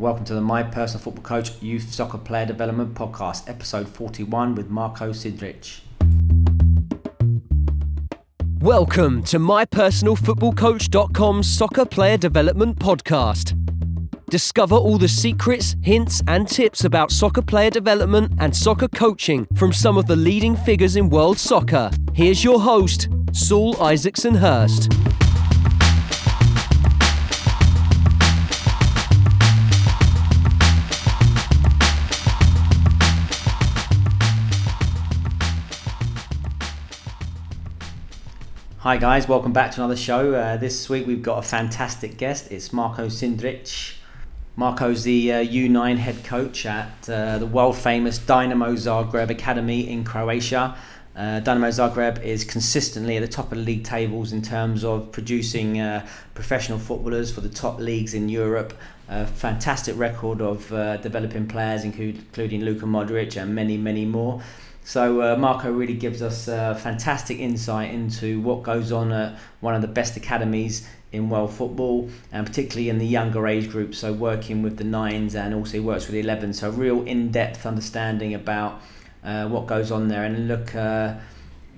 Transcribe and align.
Welcome 0.00 0.24
to 0.24 0.34
the 0.34 0.40
My 0.40 0.62
Personal 0.62 1.02
Football 1.02 1.24
Coach 1.24 1.60
Youth 1.60 1.92
Soccer 1.92 2.16
Player 2.16 2.46
Development 2.46 2.94
Podcast, 2.94 3.50
episode 3.50 3.86
41 3.86 4.54
with 4.54 4.70
Marko 4.70 5.10
Cindric. 5.10 5.80
Welcome 8.60 9.22
to 9.24 9.38
mypersonalfootballcoach.com's 9.38 11.54
Soccer 11.54 11.84
Player 11.84 12.16
Development 12.16 12.78
Podcast. 12.78 13.54
Discover 14.30 14.76
all 14.76 14.96
the 14.96 15.06
secrets, 15.06 15.76
hints, 15.82 16.22
and 16.26 16.48
tips 16.48 16.84
about 16.84 17.12
soccer 17.12 17.42
player 17.42 17.68
development 17.68 18.32
and 18.38 18.56
soccer 18.56 18.88
coaching 18.88 19.46
from 19.54 19.70
some 19.70 19.98
of 19.98 20.06
the 20.06 20.16
leading 20.16 20.56
figures 20.56 20.96
in 20.96 21.10
world 21.10 21.38
soccer. 21.38 21.90
Here's 22.14 22.42
your 22.42 22.58
host, 22.58 23.10
Saul 23.34 23.76
Isaacson 23.82 24.36
Hurst. 24.36 24.90
Hi 38.82 38.96
guys, 38.96 39.28
welcome 39.28 39.52
back 39.52 39.72
to 39.72 39.80
another 39.82 39.94
show. 39.94 40.32
Uh, 40.32 40.56
this 40.56 40.88
week 40.88 41.06
we've 41.06 41.20
got 41.20 41.36
a 41.36 41.42
fantastic 41.42 42.16
guest. 42.16 42.50
It's 42.50 42.72
Marko 42.72 43.08
Cindric. 43.08 43.96
Marko's 44.56 45.02
the 45.02 45.32
uh, 45.34 45.44
U9 45.44 45.98
head 45.98 46.24
coach 46.24 46.64
at 46.64 47.06
uh, 47.06 47.36
the 47.36 47.44
world 47.44 47.76
famous 47.76 48.18
Dinamo 48.18 48.72
Zagreb 48.72 49.28
Academy 49.28 49.86
in 49.86 50.02
Croatia. 50.02 50.78
Uh, 51.14 51.42
Dinamo 51.42 51.68
Zagreb 51.68 52.22
is 52.22 52.42
consistently 52.42 53.18
at 53.18 53.20
the 53.20 53.28
top 53.28 53.52
of 53.52 53.58
the 53.58 53.64
league 53.64 53.84
tables 53.84 54.32
in 54.32 54.40
terms 54.40 54.82
of 54.82 55.12
producing 55.12 55.78
uh, 55.78 56.06
professional 56.32 56.78
footballers 56.78 57.30
for 57.30 57.42
the 57.42 57.50
top 57.50 57.80
leagues 57.80 58.14
in 58.14 58.30
Europe. 58.30 58.72
A 59.10 59.26
fantastic 59.26 59.94
record 59.98 60.40
of 60.40 60.72
uh, 60.72 60.96
developing 60.96 61.46
players, 61.46 61.84
including 61.84 62.62
Luka 62.62 62.86
Modric 62.86 63.38
and 63.38 63.54
many, 63.54 63.76
many 63.76 64.06
more. 64.06 64.40
So 64.84 65.22
uh, 65.22 65.36
Marko 65.36 65.70
really 65.70 65.94
gives 65.94 66.22
us 66.22 66.48
uh, 66.48 66.74
fantastic 66.74 67.38
insight 67.38 67.92
into 67.92 68.40
what 68.40 68.62
goes 68.62 68.92
on 68.92 69.12
at 69.12 69.38
one 69.60 69.74
of 69.74 69.82
the 69.82 69.88
best 69.88 70.16
academies 70.16 70.88
in 71.12 71.28
world 71.28 71.52
football, 71.52 72.08
and 72.32 72.46
particularly 72.46 72.88
in 72.88 72.98
the 72.98 73.06
younger 73.06 73.46
age 73.46 73.68
group. 73.68 73.94
So 73.94 74.12
working 74.12 74.62
with 74.62 74.76
the 74.76 74.84
nines 74.84 75.34
and 75.34 75.54
also 75.54 75.80
works 75.82 76.06
with 76.06 76.14
the 76.14 76.20
11. 76.20 76.54
So 76.54 76.70
real 76.70 77.02
in-depth 77.02 77.66
understanding 77.66 78.34
about 78.34 78.80
uh, 79.24 79.48
what 79.48 79.66
goes 79.66 79.90
on 79.90 80.08
there. 80.08 80.24
And 80.24 80.48
look, 80.48 80.74
uh, 80.74 81.14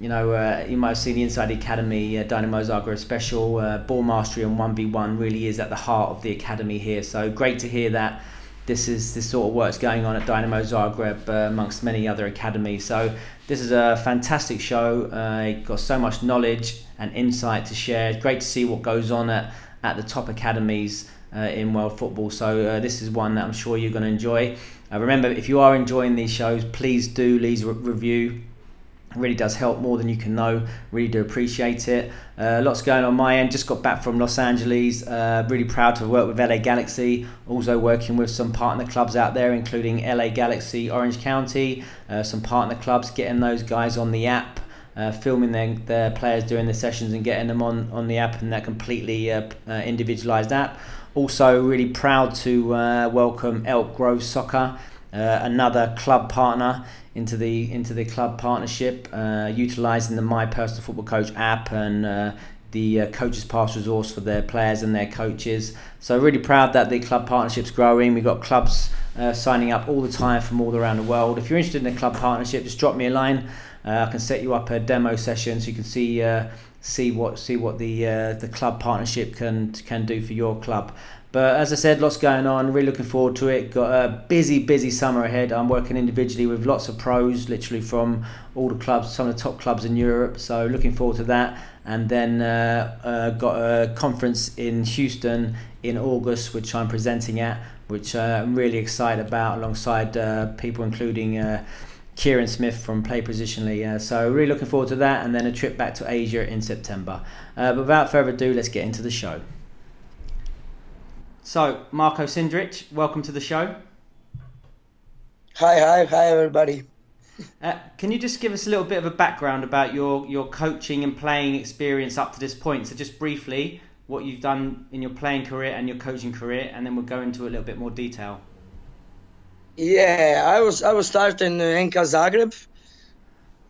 you 0.00 0.09
know, 0.09 0.33
uh, 0.33 0.64
you 0.69 0.77
might 0.77 0.89
have 0.89 0.98
seen 0.98 1.14
the 1.14 1.22
Inside 1.22 1.47
the 1.47 1.55
Academy 1.55 2.19
uh, 2.19 2.25
Dinamo 2.25 2.62
Zagreb 2.62 2.98
special. 2.98 3.55
ball 3.87 4.03
mastery 4.03 4.44
and 4.44 4.59
1v1 4.59 5.19
really 5.19 5.47
is 5.47 5.59
at 5.59 5.70
the 5.70 5.77
heart 5.77 6.11
of 6.11 6.22
the 6.22 6.33
academy 6.33 6.78
here. 6.78 7.03
So 7.03 7.31
great 7.31 7.59
to 7.61 7.69
hear 7.69 7.91
that 7.91 8.22
this 8.67 8.89
is 8.89 9.15
this 9.15 9.29
sort 9.29 9.49
of 9.49 9.55
work's 9.55 9.79
going 9.79 10.05
on 10.05 10.15
at 10.15 10.23
Dinamo 10.23 10.63
Zagreb 10.63 11.29
uh, 11.29 11.49
amongst 11.49 11.83
many 11.83 12.07
other 12.07 12.27
academies. 12.27 12.85
So 12.85 13.15
this 13.47 13.61
is 13.61 13.73
a 13.73 14.01
fantastic 14.05 14.61
show. 14.61 15.07
Uh, 15.07 15.53
got 15.65 15.81
so 15.81 15.99
much 15.99 16.23
knowledge 16.23 16.85
and 16.99 17.13
insight 17.15 17.67
to 17.67 17.75
share. 17.75 18.19
Great 18.21 18.41
to 18.41 18.47
see 18.47 18.65
what 18.65 18.83
goes 18.83 19.11
on 19.11 19.31
at, 19.31 19.53
at 19.83 19.97
the 19.97 20.03
top 20.03 20.29
academies 20.29 21.11
uh, 21.35 21.41
in 21.41 21.75
world 21.75 21.99
football. 21.99 22.31
So 22.31 22.67
uh, 22.67 22.81
this 22.81 23.03
is 23.03 23.11
one 23.11 23.35
that 23.35 23.45
I'm 23.45 23.53
sure 23.53 23.77
you're 23.77 23.91
going 23.91 24.05
to 24.05 24.09
enjoy. 24.09 24.57
Uh, 24.93 25.01
remember, 25.01 25.29
if 25.29 25.49
you 25.49 25.59
are 25.59 25.75
enjoying 25.75 26.15
these 26.15 26.31
shows, 26.31 26.65
please 26.65 27.09
do 27.09 27.39
leave 27.39 27.67
a 27.67 27.73
review 27.73 28.43
really 29.17 29.35
does 29.35 29.57
help 29.57 29.79
more 29.81 29.99
than 29.99 30.09
you 30.09 30.17
can 30.17 30.35
know. 30.35 30.67
Really 30.91 31.09
do 31.09 31.21
appreciate 31.21 31.89
it. 31.89 32.13
Uh, 32.39 32.61
lots 32.63 32.83
going 32.83 33.05
on 33.05 33.15
my 33.15 33.37
end. 33.37 33.51
Just 33.51 33.67
got 33.67 33.83
back 33.83 34.03
from 34.03 34.19
los 34.19 34.39
angeles. 34.39 35.07
Uh, 35.07 35.47
really 35.49 35.65
proud 35.65 35.97
to 35.97 36.07
work 36.07 36.27
with 36.27 36.39
la 36.39 36.57
galaxy. 36.57 37.27
Also 37.49 37.79
working 37.79 38.17
with 38.17 38.31
some 38.31 38.53
partner 38.53 38.87
clubs 38.87 39.17
out 39.17 39.35
there 39.35 39.53
including 39.53 40.05
la 40.05 40.29
galaxy 40.29 40.91
orange 40.91 41.21
county. 41.21 41.85
Uh, 42.09 42.23
some 42.23 42.41
partner 42.41 42.75
clubs 42.77 43.11
getting 43.11 43.41
those 43.41 43.63
guys 43.63 43.97
on 43.97 44.11
the 44.13 44.27
app 44.27 44.61
uh, 44.97 45.13
filming 45.13 45.53
their, 45.53 45.75
their 45.75 46.11
players 46.11 46.45
during 46.45 46.67
the 46.67 46.75
sessions 46.75 47.12
and 47.12 47.25
getting 47.25 47.49
them 47.49 47.62
on, 47.62 47.91
on 47.93 48.09
the 48.09 48.19
app 48.19 48.43
and 48.43 48.53
that 48.53 48.65
completely 48.65 49.33
uh, 49.33 49.49
uh, 49.69 49.72
individualized 49.72 50.53
app. 50.53 50.78
Also 51.15 51.62
really 51.62 51.91
proud 51.91 52.34
to 52.34 52.69
welcome 52.69 53.65
elk 53.67 53.95
grove 53.95 54.22
soccer 54.22 54.78
another 55.12 55.95
club 55.99 56.31
partner 56.31 56.87
into 57.15 57.37
the 57.37 57.71
into 57.71 57.95
the 57.95 58.05
club 58.05 58.39
partnership, 58.39 59.09
uh, 59.12 59.50
utilizing 59.55 60.17
the 60.17 60.23
My 60.23 60.47
Personal 60.47 60.83
Football 60.83 61.05
Coach 61.05 61.33
app 61.37 61.71
and 61.73 62.06
uh, 62.06 62.33
the 62.73 63.03
uh, 63.03 63.06
coaches 63.11 63.45
pass 63.45 63.77
resource 63.77 64.12
for 64.12 64.21
their 64.21 64.43
players 64.43 64.83
and 64.83 64.95
their 64.95 65.06
coaches. 65.06 65.77
So 66.01 66.19
really 66.19 66.39
proud 66.39 66.72
that 66.72 66.89
the 66.91 67.01
club 67.01 67.28
partnership's 67.28 67.71
growing. 67.71 68.15
We've 68.15 68.25
got 68.25 68.43
clubs 68.43 68.91
uh, 69.17 69.34
signing 69.34 69.72
up 69.72 69.89
all 69.89 70.01
the 70.01 70.11
time 70.11 70.41
from 70.41 70.61
all 70.61 70.75
around 70.75 70.97
the 70.97 71.03
world. 71.03 71.39
If 71.39 71.51
you're 71.51 71.59
interested 71.59 71.87
in 71.87 71.95
a 71.95 71.97
club 71.97 72.17
partnership, 72.17 72.65
just 72.65 72.78
drop 72.78 72.97
me 72.97 73.06
a 73.06 73.11
line. 73.11 73.49
Uh, 73.84 74.06
I 74.09 74.11
can 74.11 74.21
set 74.21 74.43
you 74.43 74.55
up 74.55 74.71
a 74.71 74.81
demo 74.81 75.17
session 75.17 75.61
so 75.61 75.67
you 75.67 75.75
can 75.75 75.84
see 75.84 76.22
uh, 76.22 76.49
see 76.81 77.12
what 77.12 77.39
see 77.39 77.56
what 77.56 77.78
the 77.78 78.06
uh, 78.06 78.33
the 78.34 78.49
club 78.49 78.81
partnership 78.81 79.37
can 79.37 79.72
can 79.72 80.06
do 80.06 80.22
for 80.22 80.33
your 80.33 80.59
club. 80.61 80.93
But 81.32 81.56
as 81.56 81.72
I 81.72 81.76
said, 81.76 82.03
lots 82.03 82.19
going 82.19 82.47
on. 82.47 82.75
Really 82.75 82.87
looking 82.87 83.06
forward 83.06 83.37
to 83.37 83.48
it. 83.48 83.72
Got 83.72 83.91
a 83.91 84.09
busy, 84.28 84.59
busy 84.62 84.91
summer 84.91 85.25
ahead. 85.25 85.50
I'm 85.50 85.66
working 85.66 85.97
individually 85.97 86.47
with 86.47 86.66
lots 86.66 86.91
of 86.91 86.98
pros, 86.98 87.48
literally 87.48 87.81
from 87.81 88.25
all 88.54 88.69
the 88.69 88.75
clubs, 88.75 89.10
some 89.10 89.28
of 89.28 89.34
the 89.34 89.42
top 89.42 89.59
clubs 89.59 89.87
in 89.87 89.97
Europe. 89.97 90.38
So 90.38 90.66
looking 90.66 90.92
forward 90.92 91.16
to 91.16 91.25
that. 91.25 91.59
And 91.87 92.10
then 92.10 92.42
uh, 92.42 92.98
uh, 93.03 93.31
got 93.31 93.56
a 93.56 93.94
conference 93.94 94.54
in 94.59 94.84
Houston 94.84 95.56
in 95.82 95.97
August, 95.97 96.53
which 96.53 96.75
I'm 96.75 96.87
presenting 96.87 97.41
at, 97.41 97.59
which 97.88 98.15
uh, 98.15 98.42
I'm 98.42 98.54
really 98.54 98.76
excited 98.76 99.26
about, 99.26 99.59
alongside 99.59 100.16
uh, 100.16 100.48
people 100.59 100.84
including. 100.84 101.38
Uh, 101.38 101.65
Kieran 102.15 102.47
Smith 102.47 102.76
from 102.76 103.03
Play 103.03 103.22
Positionally. 103.22 103.87
Uh, 103.87 103.98
so 103.98 104.31
really 104.31 104.53
looking 104.53 104.69
forward 104.69 104.91
to 104.91 104.97
that, 104.97 105.25
and 105.25 105.34
then 105.34 105.47
a 105.47 105.50
trip 105.50 105.78
back 105.78 105.94
to 105.94 106.10
Asia 106.10 106.47
in 106.47 106.60
September. 106.60 107.25
Uh, 107.56 107.72
but 107.72 107.78
without 107.78 108.10
further 108.10 108.31
ado, 108.31 108.53
let's 108.53 108.69
get 108.69 108.84
into 108.84 109.00
the 109.00 109.10
show. 109.10 109.41
So, 111.44 111.84
Marko 111.91 112.25
Cindric, 112.25 112.91
welcome 112.92 113.20
to 113.22 113.32
the 113.32 113.41
show. 113.41 113.75
Hi, 115.56 115.80
hi, 115.80 116.04
hi, 116.04 116.26
everybody. 116.28 116.84
Uh, 117.60 117.78
can 117.98 118.12
you 118.12 118.19
just 118.20 118.41
give 118.41 118.53
us 118.53 118.69
a 118.69 118.70
little 118.70 118.84
bit 118.84 118.98
of 118.98 119.06
a 119.06 119.10
background 119.10 119.64
about 119.64 119.92
your, 119.92 120.25
your 120.26 120.47
coaching 120.47 121.03
and 121.03 121.16
playing 121.16 121.56
experience 121.56 122.16
up 122.16 122.32
to 122.34 122.38
this 122.38 122.54
point? 122.54 122.86
So, 122.86 122.94
just 122.94 123.19
briefly, 123.19 123.82
what 124.06 124.25
you've 124.25 124.41
done 124.41 124.86
in 124.92 125.03
your 125.03 125.10
playing 125.10 125.47
career 125.47 125.75
and 125.75 125.88
your 125.88 125.97
coaching 125.98 126.32
career, 126.32 126.70
and 126.72 126.86
then 126.86 126.94
we'll 126.94 127.04
go 127.04 127.20
into 127.20 127.42
a 127.42 127.50
little 127.50 127.64
bit 127.64 127.76
more 127.76 127.91
detail. 127.91 128.41
Yeah, 129.76 130.44
I 130.47 130.60
was 130.60 130.84
I 130.84 130.92
was 130.92 131.09
starting 131.09 131.60
in 131.60 131.86
NK 131.86 131.94
Zagreb 131.94 132.54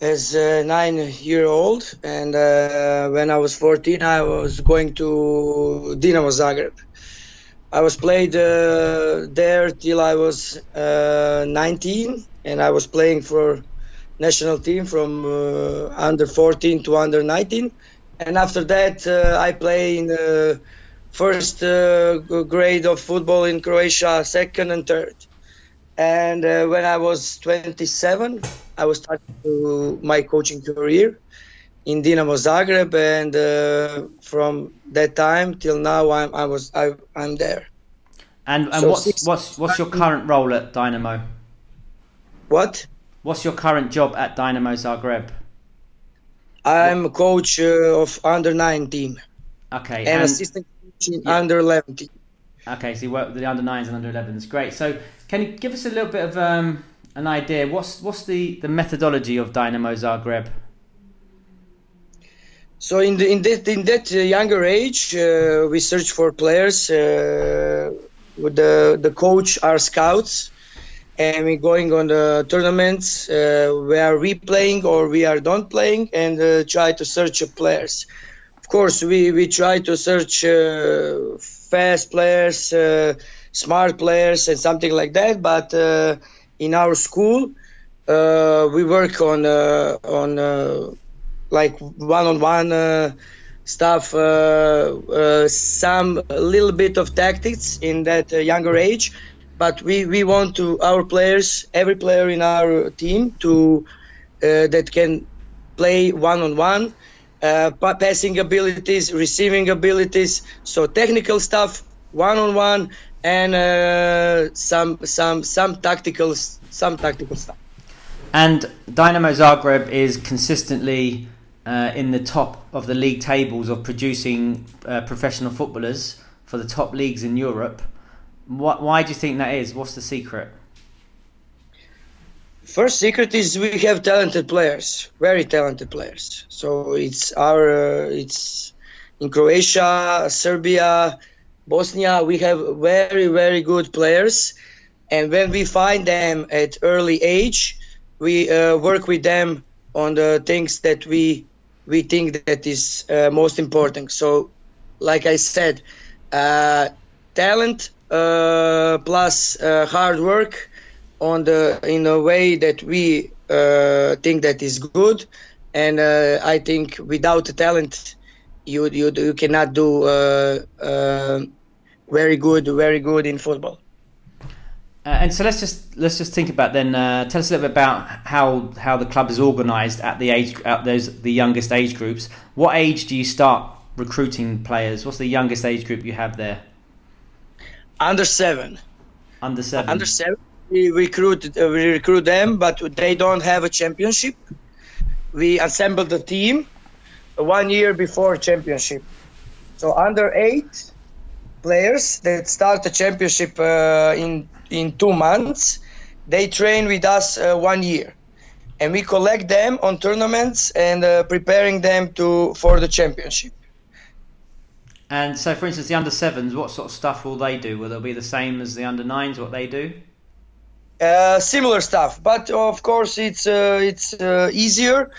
as 0.02 0.34
a 0.34 0.62
nine 0.62 0.98
year 0.98 1.46
old, 1.46 1.90
and 2.04 2.34
uh, 2.34 3.08
when 3.08 3.30
I 3.30 3.38
was 3.38 3.56
14, 3.56 4.02
I 4.02 4.20
was 4.22 4.60
going 4.60 4.94
to 4.96 5.96
Dinamo 5.98 6.28
Zagreb 6.28 6.72
I 7.72 7.80
was 7.80 7.96
played 7.96 8.36
uh, 8.36 9.26
there 9.30 9.70
till 9.70 10.00
I 10.00 10.14
was 10.14 10.58
uh, 10.74 11.44
19, 11.48 12.24
and 12.44 12.62
I 12.62 12.70
was 12.70 12.86
playing 12.86 13.22
for 13.22 13.64
national 14.18 14.58
team 14.60 14.86
from 14.86 15.24
uh, 15.24 15.88
under 15.96 16.26
14 16.26 16.82
to 16.84 16.96
under 16.96 17.22
19. 17.22 17.72
And 18.20 18.38
after 18.38 18.64
that, 18.64 19.06
uh, 19.06 19.38
I 19.40 19.52
play 19.52 19.98
in 19.98 20.06
the 20.06 20.62
first 21.10 21.62
uh, 21.62 22.18
grade 22.54 22.86
of 22.86 23.00
football 23.00 23.44
in 23.44 23.60
Croatia, 23.62 24.24
second 24.24 24.70
and 24.70 24.86
third. 24.86 25.14
And 25.96 26.44
uh, 26.44 26.66
when 26.66 26.84
I 26.84 26.98
was 26.98 27.38
27, 27.38 28.46
I 28.76 28.86
was 28.86 28.98
starting 28.98 30.00
my 30.02 30.22
coaching 30.22 30.62
career 30.62 31.20
in 31.84 32.02
Dinamo 32.02 32.36
Zagreb, 32.36 32.94
and 32.94 33.34
uh, 33.34 34.08
from 34.20 34.72
that 34.92 35.16
time 35.16 35.54
till 35.54 35.78
now, 35.78 36.10
I'm 36.10 36.34
I 36.34 36.44
was 36.46 36.72
I, 36.74 36.92
I'm 37.16 37.36
there. 37.36 37.66
And 38.46 38.64
and 38.72 38.82
so 38.82 38.90
what's 38.90 39.04
six, 39.04 39.26
what's 39.26 39.58
what's 39.58 39.78
your 39.78 39.88
current 39.88 40.28
role 40.28 40.52
at 40.54 40.72
Dinamo? 40.72 41.24
What? 42.48 42.86
What's 43.22 43.44
your 43.44 43.54
current 43.54 43.92
job 43.92 44.16
at 44.16 44.36
Dinamo 44.36 44.74
Zagreb? 44.74 45.30
I'm 46.64 47.06
a 47.06 47.10
coach 47.10 47.58
uh, 47.58 48.00
of 48.00 48.20
under 48.24 48.54
nine 48.54 48.88
team. 48.88 49.20
Okay. 49.72 50.00
And, 50.00 50.08
and 50.08 50.22
assistant 50.22 50.66
coach 50.82 51.08
in 51.08 51.22
yeah. 51.22 51.36
under 51.36 51.58
eleven 51.58 51.96
team. 51.96 52.10
Okay, 52.66 52.94
so 52.94 53.02
you 53.02 53.10
work 53.10 53.28
with 53.28 53.36
the 53.36 53.44
under 53.44 53.62
nines 53.62 53.88
and 53.88 53.96
under 53.96 54.12
11s. 54.12 54.48
Great. 54.48 54.72
So, 54.72 54.96
can 55.26 55.42
you 55.42 55.48
give 55.48 55.72
us 55.72 55.84
a 55.84 55.88
little 55.90 56.10
bit 56.10 56.24
of 56.24 56.38
um, 56.38 56.84
an 57.16 57.26
idea? 57.26 57.66
What's 57.66 58.00
what's 58.00 58.24
the, 58.24 58.60
the 58.60 58.68
methodology 58.68 59.36
of 59.36 59.52
Dinamo 59.52 59.92
Zagreb? 59.94 60.48
So 62.86 62.98
in 62.98 63.16
the, 63.16 63.26
in 63.34 63.42
that 63.42 63.68
in 63.68 63.82
that 63.90 64.06
uh, 64.12 64.18
younger 64.36 64.64
age, 64.64 65.14
uh, 65.14 65.68
we 65.70 65.78
search 65.80 66.10
for 66.18 66.32
players. 66.32 66.78
Uh, 66.90 67.90
with 68.44 68.56
the 68.56 68.98
the 69.06 69.12
coach, 69.24 69.50
our 69.62 69.78
scouts, 69.78 70.50
and 71.18 71.44
we're 71.46 71.64
going 71.70 71.92
on 71.92 72.06
the 72.08 72.44
tournaments 72.48 73.28
uh, 73.28 73.70
where 73.90 74.18
we 74.18 74.34
playing 74.34 74.84
or 74.86 75.08
we 75.08 75.22
are 75.26 75.40
not 75.40 75.70
playing, 75.70 76.10
and 76.12 76.34
uh, 76.40 76.64
try 76.76 76.92
to 77.00 77.04
search 77.04 77.38
players. 77.54 78.06
Of 78.62 78.66
course, 78.68 78.96
we 79.10 79.20
we 79.38 79.46
try 79.60 79.74
to 79.88 79.96
search 79.96 80.44
uh, 80.44 81.36
fast 81.72 82.10
players, 82.10 82.58
smart 83.52 83.98
players 83.98 84.48
and 84.48 84.58
something 84.58 84.92
like 85.00 85.12
that. 85.20 85.34
But 85.42 85.72
uh, 85.74 86.16
in 86.58 86.74
our 86.74 86.94
school, 86.94 87.40
uh, 88.08 88.68
we 88.74 88.82
work 88.84 89.20
on 89.20 89.46
uh, 89.46 89.98
on 90.20 90.38
uh, 90.38 90.90
like 91.52 91.78
one-on-one 91.78 92.72
uh, 92.72 93.12
stuff, 93.64 94.14
uh, 94.14 94.18
uh, 94.18 95.48
some 95.48 96.20
little 96.28 96.72
bit 96.72 96.96
of 96.96 97.14
tactics 97.14 97.78
in 97.80 98.04
that 98.04 98.32
younger 98.32 98.76
age. 98.76 99.12
But 99.58 99.82
we, 99.82 100.06
we 100.06 100.24
want 100.24 100.56
to 100.56 100.80
our 100.80 101.04
players, 101.04 101.66
every 101.72 101.94
player 101.94 102.28
in 102.28 102.42
our 102.42 102.90
team, 102.90 103.32
to 103.40 103.84
that 104.40 104.90
can 104.90 105.24
play 105.76 106.10
one-on-one 106.10 106.92
uh, 107.42 107.70
passing 107.98 108.38
abilities, 108.38 109.12
receiving 109.12 109.68
abilities, 109.68 110.42
so 110.64 110.86
technical 110.86 111.40
stuff, 111.40 111.82
one-on-one, 112.12 112.90
and 113.24 113.54
uh, 113.54 114.54
some 114.54 114.98
some 115.04 115.42
some 115.42 115.80
tactical 115.80 116.34
some 116.34 116.96
tactical 116.96 117.36
stuff. 117.36 117.56
And 118.32 118.62
Dinamo 118.90 119.32
Zagreb 119.34 119.90
is 119.90 120.16
consistently 120.16 121.28
uh, 121.64 121.92
in 121.94 122.10
the 122.10 122.20
top 122.20 122.66
of 122.72 122.86
the 122.86 122.94
league 122.94 123.20
tables 123.20 123.68
of 123.68 123.82
producing 123.82 124.64
uh, 124.86 125.00
professional 125.02 125.50
footballers 125.50 126.20
for 126.44 126.58
the 126.58 126.66
top 126.66 126.92
leagues 126.92 127.22
in 127.22 127.36
Europe. 127.36 127.82
What, 128.46 128.82
why 128.82 129.02
do 129.02 129.10
you 129.10 129.14
think 129.14 129.38
that 129.38 129.54
is? 129.54 129.74
What's 129.74 129.94
the 129.94 130.02
secret? 130.02 130.48
First 132.64 132.98
secret 132.98 133.34
is 133.34 133.58
we 133.58 133.78
have 133.80 134.02
talented 134.02 134.48
players, 134.48 135.10
very 135.20 135.44
talented 135.44 135.90
players. 135.90 136.46
So 136.48 136.92
it's 136.92 137.32
our 137.32 137.70
uh, 137.70 138.08
it's 138.08 138.72
in 139.20 139.30
Croatia, 139.30 140.28
Serbia, 140.30 141.18
Bosnia. 141.66 142.22
We 142.22 142.38
have 142.38 142.76
very 142.76 143.26
very 143.26 143.62
good 143.62 143.92
players, 143.92 144.54
and 145.10 145.30
when 145.30 145.50
we 145.50 145.64
find 145.64 146.06
them 146.06 146.46
at 146.50 146.78
early 146.82 147.22
age, 147.22 147.78
we 148.18 148.48
uh, 148.48 148.76
work 148.78 149.06
with 149.06 149.22
them 149.22 149.64
on 149.94 150.14
the 150.14 150.42
things 150.44 150.80
that 150.80 151.04
we 151.04 151.44
we 151.86 152.02
think 152.02 152.32
that 152.34 152.56
is 152.56 152.92
uh, 152.98 153.18
most 153.20 153.48
important. 153.48 154.00
So, 154.00 154.50
like 155.00 155.26
I 155.26 155.36
said, 155.36 155.82
uh, 156.32 156.88
talent 157.34 157.90
uh, 158.10 158.98
plus 159.04 159.60
uh, 159.60 159.86
hard 159.86 160.20
work 160.20 160.68
on 161.20 161.44
the 161.44 161.78
in 161.84 162.06
a 162.06 162.20
way 162.20 162.56
that 162.56 162.82
we 162.82 163.32
uh, 163.48 164.16
think 164.22 164.42
that 164.42 164.62
is 164.62 164.78
good, 164.78 165.18
and 165.66 165.92
uh, 165.92 166.38
I 166.44 166.58
think 166.58 166.90
without 166.98 167.44
talent, 167.56 168.14
you 168.64 168.86
you 168.90 169.10
you 169.16 169.34
cannot 169.34 169.72
do 169.74 170.04
very 172.10 172.36
good 172.36 172.66
very 172.68 173.00
good 173.00 173.26
in 173.26 173.38
football. 173.38 173.80
Uh, 175.04 175.08
and 175.08 175.34
so 175.34 175.42
let's 175.42 175.58
just 175.58 175.96
let's 175.96 176.18
just 176.18 176.32
think 176.32 176.48
about 176.48 176.72
then. 176.72 176.94
Uh, 176.94 177.24
tell 177.24 177.40
us 177.40 177.50
a 177.50 177.54
little 177.54 177.68
bit 177.68 177.72
about 177.72 178.06
how 178.24 178.70
how 178.78 178.96
the 178.96 179.06
club 179.06 179.30
is 179.30 179.40
organised 179.40 180.00
at 180.00 180.18
the 180.18 180.30
age 180.30 180.60
at 180.62 180.84
those 180.84 181.22
the 181.22 181.32
youngest 181.32 181.72
age 181.72 181.96
groups. 181.96 182.28
What 182.54 182.76
age 182.76 183.06
do 183.06 183.16
you 183.16 183.24
start 183.24 183.68
recruiting 183.96 184.62
players? 184.62 185.04
What's 185.04 185.18
the 185.18 185.26
youngest 185.26 185.64
age 185.64 185.86
group 185.86 186.04
you 186.04 186.12
have 186.12 186.36
there? 186.36 186.62
Under 187.98 188.24
seven. 188.24 188.78
Under 189.40 189.62
seven. 189.62 189.90
Under 189.90 190.06
seven 190.06 190.36
we 190.72 190.90
recruit 190.90 191.56
uh, 191.56 191.68
we 191.68 191.86
recruit 191.86 192.24
them, 192.24 192.58
but 192.58 192.80
they 192.96 193.14
don't 193.14 193.42
have 193.42 193.62
a 193.64 193.68
championship. 193.68 194.34
We 195.32 195.60
assemble 195.60 196.04
the 196.04 196.18
team 196.18 196.66
one 197.36 197.68
year 197.70 197.92
before 197.92 198.36
championship. 198.36 199.02
So 199.76 199.94
under 199.94 200.32
eight 200.32 200.90
players 201.62 202.20
that 202.20 202.48
start 202.48 202.82
the 202.82 202.90
championship 202.90 203.58
uh, 203.58 204.14
in 204.16 204.48
in 204.72 204.96
two 204.96 205.12
months, 205.12 205.78
they 206.26 206.48
train 206.48 206.86
with 206.86 207.04
us 207.04 207.38
uh, 207.38 207.56
one 207.56 207.82
year, 207.82 208.14
and 208.80 208.92
we 208.92 209.02
collect 209.02 209.48
them 209.48 209.78
on 209.82 209.98
tournaments 209.98 210.70
and 210.70 211.04
uh, 211.04 211.22
preparing 211.24 211.80
them 211.80 212.12
to 212.14 212.54
for 212.54 212.80
the 212.80 212.88
championship. 212.88 213.52
And 215.10 215.38
so, 215.38 215.54
for 215.54 215.66
instance, 215.66 215.88
the 215.88 215.94
under 215.94 216.10
sevens, 216.10 216.54
what 216.54 216.70
sort 216.70 216.86
of 216.86 216.92
stuff 216.92 217.24
will 217.24 217.36
they 217.36 217.58
do? 217.58 217.78
Will 217.78 217.92
it 217.92 218.02
be 218.02 218.14
the 218.14 218.22
same 218.22 218.62
as 218.62 218.74
the 218.74 218.84
under 218.84 219.04
nines? 219.04 219.38
What 219.38 219.52
they 219.52 219.66
do? 219.66 219.92
Uh, 220.98 221.38
similar 221.40 221.80
stuff, 221.80 222.22
but 222.22 222.48
of 222.50 222.82
course 222.82 223.18
it's 223.18 223.46
uh, 223.46 223.80
it's 223.82 224.14
uh, 224.14 224.50
easier. 224.52 225.10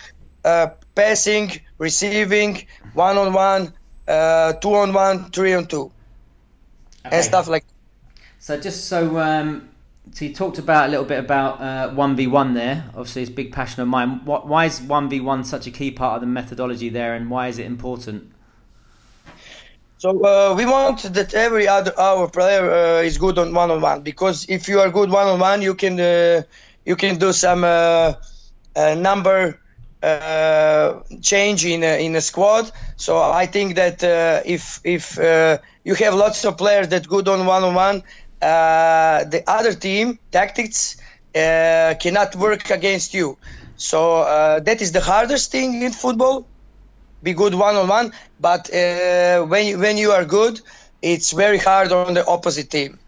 Uh, 0.44 0.68
passing, 0.96 1.52
receiving, 1.78 2.66
one 2.94 3.18
on 3.18 3.34
one, 3.34 3.74
uh, 4.08 4.54
two 4.54 4.74
on 4.76 4.94
one, 4.94 5.32
three 5.32 5.54
on 5.54 5.66
two, 5.66 5.92
okay. 7.06 7.16
and 7.16 7.24
stuff 7.24 7.48
like. 7.48 7.66
So 8.44 8.60
just 8.60 8.90
so 8.90 9.20
um, 9.20 9.70
so 10.12 10.26
you 10.26 10.34
talked 10.34 10.58
about 10.58 10.88
a 10.88 10.92
little 10.92 11.06
bit 11.06 11.18
about 11.18 11.94
one 11.96 12.18
v 12.18 12.28
one 12.28 12.54
there. 12.54 12.84
Obviously, 12.90 13.22
it's 13.22 13.32
a 13.32 13.34
big 13.34 13.54
passion 13.54 13.82
of 13.82 13.88
mine. 13.88 14.20
Why 14.26 14.66
is 14.66 14.82
one 14.82 15.08
v 15.08 15.22
one 15.22 15.46
such 15.46 15.66
a 15.66 15.72
key 15.72 15.92
part 15.92 16.16
of 16.16 16.20
the 16.20 16.28
methodology 16.28 16.90
there, 16.90 17.16
and 17.16 17.30
why 17.30 17.48
is 17.48 17.58
it 17.58 17.66
important? 17.66 18.34
So 19.98 20.10
uh, 20.26 20.56
we 20.58 20.66
want 20.66 21.04
that 21.04 21.34
every 21.34 21.70
other 21.70 21.98
our 21.98 22.28
player 22.30 22.70
uh, 22.70 23.02
is 23.02 23.18
good 23.18 23.38
on 23.38 23.54
one 23.54 23.72
on 23.72 23.80
one 23.80 24.02
because 24.02 24.50
if 24.50 24.68
you 24.68 24.82
are 24.82 24.90
good 24.90 25.10
one 25.10 25.28
on 25.28 25.40
one, 25.40 25.62
you 25.62 25.74
can 25.74 25.98
uh, 25.98 26.44
you 26.86 26.98
can 26.98 27.20
do 27.20 27.32
some 27.32 27.64
uh, 27.64 28.16
uh, 28.76 28.96
number 28.96 29.58
uh, 30.02 31.00
change 31.22 31.64
in 31.64 31.82
a, 31.82 32.06
in 32.06 32.14
a 32.18 32.22
squad. 32.22 32.70
So 32.98 33.22
I 33.22 33.46
think 33.46 33.76
that 33.76 34.04
if 34.46 34.82
if 34.84 35.18
you 35.86 35.96
have 35.96 36.14
lots 36.14 36.44
of 36.44 36.58
players 36.58 36.90
that 36.90 37.08
good 37.08 37.30
on 37.30 37.46
one 37.46 37.64
on 37.64 37.74
one, 37.74 38.04
the 39.34 39.44
other 39.48 39.74
team 39.74 40.20
tactics 40.32 40.98
cannot 41.34 42.36
work 42.36 42.70
against 42.70 43.14
you. 43.14 43.38
So 43.78 44.24
that 44.64 44.82
is 44.82 44.92
the 44.92 45.02
hardest 45.02 45.52
thing 45.52 45.82
in 45.82 45.92
football 45.92 46.46
be 47.24 47.34
good 47.34 47.56
one 47.56 47.76
on 47.76 47.88
one, 47.88 48.12
but 48.40 48.72
uh, 48.74 49.46
when 49.46 49.80
when 49.80 49.98
you 49.98 50.12
are 50.12 50.26
good, 50.26 50.60
it's 51.02 51.32
very 51.32 51.58
hard 51.58 51.92
on 51.92 52.14
the 52.14 52.26
opposite 52.28 52.70
team. 52.70 53.00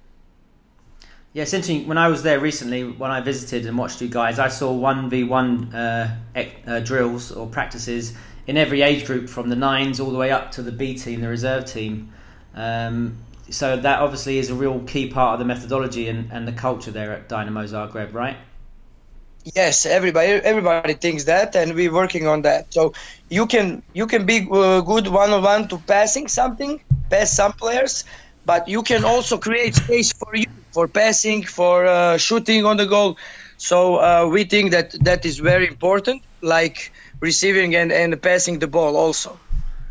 Yeah, 1.34 1.44
it's 1.44 1.54
interesting. 1.54 1.86
When 1.86 1.98
I 1.98 2.08
was 2.08 2.24
there 2.24 2.40
recently, 2.40 2.84
when 2.86 3.12
I 3.12 3.20
visited 3.20 3.66
and 3.66 3.78
watched 3.78 4.02
you 4.02 4.08
guys, 4.08 4.40
I 4.40 4.48
saw 4.48 4.72
one 4.72 5.10
v 5.10 5.26
one 5.26 5.74
uh, 5.76 6.16
uh, 6.36 6.80
drills 6.80 7.32
or 7.32 7.46
practices 7.48 8.14
in 8.48 8.58
every 8.58 8.82
age 8.82 9.06
group, 9.06 9.28
from 9.28 9.50
the 9.50 9.56
nines 9.56 10.00
all 10.00 10.12
the 10.12 10.18
way 10.18 10.32
up 10.32 10.52
to 10.52 10.62
the 10.62 10.72
B 10.72 10.98
team, 10.98 11.20
the 11.20 11.28
reserve 11.28 11.66
team. 11.66 12.14
Um, 12.54 13.18
so 13.50 13.78
that 13.78 14.00
obviously 14.00 14.38
is 14.38 14.50
a 14.50 14.56
real 14.56 14.80
key 14.82 15.10
part 15.10 15.34
of 15.34 15.40
the 15.40 15.46
methodology 15.46 16.08
and, 16.08 16.32
and 16.32 16.48
the 16.48 16.52
culture 16.52 16.92
there 16.92 17.14
at 17.14 17.30
Dinamo 17.30 17.66
Zagreb, 17.68 18.14
right? 18.14 18.38
Yes, 19.54 19.86
everybody 19.86 20.28
everybody 20.28 20.96
thinks 20.96 21.26
that, 21.26 21.56
and 21.56 21.76
we're 21.76 21.94
working 21.94 22.26
on 22.28 22.42
that. 22.42 22.74
So 22.74 22.94
you 23.30 23.46
can 23.46 23.84
you 23.94 24.08
can 24.08 24.26
be 24.26 24.48
uh, 24.52 24.82
good 24.82 25.08
one 25.08 25.32
on 25.32 25.44
one 25.44 25.68
to 25.68 25.78
passing 25.78 26.28
something, 26.28 26.82
pass 27.12 27.32
some 27.32 27.54
players, 27.54 28.06
but 28.44 28.68
you 28.68 28.82
can 28.82 29.06
also 29.06 29.38
create 29.38 29.76
space 29.76 30.14
for 30.14 30.36
you 30.36 30.46
for 30.72 30.88
passing, 30.88 31.44
for 31.44 31.86
uh, 31.86 32.18
shooting 32.18 32.66
on 32.66 32.78
the 32.78 32.86
goal. 32.86 33.18
So 33.58 33.98
uh, 33.98 34.28
we 34.28 34.44
think 34.44 34.72
that 34.72 34.92
that 35.06 35.26
is 35.26 35.40
very 35.40 35.68
important, 35.68 36.24
like 36.42 36.92
receiving 37.22 37.76
and, 37.76 37.92
and 37.92 38.22
passing 38.22 38.60
the 38.60 38.68
ball 38.68 38.98
also. 38.98 39.40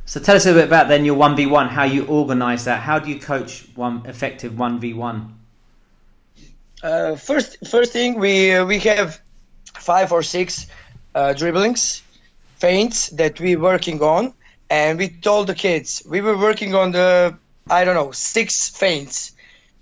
So 0.07 0.21
tell 0.21 0.37
us 0.37 0.47
a 0.47 0.53
bit 0.53 0.65
about 0.65 0.89
then 0.89 1.05
your 1.05 1.15
one 1.15 1.35
v 1.35 1.47
one, 1.47 1.69
how 1.69 1.85
you 1.85 2.05
organise 2.07 2.65
that. 2.65 2.81
How 2.81 2.99
do 2.99 3.11
you 3.11 3.19
coach 3.19 3.67
one 3.75 4.03
effective 4.07 4.59
one 4.59 4.79
v 4.79 4.93
one? 4.93 5.39
Uh, 6.83 7.17
first, 7.17 7.67
first 7.67 7.93
thing 7.93 8.19
we 8.19 8.55
uh, 8.55 8.67
we 8.67 8.79
have 8.81 9.19
five 9.73 10.13
or 10.13 10.23
six 10.23 10.67
uh, 11.15 11.33
dribblings, 11.33 12.03
feints 12.57 13.09
that 13.11 13.41
we're 13.41 13.59
working 13.59 14.03
on, 14.03 14.35
and 14.69 14.99
we 14.99 15.09
told 15.09 15.47
the 15.47 15.55
kids 15.55 16.03
we 16.07 16.21
were 16.21 16.37
working 16.37 16.75
on 16.75 16.93
the 16.93 17.35
I 17.71 17.85
don't 17.85 17.95
know 17.95 18.11
six 18.11 18.69
feints, 18.69 19.33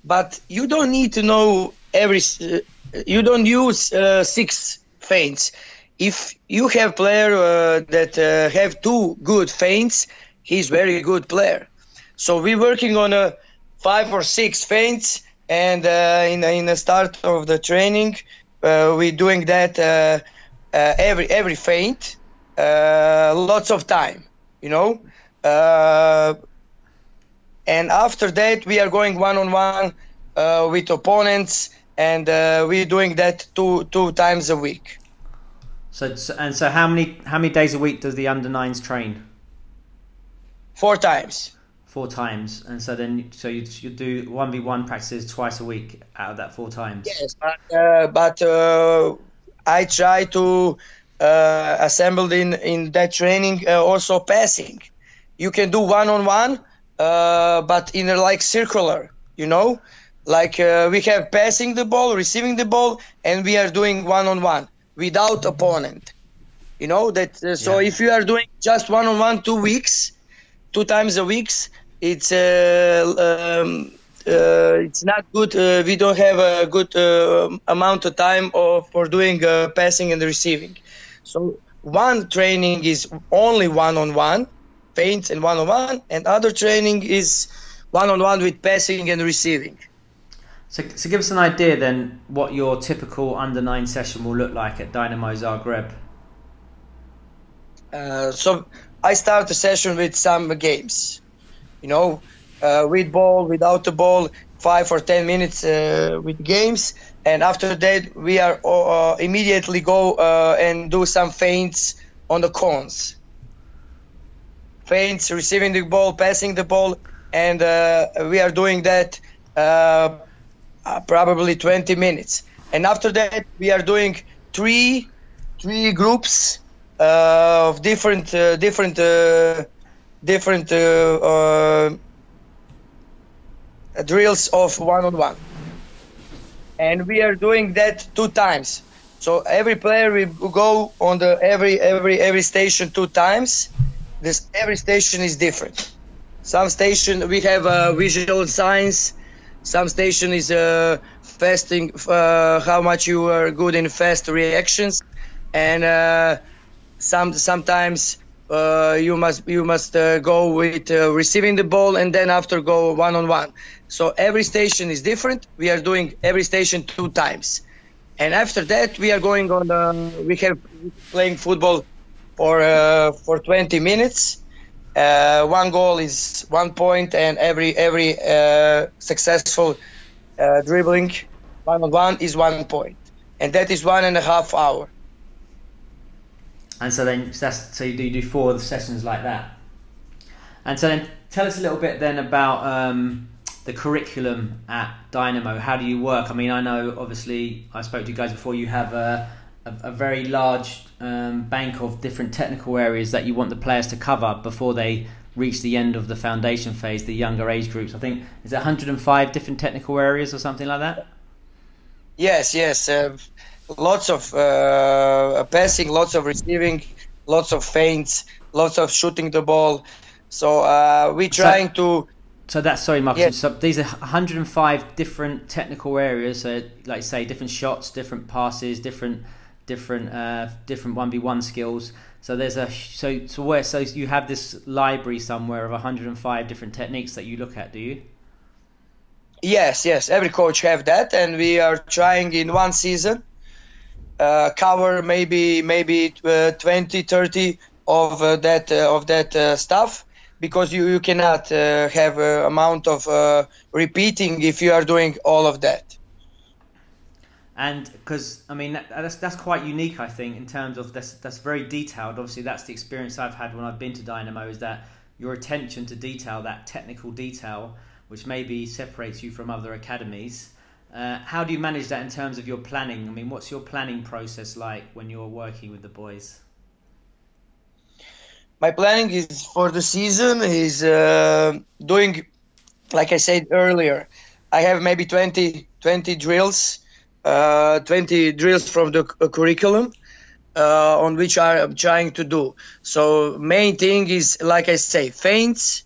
but 0.04 0.38
you 0.48 0.68
don't 0.68 0.92
need 0.92 1.14
to 1.14 1.22
know 1.22 1.74
every. 1.92 2.20
Uh, 2.40 2.60
you 3.06 3.22
don't 3.22 3.46
use 3.46 3.92
uh, 3.92 4.22
six 4.22 4.78
feints. 5.00 5.50
If 5.98 6.34
you 6.48 6.68
have 6.68 6.96
player 6.96 7.34
uh, 7.34 7.80
that 7.88 8.18
uh, 8.18 8.50
have 8.50 8.80
two 8.82 9.16
good 9.22 9.50
feints, 9.50 10.06
he's 10.42 10.68
very 10.68 11.00
good 11.02 11.28
player. 11.28 11.68
So 12.16 12.42
we're 12.42 12.58
working 12.58 12.96
on 12.96 13.12
a 13.12 13.34
five 13.78 14.12
or 14.12 14.22
six 14.22 14.64
feints, 14.64 15.22
and 15.48 15.84
uh, 15.84 16.24
in 16.28 16.44
in 16.44 16.66
the 16.66 16.76
start 16.76 17.18
of 17.24 17.46
the 17.46 17.58
training, 17.58 18.16
uh, 18.62 18.94
we're 18.96 19.12
doing 19.12 19.46
that 19.46 19.78
uh, 19.78 20.20
uh, 20.72 20.94
every 20.98 21.26
every 21.30 21.54
feint, 21.56 22.16
lots 22.56 23.70
of 23.70 23.86
time, 23.86 24.24
you 24.60 24.68
know. 24.68 25.00
and 27.66 27.90
after 27.90 28.30
that, 28.30 28.66
we 28.66 28.80
are 28.80 28.88
going 28.88 29.18
one 29.18 29.36
on 29.36 29.50
one 29.50 29.94
with 30.70 30.90
opponents, 30.90 31.70
and 31.96 32.26
we're 32.68 32.86
doing 32.86 33.16
that 33.16 33.46
two 33.54 33.84
two 33.84 34.12
times 34.12 34.50
a 34.50 34.56
week. 34.56 35.01
So, 35.92 36.16
and 36.38 36.56
so 36.56 36.70
how 36.70 36.88
many 36.88 37.20
how 37.26 37.38
many 37.38 37.52
days 37.52 37.74
a 37.74 37.78
week 37.78 38.00
does 38.00 38.14
the 38.14 38.26
under 38.26 38.48
nines 38.48 38.80
train? 38.80 39.26
Four 40.74 40.96
times. 40.96 41.52
four 41.92 42.08
times, 42.08 42.64
and 42.66 42.82
so 42.82 42.96
then 42.96 43.30
so 43.32 43.48
you 43.48 43.64
you 43.82 43.90
do 43.90 44.30
one 44.30 44.50
v 44.50 44.60
one 44.60 44.86
practices 44.86 45.30
twice 45.30 45.60
a 45.60 45.64
week 45.64 46.00
out 46.16 46.30
of 46.30 46.36
that 46.38 46.54
four 46.54 46.70
times. 46.70 47.06
Yes, 47.06 47.34
but 47.34 47.60
uh, 47.76 48.06
but 48.06 48.40
uh, 48.40 49.14
I 49.66 49.84
try 49.84 50.24
to 50.24 50.78
uh, 51.20 51.76
assemble 51.80 52.32
in 52.32 52.54
in 52.54 52.92
that 52.92 53.12
training 53.12 53.68
uh, 53.68 53.84
also 53.84 54.20
passing. 54.20 54.80
You 55.36 55.50
can 55.50 55.70
do 55.70 55.80
one 55.80 56.08
on 56.08 56.24
one, 56.24 56.60
but 56.96 57.90
in 57.94 58.08
a, 58.08 58.16
like 58.16 58.40
circular, 58.40 59.10
you 59.36 59.46
know, 59.46 59.78
like 60.24 60.58
uh, 60.58 60.88
we 60.90 61.02
have 61.02 61.30
passing 61.30 61.74
the 61.74 61.84
ball, 61.84 62.16
receiving 62.16 62.56
the 62.56 62.64
ball, 62.64 63.00
and 63.22 63.44
we 63.44 63.58
are 63.58 63.68
doing 63.68 64.06
one 64.06 64.26
on 64.28 64.40
one 64.40 64.68
without 64.96 65.44
opponent. 65.44 66.12
You 66.78 66.88
know 66.88 67.10
that. 67.12 67.42
Uh, 67.42 67.56
so 67.56 67.78
Yeah. 67.78 67.88
if 67.88 68.00
you 68.00 68.10
are 68.10 68.22
doing 68.22 68.46
just 68.62 68.90
one 68.90 69.06
on 69.06 69.18
one 69.18 69.42
two 69.42 69.56
weeks, 69.60 70.12
two 70.72 70.84
times 70.84 71.16
a 71.16 71.24
weeks, 71.24 71.70
it's 72.00 72.32
uh, 72.32 73.04
um, 73.26 73.92
uh, 74.26 74.86
it's 74.86 75.04
not 75.04 75.24
good. 75.32 75.54
Uh, 75.54 75.82
we 75.86 75.96
don't 75.96 76.18
have 76.18 76.38
a 76.38 76.66
good 76.66 76.94
uh, 76.96 77.50
amount 77.68 78.04
of 78.04 78.16
time 78.16 78.50
of, 78.54 78.88
for 78.90 79.06
doing 79.06 79.44
uh, 79.44 79.68
passing 79.76 80.12
and 80.12 80.22
receiving. 80.22 80.76
So 81.22 81.60
one 81.82 82.28
training 82.28 82.84
is 82.84 83.08
only 83.30 83.68
one 83.68 83.96
on 83.98 84.14
one, 84.14 84.48
feints 84.94 85.30
and 85.30 85.42
one 85.42 85.58
on 85.58 85.68
one, 85.68 86.02
and 86.10 86.26
other 86.26 86.52
training 86.52 87.02
is 87.02 87.48
one 87.90 88.10
on 88.10 88.20
one 88.20 88.42
with 88.42 88.62
passing 88.62 89.10
and 89.10 89.22
receiving. 89.22 89.78
So, 90.72 90.82
so 90.96 91.10
give 91.10 91.20
us 91.20 91.30
an 91.30 91.36
idea 91.36 91.76
then 91.76 92.22
what 92.28 92.54
your 92.54 92.80
typical 92.80 93.36
under 93.36 93.60
nine 93.60 93.86
session 93.86 94.24
will 94.24 94.34
look 94.34 94.54
like 94.54 94.80
at 94.80 94.90
Dinamo 94.90 95.36
Zagreb. 95.36 95.92
Uh, 97.92 98.32
so 98.32 98.64
I 99.04 99.12
start 99.12 99.48
the 99.48 99.54
session 99.54 99.98
with 99.98 100.16
some 100.16 100.48
games, 100.56 101.20
you 101.82 101.90
know, 101.90 102.22
uh, 102.62 102.86
with 102.88 103.12
ball, 103.12 103.44
without 103.44 103.84
the 103.84 103.92
ball, 103.92 104.30
five 104.60 104.90
or 104.90 104.98
ten 104.98 105.26
minutes 105.26 105.62
uh, 105.62 106.18
with 106.24 106.42
games, 106.42 106.94
and 107.26 107.42
after 107.42 107.74
that 107.74 108.16
we 108.16 108.38
are 108.38 108.58
uh, 108.64 109.16
immediately 109.16 109.82
go 109.82 110.14
uh, 110.14 110.56
and 110.58 110.90
do 110.90 111.04
some 111.04 111.28
feints 111.32 111.96
on 112.30 112.40
the 112.40 112.48
cones. 112.48 113.16
Feints, 114.86 115.30
receiving 115.30 115.74
the 115.74 115.82
ball, 115.82 116.14
passing 116.14 116.54
the 116.54 116.64
ball, 116.64 116.96
and 117.30 117.60
uh, 117.60 118.06
we 118.30 118.40
are 118.40 118.50
doing 118.50 118.84
that 118.84 119.20
uh, 120.84 121.00
probably 121.00 121.56
20 121.56 121.94
minutes. 121.96 122.42
And 122.72 122.86
after 122.86 123.12
that 123.12 123.46
we 123.58 123.70
are 123.70 123.82
doing 123.82 124.16
three 124.52 125.08
three 125.60 125.92
groups 125.92 126.58
uh, 126.98 127.68
of 127.68 127.82
different 127.82 128.34
uh, 128.34 128.56
different 128.56 128.98
uh, 128.98 129.64
different 130.24 130.72
uh, 130.72 131.90
uh, 133.96 134.02
drills 134.04 134.48
of 134.48 134.78
one 134.78 135.04
on 135.04 135.16
one 135.16 135.36
and 136.78 137.06
we 137.06 137.22
are 137.22 137.34
doing 137.34 137.74
that 137.74 138.06
two 138.14 138.28
times. 138.28 138.82
So 139.20 139.40
every 139.40 139.76
player 139.76 140.10
will 140.10 140.48
go 140.48 140.92
on 141.00 141.18
the 141.18 141.38
every 141.40 141.78
every 141.80 142.18
every 142.18 142.42
station 142.42 142.90
two 142.90 143.06
times. 143.06 143.68
This 144.20 144.48
every 144.52 144.76
station 144.76 145.20
is 145.20 145.36
different. 145.36 145.92
Some 146.42 146.68
station 146.70 147.28
we 147.28 147.40
have 147.40 147.96
visual 147.96 148.46
signs 148.48 149.14
some 149.62 149.88
station 149.88 150.32
is 150.32 150.50
uh, 150.50 150.98
fasting 151.22 151.92
uh, 152.08 152.60
how 152.60 152.80
much 152.82 153.06
you 153.06 153.26
are 153.28 153.50
good 153.50 153.74
in 153.74 153.88
fast 153.88 154.28
reactions 154.28 155.00
and 155.52 155.84
uh, 155.84 156.38
some 156.98 157.32
sometimes 157.32 158.18
uh, 158.50 158.98
you 159.00 159.16
must 159.16 159.48
you 159.48 159.64
must 159.64 159.96
uh, 159.96 160.18
go 160.20 160.52
with 160.54 160.90
uh, 160.90 161.10
receiving 161.12 161.56
the 161.56 161.64
ball 161.64 161.96
and 161.96 162.14
then 162.14 162.30
after 162.30 162.60
go 162.60 162.92
one 162.94 163.16
on 163.16 163.28
one. 163.28 163.52
So 163.88 164.10
every 164.16 164.44
station 164.44 164.90
is 164.90 165.02
different. 165.02 165.46
We 165.56 165.70
are 165.70 165.80
doing 165.80 166.14
every 166.22 166.44
station 166.44 166.84
two 166.84 167.10
times, 167.10 167.62
and 168.18 168.34
after 168.34 168.64
that 168.66 168.98
we 168.98 169.12
are 169.12 169.20
going 169.20 169.50
on. 169.50 170.26
We 170.26 170.36
have 170.36 170.58
playing 171.12 171.36
football 171.38 171.86
for 172.36 172.60
for 173.24 173.38
20 173.40 173.80
minutes. 173.80 174.41
Uh, 174.94 175.46
one 175.46 175.70
goal 175.70 175.98
is 175.98 176.46
one 176.50 176.74
point, 176.74 177.14
and 177.14 177.38
every 177.38 177.74
every 177.76 178.16
uh, 178.20 178.88
successful 178.98 179.76
uh, 180.38 180.62
dribbling 180.62 181.12
one 181.64 181.82
on 181.82 181.90
one 181.90 182.16
is 182.20 182.36
one 182.36 182.64
point, 182.64 182.96
and 183.40 183.52
that 183.52 183.70
is 183.70 183.84
one 183.84 184.04
and 184.04 184.16
a 184.16 184.20
half 184.20 184.52
hour. 184.54 184.88
And 186.80 186.92
so 186.92 187.04
then 187.04 187.32
so 187.32 187.46
that's 187.46 187.76
so 187.76 187.84
you 187.84 187.96
do, 187.96 188.02
you 188.04 188.10
do 188.10 188.22
four 188.22 188.58
sessions 188.58 189.04
like 189.04 189.22
that. 189.22 189.56
And 190.64 190.78
so 190.78 190.88
then 190.88 191.08
tell 191.30 191.46
us 191.46 191.58
a 191.58 191.62
little 191.62 191.78
bit 191.78 192.00
then 192.00 192.18
about 192.18 192.64
um, 192.66 193.28
the 193.64 193.72
curriculum 193.72 194.62
at 194.68 194.94
Dinamo. 195.10 195.58
How 195.58 195.76
do 195.76 195.84
you 195.84 196.00
work? 196.00 196.30
I 196.30 196.34
mean, 196.34 196.50
I 196.50 196.60
know 196.60 196.96
obviously 196.98 197.68
I 197.72 197.82
spoke 197.82 198.04
to 198.04 198.10
you 198.10 198.16
guys 198.16 198.32
before. 198.32 198.54
You 198.54 198.66
have 198.66 198.92
a 198.92 199.30
a, 199.64 199.74
a 199.84 199.92
very 199.92 200.24
large 200.24 200.84
um, 201.02 201.42
bank 201.42 201.82
of 201.82 202.00
different 202.00 202.32
technical 202.32 202.78
areas 202.78 203.10
that 203.10 203.26
you 203.26 203.34
want 203.34 203.50
the 203.50 203.56
players 203.56 203.86
to 203.88 203.96
cover 203.96 204.40
before 204.42 204.72
they 204.72 205.06
reach 205.36 205.60
the 205.62 205.76
end 205.76 205.96
of 205.96 206.08
the 206.08 206.16
foundation 206.16 206.72
phase, 206.72 207.04
the 207.04 207.14
younger 207.14 207.50
age 207.50 207.70
groups. 207.70 207.94
I 207.94 207.98
think 207.98 208.22
is 208.44 208.52
it 208.52 208.56
105 208.56 209.32
different 209.32 209.58
technical 209.60 209.98
areas 209.98 210.32
or 210.32 210.38
something 210.38 210.66
like 210.66 210.80
that. 210.80 211.06
Yes, 212.16 212.54
yes. 212.54 212.88
Uh, 212.88 213.16
lots 213.76 214.10
of 214.10 214.32
uh, 214.34 215.44
passing, 215.50 215.88
lots 215.88 216.14
of 216.14 216.24
receiving, 216.26 216.82
lots 217.26 217.52
of 217.52 217.64
feints, 217.64 218.24
lots 218.52 218.78
of 218.78 218.90
shooting 218.90 219.30
the 219.30 219.42
ball. 219.42 219.84
So 220.28 220.60
uh, 220.60 221.12
we're 221.16 221.32
So- 221.32 221.42
trying 221.42 221.72
to. 221.74 222.08
So 222.48 222.60
that's 222.60 222.82
sorry, 222.82 223.00
Marcus. 223.00 223.20
Yes. 223.20 223.36
So 223.36 223.48
these 223.48 223.78
are 223.78 223.84
105 223.84 224.94
different 224.94 225.48
technical 225.48 225.96
areas. 225.98 226.42
So, 226.42 226.62
like 226.86 227.02
say, 227.02 227.24
different 227.24 227.50
shots, 227.50 227.90
different 227.90 228.28
passes, 228.28 228.78
different, 228.78 229.22
different, 229.66 230.12
uh, 230.12 230.48
different 230.66 230.96
one 230.96 231.10
v 231.10 231.18
one 231.18 231.42
skills. 231.42 231.92
So 232.20 232.36
there's 232.36 232.56
a 232.56 232.70
so 232.70 233.26
so 233.26 233.42
where 233.42 233.62
so 233.62 233.78
you 233.80 234.06
have 234.06 234.28
this 234.28 234.64
library 234.66 235.18
somewhere 235.18 235.64
of 235.64 235.72
105 235.72 236.48
different 236.48 236.74
techniques 236.74 237.14
that 237.14 237.24
you 237.24 237.36
look 237.36 237.56
at. 237.56 237.72
Do 237.72 237.80
you? 237.80 238.02
Yes, 239.42 239.84
yes. 239.84 240.08
Every 240.08 240.28
coach 240.28 240.60
have 240.60 240.84
that, 240.84 241.14
and 241.14 241.36
we 241.36 241.58
are 241.58 241.76
trying 241.76 242.32
in 242.32 242.52
one 242.52 242.72
season 242.72 243.24
uh, 244.22 244.50
cover 244.56 245.02
maybe 245.02 245.62
maybe 245.62 246.14
uh, 246.24 246.52
20, 246.52 247.02
30 247.02 247.58
of 247.88 248.22
uh, 248.22 248.36
that 248.36 248.70
uh, 248.70 248.94
of 248.94 249.06
that 249.08 249.34
uh, 249.34 249.56
stuff 249.56 250.04
because 250.40 250.72
you, 250.72 250.86
you 250.88 251.00
cannot 251.00 251.50
uh, 251.52 251.88
have 251.88 252.18
amount 252.18 252.86
of 252.88 253.06
repeating 253.72 254.42
if 254.42 254.60
you 254.62 254.72
are 254.72 254.84
doing 254.84 255.16
all 255.24 255.46
of 255.46 255.60
that. 255.60 255.96
And 257.62 257.88
because 257.92 258.42
I 258.48 258.54
mean 258.54 258.72
that, 258.72 258.88
that's 258.88 259.14
that's 259.14 259.36
quite 259.36 259.64
unique, 259.64 260.00
I 260.00 260.08
think, 260.08 260.36
in 260.36 260.46
terms 260.46 260.78
of 260.78 260.92
that's 260.92 261.12
that's 261.12 261.38
very 261.38 261.64
detailed. 261.68 262.18
Obviously, 262.18 262.42
that's 262.42 262.64
the 262.64 262.72
experience 262.72 263.20
I've 263.20 263.36
had 263.36 263.54
when 263.54 263.64
I've 263.64 263.78
been 263.78 263.92
to 263.92 264.02
Dinamo. 264.02 264.50
Is 264.50 264.58
that 264.58 264.88
your 265.16 265.32
attention 265.32 265.86
to 265.86 265.94
detail, 265.94 266.42
that 266.42 266.66
technical 266.66 267.12
detail, 267.12 267.76
which 268.08 268.26
maybe 268.26 268.66
separates 268.66 269.22
you 269.22 269.30
from 269.30 269.48
other 269.48 269.74
academies. 269.74 270.50
Uh, 270.92 271.20
how 271.20 271.44
do 271.44 271.52
you 271.52 271.60
manage 271.60 271.86
that 271.86 272.02
in 272.02 272.10
terms 272.10 272.36
of 272.36 272.48
your 272.48 272.58
planning? 272.58 273.08
I 273.08 273.12
mean, 273.12 273.30
what's 273.30 273.48
your 273.48 273.60
planning 273.60 274.02
process 274.02 274.56
like 274.56 274.82
when 274.94 275.08
you're 275.08 275.28
working 275.28 275.70
with 275.70 275.82
the 275.82 275.88
boys? 275.88 276.40
my 278.60 278.70
planning 278.70 279.10
is 279.10 279.44
for 279.44 279.72
the 279.72 279.82
season 279.82 280.40
is 280.40 280.84
uh, 280.84 281.58
doing 281.84 282.24
like 282.92 283.10
i 283.10 283.16
said 283.16 283.48
earlier 283.50 284.08
i 284.52 284.60
have 284.60 284.80
maybe 284.80 285.04
20 285.04 285.66
20 285.80 286.14
drills 286.14 286.78
uh, 287.24 287.80
20 287.80 288.32
drills 288.32 288.68
from 288.68 288.92
the 288.92 289.04
cu- 289.04 289.28
curriculum 289.28 289.92
uh, 290.56 291.00
on 291.00 291.16
which 291.16 291.38
i'm 291.38 291.74
trying 291.74 292.10
to 292.12 292.24
do. 292.24 292.54
So 292.82 293.38
main 293.38 293.76
thing 293.76 294.08
is 294.08 294.38
like 294.42 294.68
i 294.68 294.76
say 294.76 295.10
feints 295.10 295.84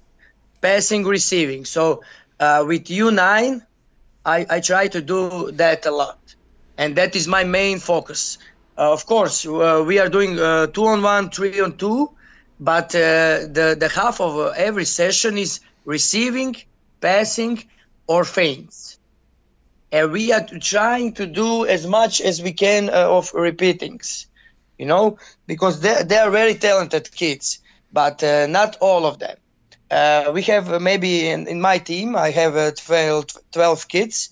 passing 0.61 1.05
receiving. 1.05 1.65
So 1.65 2.03
uh, 2.41 2.65
with 2.67 2.85
u9 2.87 3.63
I, 4.25 4.47
I 4.51 4.61
try 4.61 4.89
to 4.89 5.01
do 5.01 5.53
that 5.53 5.87
a 5.87 5.91
lot. 5.91 6.19
And 6.77 6.97
that 6.97 7.15
is 7.17 7.29
my 7.29 7.45
main 7.45 7.79
focus. 7.79 8.39
Uh, 8.77 8.93
of 8.93 9.07
course 9.07 9.47
uh, 9.47 9.83
we 9.87 9.99
are 9.99 10.09
doing 10.09 10.39
uh, 10.39 10.67
two 10.67 10.87
on 10.87 11.03
one 11.03 11.31
three 11.31 11.61
on 11.61 11.77
two 11.77 12.11
but 12.59 12.95
uh, 12.95 13.47
the 13.59 13.77
the 13.79 13.89
half 13.89 14.21
of 14.21 14.37
uh, 14.39 14.47
every 14.57 14.85
session 14.85 15.37
is 15.39 15.61
receiving, 15.85 16.57
passing, 17.01 17.63
or 18.07 18.25
feints, 18.25 18.99
and 19.93 20.13
we 20.13 20.33
are 20.33 20.45
trying 20.61 21.13
to 21.15 21.27
do 21.27 21.67
as 21.67 21.87
much 21.87 22.21
as 22.21 22.43
we 22.43 22.53
can 22.53 22.89
uh, 22.89 23.09
of 23.09 23.33
repeatings, 23.35 24.27
you 24.79 24.87
know, 24.87 25.19
because 25.47 25.81
they 25.81 26.03
they 26.05 26.17
are 26.17 26.31
very 26.31 26.55
talented 26.55 27.11
kids, 27.11 27.61
but 27.93 28.23
uh, 28.23 28.47
not 28.47 28.77
all 28.81 29.07
of 29.07 29.19
them. 29.19 29.37
Uh, 29.91 30.31
we 30.35 30.43
have 30.43 30.73
uh, 30.73 30.81
maybe 30.81 31.29
in, 31.29 31.47
in 31.47 31.61
my 31.61 31.79
team 31.79 32.17
I 32.17 32.31
have 32.31 32.57
uh, 32.57 32.73
12, 32.73 33.27
12 33.53 33.89
kids. 33.89 34.31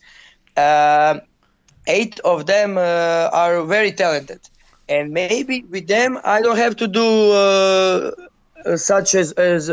Uh, 0.57 1.21
eight 1.87 2.19
of 2.21 2.47
them 2.47 2.79
are 2.79 3.63
very 3.63 3.93
talented 3.93 4.41
and 4.89 5.13
maybe 5.13 5.63
with 5.63 5.87
them 5.87 6.19
I 6.25 6.41
don't 6.41 6.57
have 6.57 6.77
to 6.77 6.89
do 6.89 8.77
such 8.77 9.15
as 9.15 9.33
as 9.33 9.69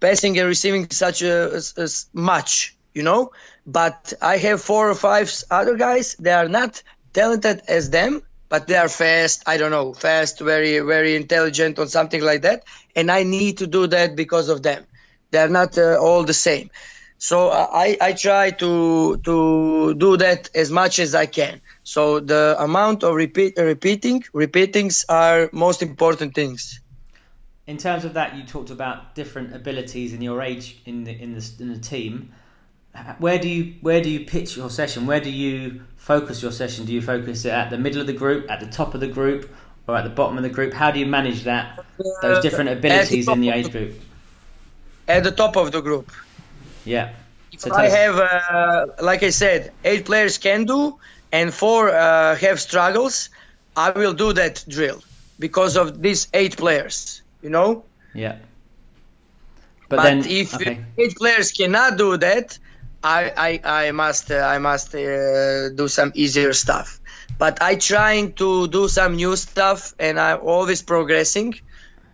passing 0.00 0.38
and 0.38 0.48
receiving 0.48 0.90
such 0.90 1.22
as, 1.22 1.74
a, 1.78 1.84
a 1.84 1.88
much, 2.12 2.76
you 2.92 3.02
know. 3.02 3.30
But 3.66 4.12
I 4.20 4.38
have 4.38 4.60
four 4.60 4.90
or 4.90 4.94
five 4.94 5.32
other 5.50 5.76
guys. 5.76 6.16
They 6.18 6.32
are 6.32 6.48
not 6.48 6.82
talented 7.12 7.62
as 7.68 7.90
them, 7.90 8.22
but 8.48 8.66
they 8.66 8.76
are 8.76 8.88
fast. 8.88 9.44
I 9.46 9.56
don't 9.56 9.70
know, 9.70 9.92
fast, 9.92 10.40
very, 10.40 10.80
very 10.80 11.16
intelligent, 11.16 11.78
or 11.78 11.86
something 11.86 12.22
like 12.22 12.42
that. 12.42 12.64
And 12.96 13.10
I 13.10 13.22
need 13.22 13.58
to 13.58 13.66
do 13.66 13.86
that 13.86 14.16
because 14.16 14.48
of 14.48 14.62
them. 14.62 14.84
They 15.30 15.38
are 15.38 15.48
not 15.48 15.78
uh, 15.78 15.96
all 16.00 16.24
the 16.24 16.34
same. 16.34 16.70
So 17.18 17.50
uh, 17.50 17.68
I, 17.72 17.96
I 18.00 18.12
try 18.14 18.50
to 18.50 19.16
to 19.18 19.94
do 19.94 20.16
that 20.16 20.50
as 20.56 20.72
much 20.72 20.98
as 20.98 21.14
I 21.14 21.26
can. 21.26 21.60
So 21.84 22.18
the 22.18 22.56
amount 22.58 23.04
of 23.04 23.14
repeat, 23.14 23.54
repeating, 23.56 24.24
repeatings 24.32 25.04
are 25.08 25.48
most 25.52 25.82
important 25.82 26.34
things. 26.34 26.80
In 27.68 27.78
terms 27.78 28.04
of 28.04 28.14
that, 28.14 28.34
you 28.36 28.42
talked 28.42 28.70
about 28.70 29.14
different 29.14 29.54
abilities 29.54 30.12
in 30.12 30.20
your 30.20 30.42
age 30.42 30.82
in 30.84 31.04
the 31.04 31.12
in 31.12 31.34
the, 31.34 31.52
in 31.60 31.72
the 31.72 31.78
team. 31.78 32.32
Where 33.18 33.38
do 33.38 33.48
you 33.48 33.74
where 33.80 34.02
do 34.02 34.10
you 34.10 34.20
pitch 34.20 34.56
your 34.56 34.68
session? 34.68 35.06
Where 35.06 35.20
do 35.20 35.30
you 35.30 35.82
focus 35.96 36.42
your 36.42 36.52
session? 36.52 36.84
Do 36.84 36.92
you 36.92 37.00
focus 37.00 37.44
it 37.44 37.50
at 37.50 37.70
the 37.70 37.78
middle 37.78 38.00
of 38.00 38.06
the 38.06 38.12
group, 38.12 38.50
at 38.50 38.60
the 38.60 38.66
top 38.66 38.94
of 38.94 39.00
the 39.00 39.08
group, 39.08 39.50
or 39.86 39.96
at 39.96 40.04
the 40.04 40.10
bottom 40.10 40.36
of 40.36 40.42
the 40.42 40.50
group? 40.50 40.74
How 40.74 40.90
do 40.90 40.98
you 40.98 41.06
manage 41.06 41.44
that? 41.44 41.84
Those 42.20 42.42
different 42.42 42.70
abilities 42.70 43.26
the 43.26 43.32
in 43.32 43.40
the 43.40 43.50
age 43.50 43.70
group. 43.72 43.98
At 45.08 45.24
the 45.24 45.30
top 45.30 45.56
of 45.56 45.72
the 45.72 45.80
group. 45.80 46.12
Yeah. 46.84 47.12
So 47.56 47.72
I 47.72 47.88
have, 47.88 48.18
uh, 48.18 48.86
like 49.02 49.22
I 49.22 49.30
said, 49.30 49.72
eight 49.84 50.04
players 50.04 50.38
can 50.38 50.64
do, 50.64 50.98
and 51.30 51.52
four 51.52 51.90
uh, 51.90 52.36
have 52.36 52.60
struggles. 52.60 53.30
I 53.76 53.90
will 53.90 54.14
do 54.14 54.32
that 54.34 54.64
drill 54.68 55.02
because 55.38 55.76
of 55.76 56.02
these 56.02 56.28
eight 56.34 56.56
players. 56.56 57.22
You 57.42 57.50
know. 57.50 57.84
Yeah. 58.14 58.36
But, 59.88 59.96
but 59.96 60.02
then, 60.02 60.24
if 60.26 60.54
okay. 60.54 60.84
eight 60.98 61.16
players 61.16 61.52
cannot 61.52 61.98
do 61.98 62.16
that, 62.16 62.58
I 63.02 63.32
I, 63.36 63.86
I 63.86 63.90
must 63.92 64.30
uh, 64.30 64.36
I 64.36 64.58
must 64.58 64.94
uh, 64.94 65.70
do 65.70 65.88
some 65.88 66.12
easier 66.14 66.52
stuff. 66.52 67.00
But 67.38 67.62
I 67.62 67.76
trying 67.76 68.34
to 68.34 68.68
do 68.68 68.88
some 68.88 69.16
new 69.16 69.36
stuff, 69.36 69.94
and 69.98 70.18
I'm 70.20 70.40
always 70.42 70.82
progressing 70.82 71.54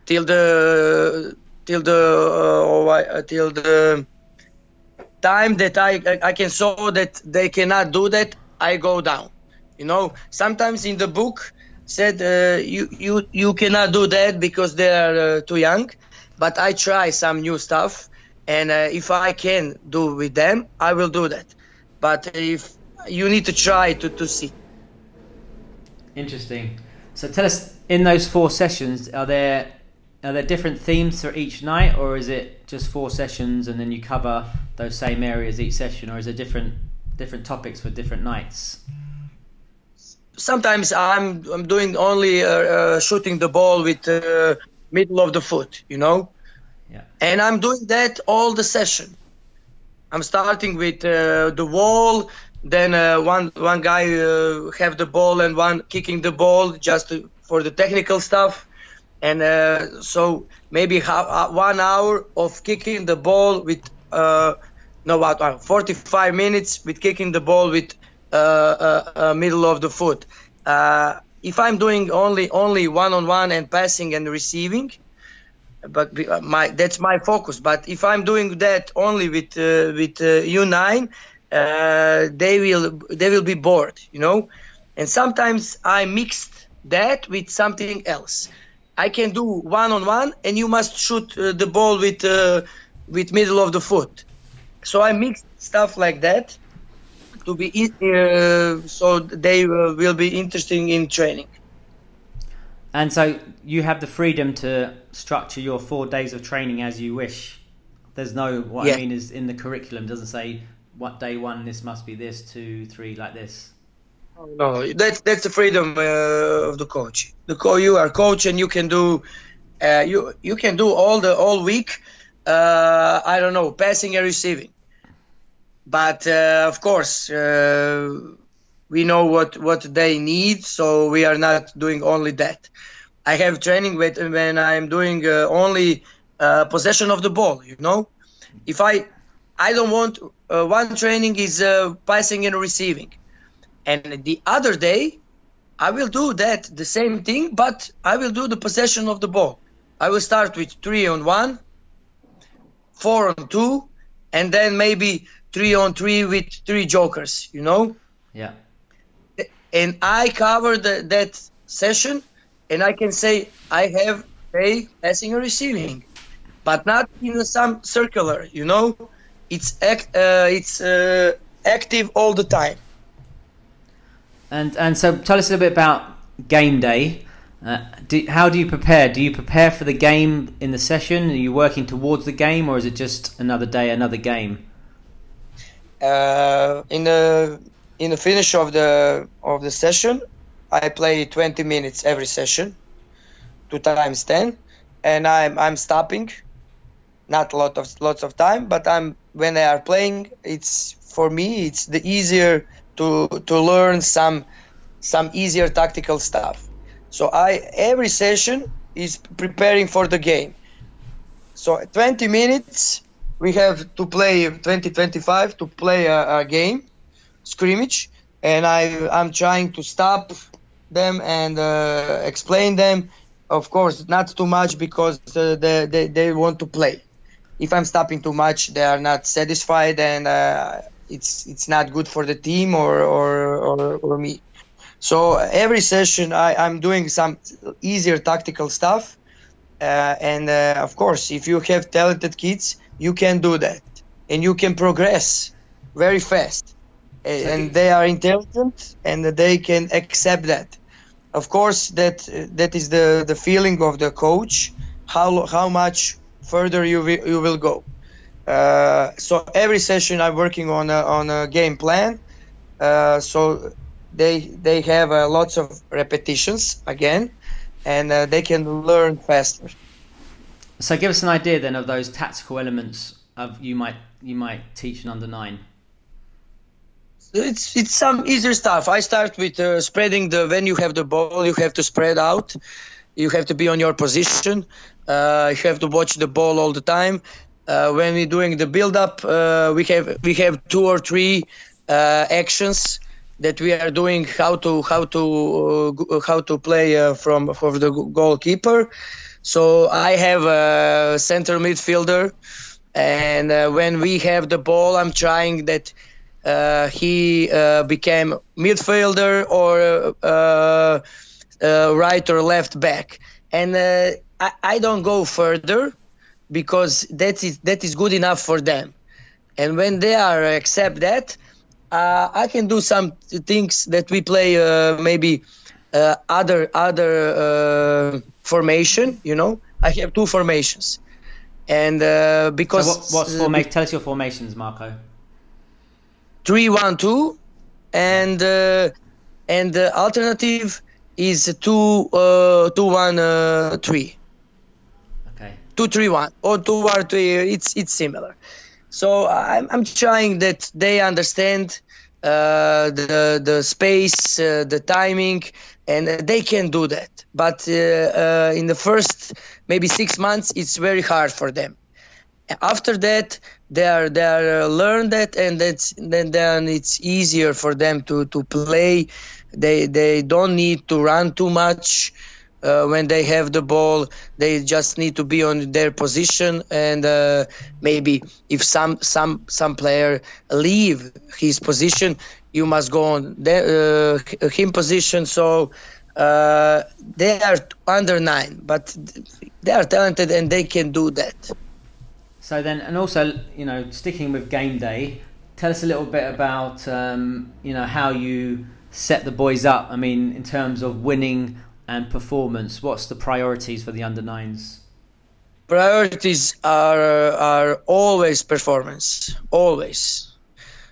till 0.06 0.24
the 0.24 1.36
till 1.66 1.82
the 1.82 2.00
uh, 2.88 3.22
till 3.22 3.50
the 3.50 4.06
time 5.20 5.56
that 5.56 5.76
I 5.78 6.00
I 6.22 6.32
can 6.32 6.50
show 6.50 6.90
that 6.90 7.20
they 7.24 7.48
cannot 7.48 7.90
do 7.92 8.08
that, 8.08 8.36
I 8.60 8.76
go 8.76 9.00
down. 9.00 9.30
You 9.78 9.84
know, 9.86 10.14
sometimes 10.30 10.84
in 10.84 10.96
the 10.96 11.08
book 11.08 11.52
said 11.84 12.20
uh, 12.22 12.60
you 12.62 12.88
you 12.90 13.26
you 13.32 13.54
cannot 13.54 13.92
do 13.92 14.06
that 14.06 14.40
because 14.40 14.74
they 14.76 14.90
are 14.90 15.16
uh, 15.16 15.40
too 15.42 15.56
young, 15.56 15.90
but 16.38 16.58
I 16.58 16.72
try 16.72 17.10
some 17.10 17.40
new 17.40 17.58
stuff, 17.58 18.08
and 18.48 18.70
uh, 18.70 18.88
if 18.90 19.10
I 19.10 19.34
can 19.34 19.78
do 19.88 20.14
with 20.14 20.34
them, 20.34 20.66
I 20.80 20.94
will 20.94 21.10
do 21.10 21.28
that. 21.28 21.54
But 22.00 22.34
if 22.34 22.72
you 23.06 23.28
need 23.28 23.44
to 23.46 23.52
try 23.52 23.92
to 23.92 24.08
to 24.08 24.26
see. 24.26 24.50
Interesting. 26.16 26.80
So 27.14 27.28
tell 27.28 27.44
us, 27.44 27.76
in 27.88 28.04
those 28.04 28.26
four 28.26 28.50
sessions, 28.50 29.08
are 29.10 29.26
there 29.26 29.72
are 30.24 30.32
there 30.32 30.42
different 30.42 30.80
themes 30.80 31.20
for 31.20 31.32
each 31.34 31.62
night, 31.62 31.96
or 31.96 32.16
is 32.16 32.28
it 32.28 32.66
just 32.66 32.90
four 32.90 33.10
sessions 33.10 33.68
and 33.68 33.78
then 33.78 33.92
you 33.92 34.00
cover 34.00 34.46
those 34.76 34.96
same 34.96 35.22
areas 35.22 35.60
each 35.60 35.74
session, 35.74 36.10
or 36.10 36.18
is 36.18 36.24
there 36.24 36.34
different 36.34 36.74
different 37.16 37.44
topics 37.44 37.80
for 37.80 37.90
different 37.90 38.22
nights? 38.22 38.80
Sometimes 40.36 40.92
I'm 40.92 41.44
I'm 41.52 41.66
doing 41.66 41.96
only 41.96 42.44
uh, 42.44 42.48
uh, 42.48 43.00
shooting 43.00 43.38
the 43.38 43.48
ball 43.48 43.82
with 43.82 44.08
uh, 44.08 44.54
middle 44.90 45.20
of 45.20 45.32
the 45.34 45.40
foot, 45.42 45.84
you 45.88 45.98
know, 45.98 46.30
yeah. 46.90 47.02
And 47.20 47.40
I'm 47.40 47.60
doing 47.60 47.86
that 47.88 48.20
all 48.26 48.54
the 48.54 48.64
session. 48.64 49.16
I'm 50.10 50.22
starting 50.22 50.76
with 50.76 51.04
uh, 51.04 51.50
the 51.50 51.66
wall, 51.66 52.30
then 52.64 52.94
uh, 52.94 53.20
one 53.20 53.52
one 53.56 53.80
guy 53.80 54.14
uh, 54.14 54.70
have 54.78 54.96
the 54.96 55.06
ball 55.06 55.40
and 55.40 55.56
one 55.56 55.82
kicking 55.88 56.22
the 56.22 56.32
ball 56.32 56.72
just 56.72 57.08
to, 57.10 57.30
for 57.42 57.62
the 57.62 57.70
technical 57.70 58.20
stuff 58.20 58.66
and 59.22 59.42
uh, 59.42 60.00
so 60.00 60.46
maybe 60.70 61.00
one 61.00 61.80
hour 61.80 62.24
of 62.36 62.62
kicking 62.64 63.06
the 63.06 63.16
ball 63.16 63.60
with 63.60 63.82
uh, 64.12 64.54
no 65.04 65.18
what 65.18 65.40
uh, 65.40 65.58
45 65.58 66.34
minutes 66.34 66.84
with 66.84 67.00
kicking 67.00 67.32
the 67.32 67.40
ball 67.40 67.70
with 67.70 67.94
middle 68.32 69.64
of 69.64 69.80
the 69.80 69.90
foot 69.90 70.26
if 71.42 71.58
i'm 71.58 71.78
doing 71.78 72.10
only 72.10 72.50
only 72.50 72.88
one-on-one 72.88 73.52
and 73.52 73.70
passing 73.70 74.14
and 74.14 74.28
receiving 74.28 74.90
but 75.92 76.12
my 76.42 76.68
that's 76.68 76.98
my 77.00 77.18
focus 77.18 77.60
but 77.60 77.88
if 77.88 78.04
i'm 78.04 78.24
doing 78.24 78.58
that 78.58 78.90
only 78.96 79.28
with 79.28 79.56
with 79.56 80.16
u9 80.18 81.08
they 81.50 82.60
will 82.60 83.00
they 83.10 83.30
will 83.30 83.42
be 83.42 83.54
bored 83.54 83.98
you 84.10 84.20
know 84.20 84.48
and 84.96 85.08
sometimes 85.08 85.76
i 85.84 86.04
mixed 86.04 86.68
that 86.84 87.28
with 87.28 87.48
something 87.50 88.06
else 88.06 88.48
I 88.96 89.10
can 89.10 89.30
do 89.30 89.44
one 89.44 89.92
on 89.92 90.04
one, 90.06 90.32
and 90.44 90.58
you 90.58 90.66
must 90.68 90.96
shoot 90.98 91.36
uh, 91.38 91.52
the 91.52 91.66
ball 91.66 91.98
with 91.98 92.24
uh, 92.24 92.62
with 93.06 93.32
middle 93.32 93.60
of 93.60 93.72
the 93.72 93.80
foot. 93.80 94.24
So 94.84 95.00
I 95.02 95.12
mixed 95.12 95.46
stuff 95.58 95.96
like 95.96 96.22
that 96.22 96.58
to 97.46 97.54
be 97.56 97.70
uh, 98.02 98.86
so 98.86 99.20
they 99.20 99.64
uh, 99.64 99.94
will 99.94 100.14
be 100.14 100.38
interesting 100.38 100.88
in 100.88 101.08
training. 101.08 101.48
And 102.98 103.12
so 103.12 103.38
you 103.64 103.84
have 103.84 104.00
the 104.00 104.08
freedom 104.08 104.54
to 104.54 104.92
structure 105.12 105.60
your 105.60 105.78
four 105.78 106.06
days 106.06 106.32
of 106.32 106.42
training 106.42 106.82
as 106.82 107.00
you 107.00 107.14
wish. 107.14 107.60
There's 108.16 108.34
no 108.34 108.60
what 108.60 108.88
yeah. 108.88 108.94
I 108.94 108.96
mean 108.96 109.12
is 109.12 109.30
in 109.30 109.46
the 109.46 109.54
curriculum 109.54 110.08
doesn't 110.08 110.26
say 110.26 110.62
what 110.96 111.20
day 111.20 111.36
one 111.36 111.64
this 111.64 111.84
must 111.84 112.04
be 112.06 112.16
this 112.16 112.50
two 112.50 112.86
three 112.86 113.14
like 113.14 113.34
this. 113.34 113.70
No, 114.36 114.92
that's 114.92 115.20
that's 115.20 115.44
the 115.44 115.50
freedom 115.50 115.96
uh, 115.96 116.70
of 116.70 116.78
the 116.78 116.86
coach. 116.86 117.32
The 117.46 117.54
co- 117.54 117.76
you 117.76 117.98
are 117.98 118.10
coach 118.10 118.46
and 118.46 118.58
you 118.58 118.66
can 118.66 118.88
do 118.88 119.22
uh, 119.80 120.04
you 120.04 120.34
you 120.42 120.56
can 120.56 120.74
do 120.76 120.92
all 120.92 121.20
the 121.20 121.36
all 121.36 121.62
week. 121.62 122.02
Uh, 122.44 123.20
I 123.24 123.38
don't 123.38 123.52
know 123.52 123.70
passing 123.70 124.16
and 124.16 124.24
receiving, 124.24 124.72
but 125.86 126.26
uh, 126.26 126.64
of 126.66 126.80
course 126.80 127.30
uh, 127.30 128.10
we 128.90 129.04
know 129.04 129.26
what 129.26 129.56
what 129.58 129.82
they 129.82 130.18
need, 130.18 130.64
so 130.64 131.08
we 131.10 131.24
are 131.24 131.38
not 131.38 131.72
doing 131.78 132.02
only 132.02 132.32
that. 132.32 132.68
I 133.26 133.36
have 133.36 133.60
training 133.60 133.96
with 133.96 134.18
when 134.18 134.58
I'm 134.58 134.88
doing 134.88 135.26
uh, 135.26 135.46
only 135.48 136.04
uh, 136.40 136.64
possession 136.66 137.10
of 137.10 137.22
the 137.22 137.30
ball. 137.30 137.62
You 137.64 137.76
know, 137.78 138.08
if 138.66 138.80
I 138.80 139.06
I 139.58 139.72
don't 139.72 139.90
want 139.90 140.18
uh, 140.48 140.66
one 140.66 140.94
training 140.96 141.36
is 141.36 141.60
uh, 141.62 141.94
passing 142.06 142.46
and 142.46 142.56
receiving 142.56 143.12
and 143.88 144.22
the 144.22 144.42
other 144.44 144.76
day, 144.76 145.18
I 145.78 145.92
will 145.92 146.08
do 146.08 146.34
that, 146.34 146.64
the 146.64 146.84
same 146.84 147.24
thing, 147.24 147.54
but 147.54 147.90
I 148.04 148.18
will 148.18 148.32
do 148.32 148.46
the 148.46 148.56
possession 148.58 149.08
of 149.08 149.20
the 149.20 149.28
ball. 149.28 149.60
I 149.98 150.10
will 150.10 150.20
start 150.20 150.56
with 150.56 150.72
three 150.82 151.06
on 151.06 151.24
one, 151.24 151.58
four 152.92 153.30
on 153.30 153.48
two, 153.48 153.88
and 154.30 154.52
then 154.52 154.76
maybe 154.76 155.26
three 155.54 155.74
on 155.74 155.94
three 155.94 156.24
with 156.26 156.48
three 156.66 156.84
jokers, 156.84 157.48
you 157.52 157.62
know? 157.62 157.96
Yeah. 158.34 158.52
And 159.72 159.98
I 160.00 160.28
covered 160.28 160.82
the, 160.82 161.02
that 161.08 161.40
session, 161.66 162.22
and 162.70 162.82
I 162.82 162.92
can 162.92 163.12
say 163.12 163.48
I 163.70 163.88
have 163.88 164.24
a 164.54 164.88
passing 165.02 165.34
and 165.34 165.42
receiving, 165.42 166.04
but 166.64 166.86
not 166.86 167.10
in 167.20 167.44
some 167.44 167.82
circular, 167.84 168.48
you 168.50 168.64
know? 168.64 168.96
It's 169.50 169.80
act, 169.82 170.16
uh, 170.16 170.46
it's 170.48 170.80
uh, 170.80 171.32
active 171.64 172.10
all 172.14 172.34
the 172.34 172.44
time. 172.44 172.76
And 174.50 174.76
and 174.76 174.96
so 174.96 175.16
tell 175.16 175.38
us 175.38 175.48
a 175.48 175.52
little 175.52 175.66
bit 175.66 175.72
about 175.72 176.02
game 176.48 176.80
day. 176.80 177.24
Uh, 177.64 177.84
do, 178.06 178.24
how 178.28 178.48
do 178.48 178.58
you 178.58 178.66
prepare? 178.66 179.12
Do 179.12 179.20
you 179.20 179.32
prepare 179.32 179.70
for 179.70 179.84
the 179.84 179.92
game 179.92 180.54
in 180.60 180.70
the 180.70 180.78
session? 180.78 181.30
Are 181.30 181.34
you 181.34 181.52
working 181.52 181.86
towards 181.86 182.24
the 182.24 182.32
game, 182.32 182.68
or 182.68 182.78
is 182.78 182.84
it 182.84 182.94
just 182.94 183.38
another 183.40 183.66
day, 183.66 183.90
another 183.90 184.16
game? 184.16 184.64
Uh, 186.00 186.84
in 186.88 187.04
the 187.04 187.60
in 187.98 188.10
the 188.10 188.16
finish 188.16 188.54
of 188.54 188.72
the 188.72 189.28
of 189.42 189.62
the 189.62 189.70
session, 189.70 190.20
I 190.70 190.88
play 190.90 191.24
20 191.26 191.64
minutes 191.64 192.04
every 192.04 192.26
session, 192.26 192.76
two 193.70 193.78
times 193.80 194.24
10, 194.24 194.58
and 195.04 195.26
I'm 195.26 195.58
I'm 195.58 195.76
stopping. 195.76 196.30
Not 197.28 197.52
a 197.52 197.56
lot 197.56 197.78
of 197.78 197.88
lots 198.00 198.22
of 198.22 198.36
time, 198.36 198.68
but 198.68 198.88
I'm 198.88 199.16
when 199.32 199.54
they 199.54 199.64
are 199.64 199.80
playing. 199.80 200.30
It's 200.44 200.96
for 201.14 201.28
me. 201.30 201.66
It's 201.66 201.86
the 201.86 202.00
easier 202.08 202.66
to 202.96 203.28
to 203.46 203.60
learn 203.60 204.00
some 204.02 204.46
some 205.00 205.30
easier 205.34 205.68
tactical 205.68 206.18
stuff. 206.18 206.68
So 207.10 207.30
I 207.32 207.60
every 207.74 208.08
session 208.08 208.66
is 208.94 209.18
preparing 209.36 209.88
for 209.88 210.06
the 210.08 210.18
game. 210.18 210.54
So 211.54 211.84
20 211.84 212.28
minutes 212.28 213.02
we 213.40 213.52
have 213.54 213.94
to 213.96 214.06
play 214.06 214.48
20 214.50 214.90
25 214.90 215.56
to 215.58 215.66
play 215.66 216.06
a, 216.06 216.38
a 216.38 216.44
game 216.46 216.87
scrimmage 217.54 218.10
and 218.42 218.62
I 218.66 218.80
I'm 219.18 219.30
trying 219.32 219.72
to 219.76 219.82
stop 219.82 220.32
them 220.90 221.20
and 221.22 221.58
uh, 221.58 222.22
explain 222.24 222.76
them. 222.76 223.10
Of 223.50 223.70
course 223.70 223.96
not 224.08 224.26
too 224.38 224.46
much 224.46 224.72
because 224.78 225.20
uh, 225.36 225.56
they, 225.56 225.86
they, 225.86 226.06
they 226.08 226.32
want 226.32 226.58
to 226.60 226.66
play. 226.66 227.02
If 227.58 227.72
I'm 227.72 227.84
stopping 227.84 228.22
too 228.22 228.32
much, 228.32 228.60
they 228.74 228.84
are 228.84 229.00
not 229.00 229.26
satisfied, 229.26 229.98
and 229.98 230.26
uh, 230.28 230.82
it's 231.08 231.46
it's 231.46 231.66
not 231.68 231.92
good 231.92 232.06
for 232.14 232.24
the 232.30 232.34
team 232.48 232.74
or 232.74 232.94
or 233.02 233.30
or, 233.68 233.96
or 234.06 234.18
me. 234.18 234.34
So 235.00 235.36
every 235.36 235.80
session, 235.80 236.32
I, 236.32 236.54
I'm 236.54 236.80
doing 236.80 237.08
some 237.08 237.38
easier 237.82 238.18
tactical 238.18 238.68
stuff, 238.70 239.18
uh, 239.80 240.14
and 240.20 240.48
uh, 240.50 240.74
of 240.86 240.96
course, 240.96 241.30
if 241.30 241.48
you 241.48 241.60
have 241.60 241.90
talented 241.90 242.36
kids, 242.36 242.76
you 242.98 243.14
can 243.14 243.40
do 243.40 243.58
that, 243.58 243.82
and 244.28 244.42
you 244.42 244.54
can 244.54 244.74
progress 244.74 245.52
very 245.94 246.20
fast, 246.20 246.76
and 247.24 247.72
they 247.72 247.90
are 247.90 248.06
intelligent, 248.06 248.96
and 249.04 249.24
they 249.24 249.58
can 249.58 249.88
accept 249.92 250.44
that. 250.44 250.76
Of 251.34 251.48
course, 251.48 251.88
that 251.90 252.28
that 252.56 252.74
is 252.74 252.88
the 252.88 253.24
the 253.26 253.34
feeling 253.34 253.82
of 253.82 253.98
the 253.98 254.10
coach, 254.10 254.72
how 255.06 255.46
how 255.46 255.68
much 255.68 256.16
further 256.42 256.84
you 256.84 257.02
will, 257.02 257.28
you 257.28 257.40
will 257.40 257.56
go. 257.56 257.84
Uh, 258.46 259.10
so 259.18 259.44
every 259.54 259.78
session 259.78 260.20
I'm 260.20 260.34
working 260.34 260.70
on 260.70 260.88
a, 260.88 261.02
on 261.02 261.28
a 261.28 261.46
game 261.46 261.76
plan. 261.76 262.18
Uh, 262.80 263.20
so 263.20 263.72
they 264.14 264.40
they 264.40 264.80
have 264.80 265.12
uh, 265.12 265.28
lots 265.28 265.58
of 265.58 265.82
repetitions 265.90 266.82
again, 266.86 267.30
and 267.84 268.10
uh, 268.10 268.26
they 268.26 268.42
can 268.42 268.82
learn 268.82 269.18
faster. 269.18 269.68
So 270.80 270.96
give 270.96 271.10
us 271.10 271.22
an 271.22 271.28
idea 271.28 271.60
then 271.60 271.76
of 271.76 271.86
those 271.86 272.08
tactical 272.08 272.58
elements 272.58 273.16
of 273.36 273.62
you 273.62 273.74
might 273.74 273.96
you 274.22 274.34
might 274.34 274.74
teach 274.74 275.04
an 275.04 275.10
under 275.10 275.26
nine. 275.26 275.58
It's 277.34 277.76
it's 277.76 277.94
some 277.94 278.26
easier 278.26 278.54
stuff. 278.54 278.88
I 278.88 279.00
start 279.00 279.36
with 279.36 279.60
uh, 279.60 279.80
spreading 279.82 280.30
the 280.30 280.46
when 280.48 280.66
you 280.66 280.76
have 280.76 280.94
the 280.94 281.04
ball, 281.04 281.44
you 281.44 281.52
have 281.54 281.74
to 281.74 281.82
spread 281.82 282.16
out. 282.18 282.56
You 283.14 283.28
have 283.30 283.46
to 283.46 283.54
be 283.54 283.68
on 283.68 283.80
your 283.80 283.92
position. 283.92 284.64
Uh, 285.06 285.52
you 285.54 285.68
have 285.68 285.80
to 285.80 285.88
watch 285.88 286.14
the 286.14 286.26
ball 286.28 286.58
all 286.58 286.72
the 286.72 286.80
time. 286.80 287.20
Uh, 287.66 287.92
when 287.92 288.14
we're 288.14 288.26
doing 288.26 288.56
the 288.56 288.66
build 288.66 288.96
up, 288.96 289.22
uh, 289.24 289.72
we 289.76 289.84
have 289.84 290.18
we 290.22 290.34
have 290.34 290.66
two 290.68 290.86
or 290.86 290.98
three 290.98 291.44
uh, 291.88 292.24
actions 292.30 292.98
that 293.40 293.60
we 293.60 293.72
are 293.72 293.90
doing 293.90 294.24
how 294.24 294.56
to 294.56 294.80
how 294.82 295.04
to 295.04 296.06
uh, 296.10 296.20
how 296.20 296.40
to 296.40 296.58
play 296.58 297.14
from 297.14 297.52
for 297.52 297.78
the 297.78 297.90
goalkeeper. 297.90 298.88
So 299.42 299.88
I 299.88 300.12
have 300.16 300.44
a 300.44 301.18
center 301.18 301.58
midfielder, 301.58 302.32
and 302.94 303.74
when 303.74 304.00
we 304.00 304.18
have 304.20 304.48
the 304.48 304.58
ball, 304.58 304.96
I'm 304.96 305.12
trying 305.12 305.66
that 305.66 305.92
he 306.44 307.50
uh, 307.50 307.82
became 307.84 308.34
midfielder 308.56 309.48
or 309.48 310.14
uh, 310.22 311.00
right 311.94 312.30
or 312.30 312.42
left 312.42 312.78
back, 312.78 313.18
and 313.52 313.76
I, 314.40 314.52
I 314.62 314.78
don't 314.78 315.02
go 315.02 315.24
further 315.24 315.92
because 316.50 317.02
that 317.10 317.42
is 317.44 317.58
that 317.58 317.84
is 317.84 317.94
good 317.94 318.12
enough 318.12 318.40
for 318.40 318.60
them. 318.60 318.94
And 319.56 319.76
when 319.76 319.98
they 319.98 320.14
are 320.14 320.44
accept 320.44 321.00
that, 321.00 321.36
uh, 321.90 322.28
I 322.32 322.46
can 322.46 322.68
do 322.68 322.80
some 322.80 323.12
things 323.12 323.84
that 323.86 324.10
we 324.10 324.22
play 324.22 324.56
uh, 324.56 325.00
maybe 325.00 325.42
uh, 325.92 326.16
other 326.28 326.70
other 326.74 327.34
uh, 327.34 328.20
formation. 328.42 329.20
You 329.24 329.34
know, 329.34 329.60
I 329.82 329.90
have 330.00 330.12
two 330.12 330.26
formations, 330.26 331.00
and 331.68 332.02
uh, 332.02 332.50
because 332.54 332.86
so 332.86 332.92
what, 332.92 333.26
what's 333.26 333.36
forma- 333.36 333.64
tell 333.64 333.82
us 333.82 333.92
your 333.92 334.00
formations, 334.00 334.54
Marko. 334.54 334.94
Three 336.48 336.70
one 336.70 336.96
two, 336.96 337.38
and 337.92 338.42
uh, 338.42 338.88
and 339.56 339.66
the 339.78 339.86
alternative 339.94 340.80
is 341.14 341.40
two 341.60 342.08
two 342.74 342.88
one 343.04 343.16
three. 343.80 344.16
Okay. 345.34 345.52
Two 345.76 345.88
three 345.88 346.08
one 346.08 346.32
or 346.40 346.56
two 346.56 346.80
one 346.84 347.06
three. 347.06 347.52
It's 347.54 347.76
it's 347.76 347.92
similar. 347.92 348.34
So 348.88 349.28
I'm, 349.28 349.68
I'm 349.70 349.84
trying 349.84 350.38
that 350.38 350.70
they 350.74 351.02
understand 351.02 351.82
uh, 352.22 352.96
the 353.00 353.40
the 353.44 353.62
space, 353.62 354.38
uh, 354.38 354.64
the 354.64 354.80
timing, 354.80 355.42
and 355.86 356.08
they 356.26 356.40
can 356.40 356.70
do 356.70 356.86
that. 356.86 357.12
But 357.34 357.68
uh, 357.68 357.72
uh, 357.74 358.52
in 358.56 358.66
the 358.72 358.74
first 358.74 359.34
maybe 359.68 359.86
six 359.86 360.18
months, 360.18 360.54
it's 360.56 360.78
very 360.78 361.02
hard 361.02 361.30
for 361.30 361.52
them. 361.52 361.76
After 362.62 362.96
that, 362.98 363.40
they 363.70 363.86
are 363.86 364.08
they 364.08 364.24
are 364.24 364.62
uh, 364.62 364.66
learn 364.66 365.10
that, 365.10 365.36
and 365.36 365.60
that's 365.60 365.94
then 365.96 366.30
then 366.30 366.68
it's 366.68 367.00
easier 367.00 367.52
for 367.54 367.74
them 367.74 368.02
to 368.02 368.24
to 368.26 368.44
play. 368.44 369.08
They 369.52 369.86
they 369.86 370.22
don't 370.22 370.56
need 370.56 370.88
to 370.88 371.02
run 371.02 371.32
too 371.34 371.50
much 371.50 372.12
uh, 372.62 372.86
when 372.86 373.06
they 373.06 373.24
have 373.24 373.52
the 373.52 373.62
ball. 373.62 374.06
They 374.36 374.64
just 374.64 374.98
need 374.98 375.16
to 375.16 375.24
be 375.24 375.44
on 375.44 375.72
their 375.72 375.90
position 375.90 376.62
and 376.70 377.04
uh, 377.04 377.44
maybe 377.80 378.22
if 378.48 378.62
some 378.62 378.98
some 379.02 379.44
some 379.48 379.76
player 379.76 380.22
leave 380.50 381.12
his 381.38 381.60
position 381.60 382.16
you 382.52 382.64
must 382.64 382.90
go 382.90 383.04
on 383.14 383.36
the, 383.38 384.24
uh, 384.42 384.48
him 384.48 384.72
position. 384.72 385.26
So 385.26 385.70
uh, 386.16 386.82
they 387.16 387.40
are 387.40 387.56
under 387.86 388.18
nine 388.20 388.60
but 388.62 388.96
they 389.62 389.72
are 389.72 389.84
talented 389.84 390.30
and 390.30 390.50
they 390.50 390.64
can 390.64 390.92
do 390.92 391.10
that 391.12 391.50
so 392.48 392.62
then 392.62 392.80
and 392.80 392.96
also 392.96 393.20
you 393.56 393.64
know 393.64 393.80
sticking 393.90 394.32
with 394.32 394.48
game 394.48 394.78
day 394.78 395.20
tell 395.56 395.70
us 395.70 395.82
a 395.82 395.86
little 395.86 396.06
bit 396.06 396.26
about 396.34 396.86
um, 396.88 397.52
you 397.62 397.74
know 397.74 397.84
how 397.84 398.10
you 398.10 398.66
set 398.90 399.24
the 399.24 399.32
boys 399.32 399.64
up 399.64 399.88
i 399.90 399.96
mean 399.96 400.32
in 400.32 400.42
terms 400.42 400.82
of 400.82 401.02
winning 401.02 401.58
and 401.88 402.10
performance, 402.10 402.82
what's 402.82 403.06
the 403.06 403.14
priorities 403.14 403.82
for 403.82 403.92
the 403.92 404.02
under 404.02 404.22
nines? 404.22 404.80
Priorities 405.66 406.56
are 406.62 407.32
are 407.32 407.82
always 407.86 408.42
performance, 408.42 409.34
always. 409.50 410.30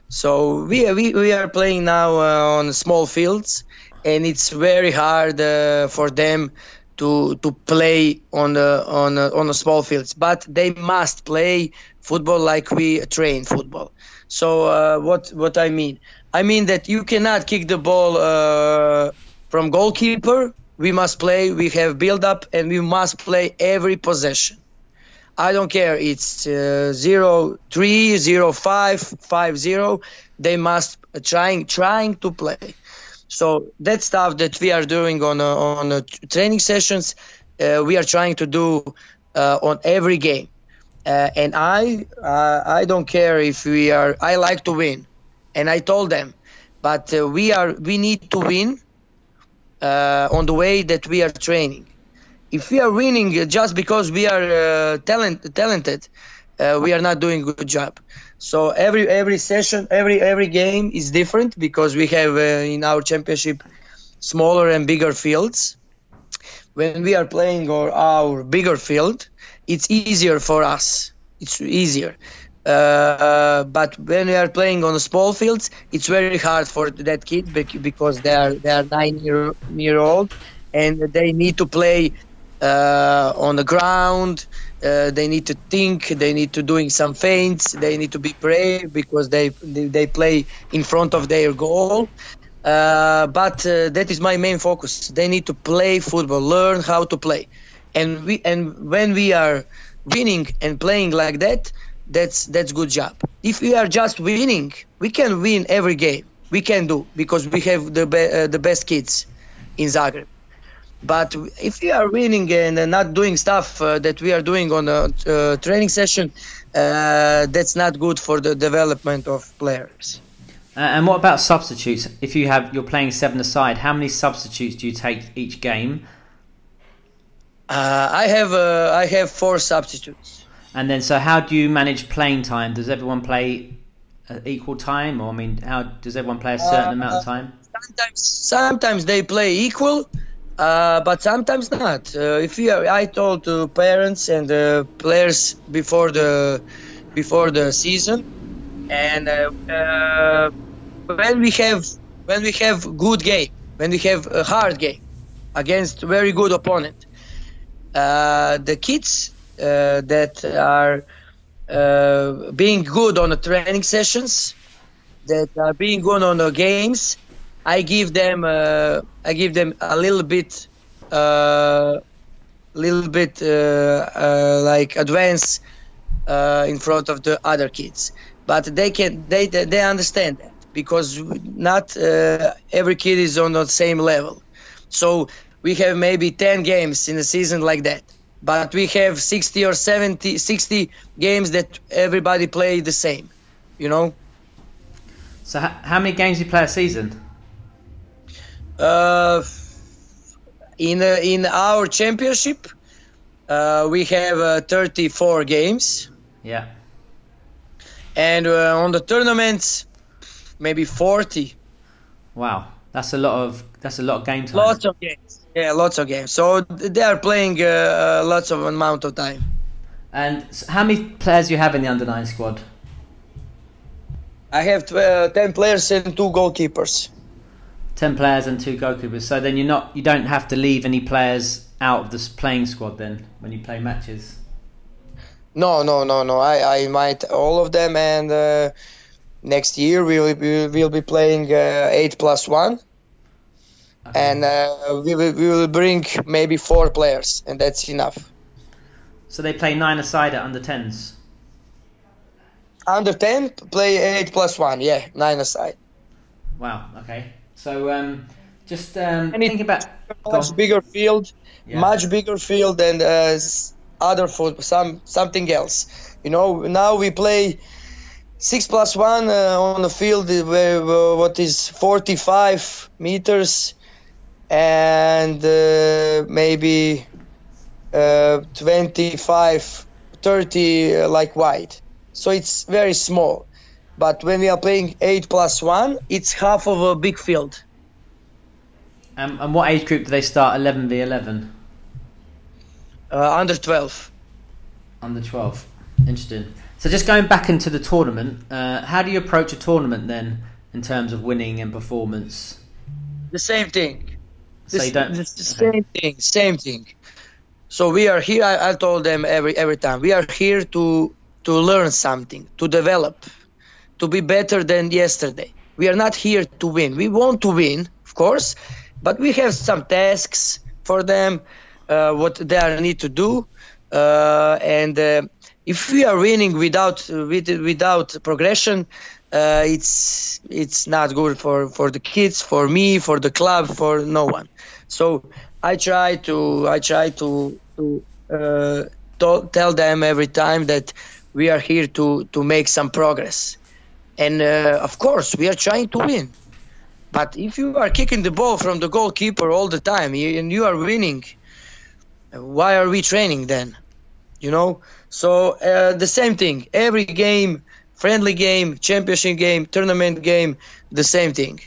So 0.09 0.65
we 0.65 0.91
we, 0.93 1.13
we 1.13 1.33
are 1.33 1.49
playing 1.49 1.85
now 1.85 2.17
uh, 2.17 2.59
on 2.59 2.73
small 2.73 3.07
fields, 3.07 3.65
and 4.05 4.27
it's 4.27 4.51
very 4.51 4.91
hard 4.91 5.41
uh, 5.41 5.89
for 5.89 6.11
them 6.11 6.53
to 6.97 7.37
to 7.37 7.53
play 7.53 8.21
on 8.33 8.55
the 8.55 8.85
on 8.87 9.19
a, 9.19 9.35
on 9.35 9.47
the 9.47 9.55
small 9.55 9.83
fields. 9.83 10.15
But 10.15 10.47
they 10.49 10.71
must 10.71 11.25
play 11.25 11.73
football 12.01 12.41
like 12.41 12.71
we 12.71 13.01
train 13.07 13.45
football. 13.45 13.93
So 14.29 14.67
uh, 14.67 14.99
what 14.99 15.31
what 15.31 15.59
I 15.59 15.71
mean? 15.71 16.01
I 16.33 16.43
mean 16.43 16.67
that 16.67 16.89
you 16.89 17.05
cannot 17.05 17.47
kick 17.47 17.69
the 17.69 17.79
ball 17.79 18.17
uh, 18.17 19.13
from 19.49 19.71
goalkeeper 19.71 20.53
we 20.79 20.93
must 20.93 21.19
play 21.19 21.53
we 21.53 21.69
have 21.71 21.99
build 21.99 22.25
up 22.25 22.47
and 22.53 22.69
we 22.69 22.81
must 22.81 23.19
play 23.19 23.55
every 23.59 23.97
possession 23.97 24.59
i 25.39 25.53
don't 25.53 25.71
care 25.71 25.97
it's 25.97 26.47
uh, 26.47 26.93
0 26.93 27.59
3 27.71 28.17
0 28.17 28.53
5 28.53 29.01
5 29.01 29.59
0 29.59 30.01
they 30.39 30.57
must 30.57 30.99
trying 31.23 31.67
trying 31.67 32.15
to 32.17 32.31
play 32.31 32.75
so 33.29 33.73
that 33.81 34.03
stuff 34.03 34.37
that 34.39 34.61
we 34.61 34.73
are 34.73 34.85
doing 34.85 35.23
on 35.23 35.41
on 35.41 35.93
uh, 35.93 36.01
training 36.31 36.59
sessions 36.61 37.15
uh, 37.61 37.83
we 37.85 37.97
are 37.97 38.05
trying 38.05 38.35
to 38.37 38.47
do 38.47 38.85
uh, 39.35 39.59
on 39.63 39.79
every 39.85 40.19
game 40.19 40.49
and 41.05 41.55
i 41.55 42.07
i 42.23 42.85
don't 42.85 43.07
care 43.07 43.39
if 43.41 43.65
we 43.65 43.91
are 43.91 44.17
i 44.21 44.37
like 44.37 44.65
to 44.65 44.73
win 44.73 45.07
and 45.55 45.71
i 45.71 45.79
told 45.79 46.11
them 46.11 46.35
but 46.83 47.13
we 47.33 47.53
are 47.53 47.73
we 47.75 47.99
need 47.99 48.31
to 48.31 48.39
win 48.39 48.79
on 49.83 50.47
the 50.47 50.55
way 50.55 50.83
that 50.83 51.07
we 51.07 51.23
are 51.23 51.31
training. 51.31 51.89
If 52.51 52.71
we 52.71 52.81
are 52.81 52.91
winning 52.91 53.49
just 53.49 53.75
because 53.75 54.11
we 54.11 54.27
are 54.27 54.43
uh, 54.43 54.99
talent, 54.99 55.55
talented, 55.55 56.09
uh, 56.59 56.81
we 56.83 56.93
are 56.93 57.01
not 57.01 57.21
doing 57.21 57.43
a 57.43 57.53
good 57.53 57.69
job. 57.69 57.99
So 58.39 58.71
every 58.71 59.09
every 59.09 59.39
session, 59.39 59.87
every 59.91 60.21
every 60.21 60.49
game 60.49 60.91
is 60.95 61.11
different 61.11 61.59
because 61.59 61.97
we 61.97 62.07
have 62.09 62.35
uh, 62.37 62.75
in 62.75 62.85
our 62.85 63.03
championship 63.03 63.63
smaller 64.21 64.69
and 64.71 64.87
bigger 64.87 65.13
fields. 65.13 65.77
When 66.75 67.03
we 67.03 67.15
are 67.15 67.27
playing 67.27 67.71
our, 67.71 67.91
our 67.91 68.45
bigger 68.45 68.77
field, 68.77 69.29
it's 69.67 69.91
easier 69.91 70.39
for 70.41 70.63
us. 70.63 71.13
It's 71.41 71.61
easier 71.61 72.17
uh, 72.67 73.65
but 73.65 73.99
when 73.99 74.27
we 74.29 74.35
are 74.35 74.49
playing 74.49 74.85
on 74.85 74.99
small 75.01 75.33
fields, 75.33 75.71
it's 75.93 76.09
very 76.09 76.33
hard 76.33 76.61
for 76.69 76.91
that 76.91 77.19
kid 77.25 77.53
because 77.53 78.21
they 78.21 78.35
are 78.35 78.55
they 78.55 78.71
are 78.71 78.85
nine 78.85 79.19
year, 79.19 79.53
year 79.69 79.99
old 79.99 80.35
and 80.73 81.01
they 81.13 81.33
need 81.33 81.59
to 81.59 81.67
play 81.67 82.13
uh, 82.67 83.33
on 83.49 83.57
the 83.57 83.65
ground. 83.65 84.47
Uh, 84.83 85.11
they 85.19 85.29
need 85.29 85.47
to 85.47 85.57
think. 85.71 86.09
They 86.09 86.33
need 86.35 86.53
to 86.55 86.63
doing 86.63 86.91
some 86.91 87.15
feints. 87.15 87.73
They 87.85 87.97
need 87.99 88.13
to 88.13 88.21
be 88.21 88.35
brave 88.47 88.93
because 88.93 89.29
they 89.31 89.51
they, 89.63 90.07
play 90.07 90.47
in 90.73 90.83
front 90.85 91.15
of 91.15 91.29
their 91.29 91.53
goal. 91.55 92.11
Uh, 92.65 93.27
but 93.29 93.65
uh, 93.67 93.91
that 93.91 94.11
is 94.11 94.21
my 94.21 94.37
main 94.37 94.59
focus. 94.59 95.09
They 95.09 95.29
need 95.29 95.47
to 95.47 95.55
play 95.55 96.01
football, 96.01 96.41
learn 96.41 96.83
how 96.83 97.05
to 97.05 97.17
play, 97.19 97.49
and 97.95 98.25
we 98.25 98.41
and 98.45 98.89
when 98.91 99.13
we 99.15 99.33
are 99.33 99.65
winning 100.05 100.47
and 100.61 100.81
playing 100.81 101.11
like 101.13 101.41
that, 101.41 101.73
that's 102.07 102.47
that's 102.47 102.73
good 102.73 102.91
job. 102.91 103.17
If 103.43 103.61
we 103.61 103.75
are 103.75 103.87
just 103.89 104.21
winning, 104.21 104.73
we 105.01 105.11
can 105.11 105.41
win 105.43 105.67
every 105.69 105.95
game. 105.97 106.27
We 106.51 106.63
can 106.63 106.87
do 106.87 107.09
because 107.17 107.49
we 107.49 107.61
have 107.63 107.93
the 107.95 108.07
be, 108.07 108.23
uh, 108.31 108.47
the 108.49 108.59
best 108.59 108.87
kids 108.87 109.27
in 109.77 109.89
Zagreb. 109.89 110.27
But 111.03 111.35
if 111.63 111.81
we 111.83 111.91
are 111.91 112.09
winning 112.09 112.53
and 112.53 112.91
not 112.91 113.15
doing 113.15 113.37
stuff 113.37 113.81
uh, 113.81 113.99
that 114.01 114.21
we 114.21 114.33
are 114.33 114.43
doing 114.43 114.73
on 114.73 114.89
a 114.89 115.09
uh, 115.27 115.57
training 115.57 115.89
session, 115.89 116.33
uh, 116.75 117.47
that's 117.47 117.77
not 117.77 117.99
good 117.99 118.19
for 118.19 118.41
the 118.41 118.55
development 118.55 119.29
of 119.29 119.57
players. 119.59 120.21
Uh, 120.77 120.81
and 120.81 121.07
what 121.07 121.17
about 121.17 121.41
substitutes? 121.41 122.09
If 122.21 122.35
you 122.35 122.49
have 122.49 122.75
you're 122.75 122.83
playing 122.83 123.11
seven 123.13 123.41
aside, 123.41 123.79
how 123.79 123.93
many 123.93 124.09
substitutes 124.09 124.77
do 124.77 124.87
you 124.87 124.93
take 124.93 125.31
each 125.35 125.61
game? 125.61 126.07
Uh, 127.69 128.09
I 128.13 128.27
have 128.29 128.53
uh, 128.53 128.93
I 128.95 129.07
have 129.07 129.31
four 129.31 129.59
substitutes. 129.59 130.45
And 130.75 130.91
then, 130.91 131.01
so 131.01 131.19
how 131.19 131.41
do 131.41 131.57
you 131.57 131.71
manage 131.71 132.11
playing 132.11 132.43
time? 132.43 132.75
Does 132.75 132.89
everyone 132.91 133.23
play 133.23 133.77
equal 134.45 134.77
time, 134.77 135.21
or 135.21 135.31
I 135.31 135.33
mean, 135.33 135.59
how 135.59 135.85
does 135.85 136.17
everyone 136.17 136.39
play 136.39 136.55
a 136.55 136.59
certain 136.59 136.95
amount 136.95 137.15
of 137.15 137.25
time? 137.25 137.53
Sometimes, 137.73 138.21
sometimes 138.23 139.05
they 139.05 139.23
play 139.23 139.55
equal, 139.57 140.09
uh, 140.59 141.01
but 141.03 141.23
sometimes 141.23 141.71
not. 141.71 142.15
Uh, 142.15 142.39
if 142.43 142.59
you, 142.59 142.73
I 142.73 143.07
told 143.07 143.45
to 143.45 143.69
parents 143.69 144.29
and 144.29 144.51
uh, 144.51 144.85
players 144.99 145.57
before 145.71 146.11
the 146.11 146.63
before 147.15 147.51
the 147.51 147.73
season, 147.73 148.25
and 148.91 149.29
uh, 149.29 150.51
when 151.07 151.41
we 151.41 151.51
have 151.51 151.85
when 152.25 152.43
we 152.43 152.53
have 152.53 152.97
good 152.97 153.21
game, 153.23 153.49
when 153.77 153.91
we 153.91 153.99
have 153.99 154.27
a 154.31 154.45
hard 154.45 154.79
game 154.79 155.01
against 155.55 156.03
very 156.03 156.33
good 156.33 156.53
opponent, 156.53 157.07
uh, 157.95 158.59
the 158.59 158.77
kids 158.77 159.35
uh, 159.61 160.01
that 160.03 160.45
are 160.45 161.05
uh, 161.69 162.53
being 162.53 162.83
good 162.85 163.19
on 163.19 163.31
the 163.31 163.37
training 163.37 163.83
sessions, 163.83 164.57
that 165.27 165.49
are 165.59 165.75
being 165.75 166.01
good 166.01 166.23
on 166.23 166.39
the 166.39 166.51
games, 166.51 167.19
I 167.67 167.83
give 167.83 168.15
them 168.15 168.45
uh, 168.45 169.01
I 169.25 169.33
give 169.33 169.53
them 169.53 169.75
a 169.81 169.97
little 169.97 170.23
bit 170.23 170.69
uh, 171.11 171.99
little 172.75 173.09
bit 173.09 173.43
uh, 173.43 173.47
uh, 173.47 174.61
like 174.65 174.95
advance 174.95 175.61
uh, 176.29 176.65
in 176.69 176.79
front 176.79 177.09
of 177.09 177.25
the 177.25 177.41
other 177.43 177.69
kids, 177.69 178.13
but 178.47 178.65
they 178.65 178.91
can 178.93 179.27
they 179.29 179.49
they 179.49 179.83
understand 179.83 180.39
that 180.39 180.53
because 180.73 181.19
not 181.19 181.97
every 182.73 182.95
kid 182.95 183.19
is 183.19 183.37
on 183.37 183.53
the 183.53 183.67
same 183.67 183.99
level, 183.99 184.41
so 184.89 185.29
we 185.63 185.75
have 185.75 185.97
maybe 185.97 186.31
10 186.31 186.63
games 186.63 187.09
in 187.09 187.19
a 187.19 187.25
season 187.25 187.63
like 187.63 187.83
that. 187.83 188.03
But 188.43 188.73
we 188.75 188.87
have 188.87 189.21
60 189.21 189.65
or 189.65 189.73
70 189.73 190.39
60 190.39 190.91
games 191.19 191.51
that 191.51 191.81
everybody 191.91 192.47
play 192.47 192.79
the 192.81 192.93
same 192.93 193.29
you 193.79 193.89
know? 193.89 194.15
So 195.43 195.61
how 195.61 195.99
many 195.99 196.15
games 196.15 196.39
do 196.39 196.45
you 196.45 196.51
play 196.51 196.65
a 196.65 196.69
season 196.69 197.26
uh, 198.79 199.43
in 200.79 201.03
uh, 201.03 201.17
in 201.23 201.47
our 201.47 201.87
championship 201.87 202.69
uh, 203.49 203.89
we 203.91 204.05
have 204.05 204.39
uh, 204.39 204.61
34 204.61 205.45
games 205.45 206.11
yeah 206.43 206.67
and 208.15 208.47
uh, 208.47 208.83
on 208.83 208.93
the 208.93 209.01
tournaments 209.01 209.87
maybe 210.59 210.85
40 210.85 211.55
wow 212.35 212.69
that's 212.93 213.13
a 213.13 213.19
lot 213.19 213.47
of 213.47 213.63
that's 213.81 213.99
a 213.99 214.03
lot 214.03 214.21
of 214.21 214.27
game 214.27 214.45
time 214.45 214.57
lots 214.57 214.85
of 214.85 214.99
games 215.01 215.47
yeah, 215.57 215.73
lots 215.73 215.97
of 215.97 216.07
games. 216.07 216.33
So 216.33 216.61
they 216.61 217.01
are 217.01 217.17
playing 217.17 217.63
uh, 217.63 218.23
lots 218.27 218.51
of 218.51 218.63
amount 218.63 219.05
of 219.05 219.15
time. 219.15 219.43
And 220.13 220.45
how 220.69 220.85
many 220.85 221.03
players 221.03 221.49
do 221.49 221.55
you 221.55 221.59
have 221.59 221.75
in 221.75 221.81
the 221.81 221.89
under 221.89 222.05
nine 222.05 222.27
squad? 222.27 222.61
I 224.53 224.63
have 224.63 224.85
tw- 224.85 224.97
uh, 224.97 225.29
ten 225.31 225.55
players 225.55 225.91
and 225.91 226.15
two 226.15 226.31
goalkeepers. 226.31 227.09
Ten 227.97 228.17
players 228.17 228.47
and 228.47 228.61
two 228.61 228.77
goalkeepers. 228.79 229.23
So 229.23 229.41
then 229.41 229.57
you're 229.57 229.67
not 229.67 229.97
you 229.97 230.03
don't 230.03 230.27
have 230.27 230.47
to 230.49 230.57
leave 230.57 230.85
any 230.85 231.01
players 231.01 231.67
out 231.81 232.01
of 232.01 232.11
this 232.11 232.29
playing 232.29 232.67
squad 232.67 232.99
then 232.99 233.27
when 233.41 233.53
you 233.53 233.59
play 233.59 233.81
matches. 233.81 234.39
No, 235.55 235.83
no, 235.83 236.05
no, 236.05 236.23
no. 236.23 236.39
I 236.39 236.83
I 236.83 236.89
might 236.89 237.25
all 237.25 237.65
of 237.65 237.73
them 237.73 237.97
and. 237.97 238.31
Uh, 238.31 238.71
next 239.43 239.79
year 239.79 240.05
we 240.05 240.19
will 240.19 240.35
be, 240.35 240.67
we'll 240.67 240.91
be 240.91 241.03
playing 241.03 241.53
uh, 241.53 241.89
8 241.93 242.19
plus 242.19 242.49
1 242.49 242.81
Okay. 244.09 244.31
And 244.31 244.45
uh, 244.45 245.03
we, 245.05 245.15
will, 245.15 245.33
we 245.33 245.49
will 245.49 245.67
bring 245.67 246.05
maybe 246.27 246.57
four 246.57 246.91
players, 246.91 247.43
and 247.47 247.61
that's 247.61 247.89
enough. 247.89 248.31
So 249.29 249.43
they 249.43 249.53
play 249.53 249.75
nine 249.75 249.99
aside 249.99 250.35
at 250.35 250.43
under 250.43 250.61
10s? 250.61 251.13
Under 252.87 253.13
10, 253.13 253.51
play 253.71 253.97
8 254.21 254.33
plus 254.33 254.59
1, 254.59 254.81
yeah, 254.81 255.09
nine 255.15 255.41
aside. 255.41 255.77
Wow, 256.59 256.89
okay. 256.99 257.33
So 257.57 257.91
um, 257.91 258.27
just 258.67 258.97
um, 258.97 259.33
think 259.33 259.61
about. 259.61 259.85
Much 260.31 260.55
bigger 260.55 260.81
field, 260.81 261.33
yeah. 261.67 261.81
much 261.81 262.09
bigger 262.09 262.37
field 262.37 262.79
than 262.79 263.03
uh, 263.03 263.39
other 264.01 264.29
football, 264.29 264.63
some, 264.63 265.01
something 265.05 265.51
else. 265.51 266.17
You 266.23 266.31
know, 266.31 266.63
now 266.63 266.97
we 266.97 267.11
play 267.11 267.59
six 268.39 268.69
plus 268.69 268.95
one 268.95 269.29
uh, 269.29 269.61
on 269.61 269.83
the 269.83 269.91
field 269.91 270.29
where 270.29 270.83
uh, 270.83 271.17
what 271.17 271.39
is 271.39 271.69
45 271.69 272.91
meters 272.99 273.75
and 274.51 275.45
uh, 275.45 276.25
maybe 276.29 277.07
uh, 277.93 278.43
25 278.55 279.87
30 280.23 280.97
uh, 280.97 281.09
like 281.09 281.35
wide 281.35 281.75
so 282.13 282.31
it's 282.31 282.65
very 282.65 282.93
small 282.93 283.46
but 283.99 284.23
when 284.25 284.41
we 284.41 284.49
are 284.49 284.59
playing 284.59 284.95
8 285.01 285.29
plus 285.29 285.63
1 285.63 285.99
it's 286.09 286.33
half 286.33 286.67
of 286.67 286.81
a 286.81 286.95
big 286.95 287.19
field. 287.19 287.63
Um, 289.17 289.39
and 289.41 289.55
what 289.55 289.71
age 289.71 289.87
group 289.87 290.05
do 290.05 290.11
they 290.11 290.21
start? 290.21 290.61
11 290.61 290.89
v 290.89 291.01
11 291.01 291.53
uh, 293.13 293.37
under 293.37 293.57
12 293.57 294.11
under 295.03 295.21
12 295.21 295.67
interesting. 296.01 296.53
So 296.79 296.91
just 296.91 297.07
going 297.07 297.27
back 297.27 297.49
into 297.49 297.71
the 297.71 297.79
tournament 297.81 298.45
uh, 298.51 298.83
how 298.83 299.03
do 299.03 299.11
you 299.11 299.19
approach 299.19 299.53
a 299.53 299.57
tournament 299.57 300.09
then 300.09 300.43
in 300.73 300.83
terms 300.83 301.13
of 301.13 301.23
winning 301.23 301.61
and 301.61 301.73
performance? 301.73 302.61
The 303.31 303.39
same 303.39 303.71
thing. 303.71 304.17
So 304.67 304.83
you 304.83 304.93
don't. 304.93 305.15
The 305.15 305.25
same 305.25 305.85
thing, 305.85 306.15
same 306.19 306.57
thing. 306.59 306.87
So 307.69 307.91
we 307.91 308.09
are 308.09 308.21
here. 308.21 308.43
I, 308.45 308.71
I 308.71 308.75
told 308.75 309.05
them 309.05 309.25
every 309.25 309.57
every 309.57 309.77
time 309.77 310.01
we 310.01 310.13
are 310.13 310.27
here 310.31 310.65
to 310.65 311.15
to 311.45 311.53
learn 311.53 311.91
something, 311.91 312.49
to 312.59 312.67
develop, 312.69 313.25
to 313.99 314.09
be 314.09 314.21
better 314.21 314.65
than 314.65 314.91
yesterday. 314.91 315.53
We 315.77 315.89
are 315.89 315.97
not 315.97 316.15
here 316.15 316.45
to 316.45 316.67
win. 316.67 316.97
We 316.97 317.09
want 317.09 317.43
to 317.43 317.51
win, 317.51 317.89
of 318.05 318.15
course, 318.15 318.57
but 319.03 319.19
we 319.19 319.33
have 319.33 319.55
some 319.55 319.85
tasks 319.85 320.61
for 320.85 321.03
them, 321.03 321.41
uh, 321.89 322.13
what 322.13 322.37
they 322.37 322.81
need 322.81 323.01
to 323.01 323.09
do, 323.09 323.47
uh, 323.93 324.59
and 324.63 324.99
uh, 324.99 325.23
if 325.65 325.91
we 325.93 326.05
are 326.05 326.17
winning 326.17 326.53
without 326.53 327.09
with, 327.09 327.49
without 327.49 328.17
progression, 328.23 328.87
uh, 329.33 329.65
it's 329.67 330.41
it's 330.49 330.87
not 330.87 331.15
good 331.15 331.39
for 331.39 331.69
for 331.69 331.91
the 331.91 331.99
kids, 331.99 332.41
for 332.41 332.69
me, 332.69 332.99
for 332.99 333.19
the 333.21 333.31
club, 333.31 333.67
for 333.69 334.01
no 334.01 334.25
one. 334.25 334.49
So 334.89 335.25
I 335.63 335.77
try 335.77 336.17
to 336.17 336.69
I 336.69 336.79
try 336.79 337.11
to 337.11 337.59
to, 337.77 338.05
uh, 338.31 338.83
to 339.19 339.49
tell 339.53 339.75
them 339.75 340.03
every 340.03 340.29
time 340.29 340.67
that 340.67 340.93
we 341.33 341.51
are 341.51 341.59
here 341.59 341.87
to 341.89 342.25
to 342.33 342.45
make 342.45 342.69
some 342.69 342.91
progress, 342.91 343.57
and 344.19 344.41
uh, 344.41 344.81
of 344.83 344.99
course 344.99 345.37
we 345.37 345.49
are 345.49 345.55
trying 345.55 345.89
to 345.91 345.99
win. 345.99 346.31
But 347.13 347.37
if 347.37 347.59
you 347.59 347.77
are 347.77 347.91
kicking 347.91 348.23
the 348.23 348.31
ball 348.31 348.59
from 348.59 348.81
the 348.81 348.89
goalkeeper 348.89 349.51
all 349.51 349.69
the 349.69 349.81
time 349.81 350.15
and 350.15 350.53
you 350.53 350.65
are 350.65 350.77
winning, 350.77 351.25
why 352.33 352.77
are 352.77 352.89
we 352.89 353.03
training 353.03 353.47
then? 353.47 353.77
You 354.41 354.51
know. 354.51 354.81
So 355.09 355.53
uh, 355.53 355.93
the 355.95 356.07
same 356.07 356.37
thing. 356.37 356.67
Every 356.75 357.05
game, 357.05 357.63
friendly 357.95 358.35
game, 358.35 358.77
championship 358.79 359.39
game, 359.39 359.67
tournament 359.67 360.23
game, 360.23 360.59
the 360.93 361.05
same 361.05 361.33
thing. 361.33 361.61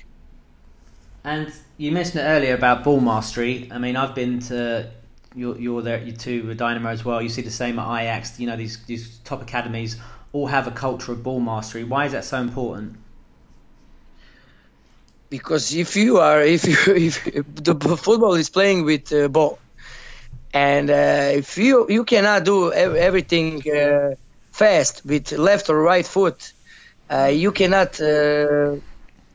And 1.23 1.51
you 1.77 1.91
mentioned 1.91 2.19
it 2.19 2.23
earlier 2.25 2.53
about 2.53 2.83
ball 2.83 2.99
mastery. 2.99 3.69
I 3.71 3.79
mean, 3.79 3.95
I've 3.95 4.13
been 4.13 4.39
to 4.41 4.91
you're, 5.35 5.57
you're 5.57 5.81
there 5.81 6.01
you 6.03 6.11
too 6.11 6.45
with 6.45 6.59
Dinamo 6.59 6.89
as 6.89 7.05
well. 7.05 7.21
You 7.21 7.29
see 7.29 7.41
the 7.41 7.51
same 7.51 7.79
at 7.79 8.01
Ajax. 8.01 8.39
You 8.39 8.47
know 8.47 8.57
these 8.57 8.83
these 8.85 9.17
top 9.19 9.41
academies 9.41 9.97
all 10.31 10.47
have 10.47 10.67
a 10.67 10.71
culture 10.71 11.11
of 11.13 11.23
ball 11.23 11.39
mastery. 11.39 11.83
Why 11.83 12.05
is 12.05 12.11
that 12.13 12.25
so 12.25 12.37
important? 12.39 12.97
Because 15.29 15.73
if 15.75 15.95
you 15.95 16.17
are 16.17 16.41
if 16.41 16.65
you 16.65 16.95
if 16.95 17.23
the 17.45 17.75
football 17.97 18.35
is 18.35 18.49
playing 18.49 18.83
with 18.85 19.11
uh, 19.13 19.27
ball, 19.27 19.59
and 20.53 20.89
uh, 20.89 21.31
if 21.41 21.57
you 21.57 21.87
you 21.89 22.03
cannot 22.05 22.43
do 22.45 22.71
everything 22.73 23.61
uh, 23.71 24.11
fast 24.51 25.01
with 25.05 25.31
left 25.33 25.69
or 25.69 25.81
right 25.81 26.05
foot, 26.05 26.53
uh, 27.09 27.31
you 27.33 27.51
cannot 27.51 27.99
uh, 28.01 28.75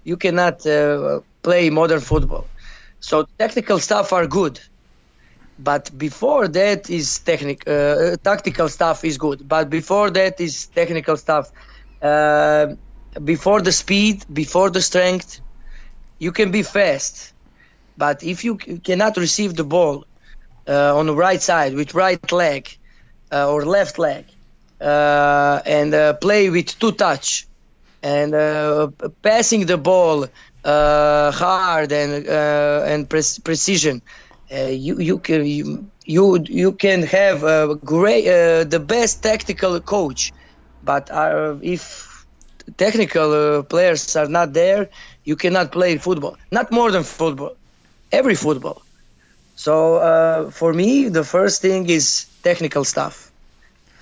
you 0.04 0.16
cannot 0.16 0.66
uh, 0.66 1.20
play 1.42 1.70
modern 1.70 2.00
football. 2.00 2.50
So 3.00 3.26
technical 3.38 3.78
stuff 3.78 4.12
are 4.12 4.26
good, 4.26 4.60
but 5.58 5.96
before 5.96 6.48
that 6.48 6.90
is 6.90 7.20
technic 7.20 7.66
uh, 7.68 8.16
tactical 8.22 8.68
stuff 8.68 9.04
is 9.04 9.18
good. 9.18 9.46
But 9.46 9.70
before 9.70 10.10
that 10.10 10.40
is 10.40 10.68
technical 10.68 11.16
stuff. 11.16 11.50
before 13.22 13.60
the 13.62 13.72
speed, 13.72 14.24
before 14.32 14.70
the 14.70 14.80
strength, 14.80 15.40
you 16.18 16.32
can 16.32 16.50
be 16.50 16.62
fast 16.62 17.34
But 17.96 18.22
if 18.22 18.44
you 18.44 18.56
cannot 18.56 19.16
receive 19.16 19.54
the 19.54 19.64
ball 19.64 20.04
uh, 20.68 20.96
on 20.98 21.06
the 21.06 21.14
right 21.14 21.42
side 21.42 21.74
with 21.74 21.94
right 21.94 22.32
leg 22.32 22.62
uh, 23.32 23.50
or 23.52 23.64
left 23.66 23.98
leg 23.98 24.24
uh, 24.80 25.60
and 25.66 25.94
uh, 25.94 26.14
play 26.14 26.50
with 26.50 26.78
two 26.78 26.92
touch 26.92 27.46
and 28.02 28.34
uh, 28.34 28.88
passing 29.22 29.66
the 29.66 29.78
ball 29.78 30.26
uh, 30.64 31.30
hard 31.32 31.92
and 31.92 32.26
and 32.26 33.08
pre- 33.10 33.40
precision, 33.44 34.02
Uh, 34.54 34.68
you 34.68 34.98
you 35.00 35.18
can 35.18 35.44
you, 35.46 35.90
you 36.04 36.44
you 36.48 36.72
can 36.72 37.02
have 37.02 37.42
a 37.44 37.76
great 37.84 38.26
uh, 38.28 38.64
the 38.64 38.80
best 38.80 39.22
tactical 39.22 39.80
coach, 39.80 40.32
but 40.82 41.10
uh, 41.10 41.56
if 41.62 42.26
technical 42.78 43.62
players 43.64 44.16
are 44.16 44.28
not 44.28 44.52
there, 44.52 44.90
you 45.24 45.36
cannot 45.36 45.72
play 45.72 45.98
football. 45.98 46.36
Not 46.52 46.72
more 46.72 46.90
than 46.92 47.04
football, 47.04 47.56
every 48.12 48.34
football. 48.36 48.82
So 49.54 49.96
uh, 49.96 50.50
for 50.50 50.72
me, 50.72 51.08
the 51.08 51.24
first 51.24 51.62
thing 51.62 51.88
is 51.88 52.26
technical 52.42 52.84
stuff, 52.84 53.32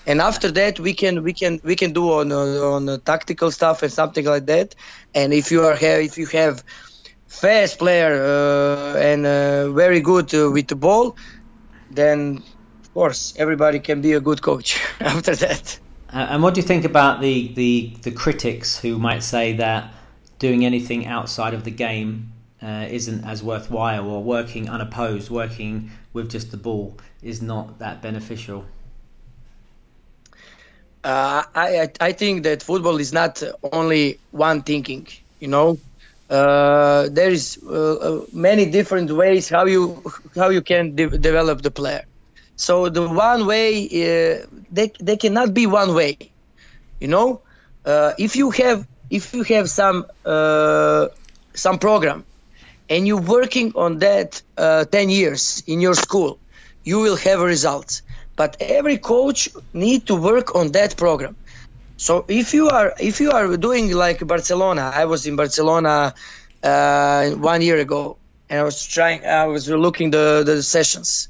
and 0.07 0.21
after 0.21 0.51
that 0.53 0.81
we 0.81 0.95
can 0.95 1.23
we 1.23 1.33
can 1.35 1.61
we 1.65 1.77
can 1.77 1.93
do 1.93 2.13
on 2.13 2.33
on, 2.33 2.49
on 2.89 3.01
tactical 3.03 3.51
stuff 3.51 3.83
and 3.83 3.93
something 3.93 4.25
like 4.27 4.47
that. 4.47 4.75
And 5.15 5.33
if 5.33 5.51
you 5.51 5.63
are 5.65 5.77
if 5.81 6.19
you 6.19 6.27
have 6.27 6.63
fast 7.33 7.79
player 7.79 8.23
uh, 8.23 8.99
and 8.99 9.27
uh, 9.27 9.71
very 9.73 10.01
good 10.01 10.33
uh, 10.35 10.51
with 10.51 10.69
the 10.69 10.77
ball, 10.77 11.17
then 11.91 12.43
of 12.83 12.95
course 12.95 13.35
everybody 13.37 13.81
can 13.81 14.01
be 14.03 14.13
a 14.13 14.21
good 14.21 14.43
coach 14.43 14.81
after 15.01 15.35
that. 15.35 15.79
and 16.11 16.43
what 16.43 16.55
do 16.55 16.61
you 16.61 16.67
think 16.67 16.85
about 16.85 17.21
the, 17.21 17.53
the 17.55 17.97
the 18.03 18.11
critics 18.11 18.79
who 18.79 18.99
might 18.99 19.23
say 19.23 19.55
that 19.57 19.91
doing 20.39 20.65
anything 20.65 21.07
outside 21.07 21.55
of 21.55 21.65
the 21.65 21.71
game 21.71 22.33
uh, 22.63 22.87
isn't 22.91 23.25
as 23.25 23.43
worthwhile, 23.43 24.07
or 24.09 24.23
working 24.23 24.69
unopposed, 24.69 25.31
working 25.31 25.91
with 26.13 26.31
just 26.31 26.51
the 26.51 26.57
ball 26.57 26.97
is 27.23 27.41
not 27.41 27.79
that 27.79 28.03
beneficial? 28.03 28.65
Uh, 31.03 31.43
I 31.55 31.91
I 31.99 32.13
think 32.13 32.45
that 32.45 32.63
football 32.63 32.99
is 33.01 33.13
not 33.13 33.43
only 33.73 34.19
one 34.31 34.63
thinking. 34.63 35.09
You 35.41 35.49
know, 35.49 35.79
uh, 36.33 37.09
there 37.11 37.31
is 37.31 37.59
uh, 37.63 37.95
uh 37.95 38.25
many 38.33 38.65
different 38.65 39.11
ways 39.11 39.49
how 39.51 39.67
you 39.67 40.03
how 40.35 40.49
you 40.49 40.63
can 40.63 40.97
de- 40.97 41.19
develop 41.19 41.61
the 41.61 41.71
player. 41.71 42.05
So 42.57 42.89
the 42.89 43.07
one 43.09 43.47
way 43.47 43.69
uh, 43.85 44.47
they 44.71 44.93
they 44.99 45.17
cannot 45.17 45.53
be 45.53 45.67
one 45.67 45.95
way. 45.95 46.17
You 47.01 47.09
know, 47.09 47.43
uh, 47.85 48.13
if 48.19 48.37
you 48.37 48.51
have 48.51 48.87
if 49.11 49.35
you 49.35 49.43
have 49.55 49.69
some 49.69 50.07
some 51.55 51.79
program 51.79 52.25
and 52.89 53.07
you're 53.07 53.21
working 53.21 53.73
on 53.75 53.99
that 53.99 54.43
uh, 54.57 54.85
10 54.85 55.09
years 55.11 55.63
in 55.67 55.81
your 55.81 55.95
school, 55.95 56.39
you 56.85 57.01
will 57.01 57.17
have 57.17 57.41
results. 57.41 58.03
But 58.37 58.57
every 58.61 58.99
coach 58.99 59.49
need 59.73 60.07
to 60.07 60.15
work 60.15 60.55
on 60.55 60.73
that 60.73 60.97
program. 60.97 61.37
So 62.07 62.25
if 62.27 62.53
you 62.53 62.69
are 62.69 62.95
if 62.99 63.21
you 63.21 63.31
are 63.31 63.57
doing 63.57 63.93
like 63.93 64.27
Barcelona, 64.27 64.91
I 64.93 65.05
was 65.05 65.25
in 65.29 65.37
Barcelona 65.37 66.15
uh, 66.61 67.31
one 67.31 67.63
year 67.63 67.79
ago, 67.79 68.17
and 68.51 68.59
I 68.59 68.65
was 68.65 68.85
trying. 68.85 69.25
I 69.25 69.47
was 69.47 69.69
looking 69.69 70.11
the 70.11 70.43
the 70.45 70.65
sessions. 70.65 71.29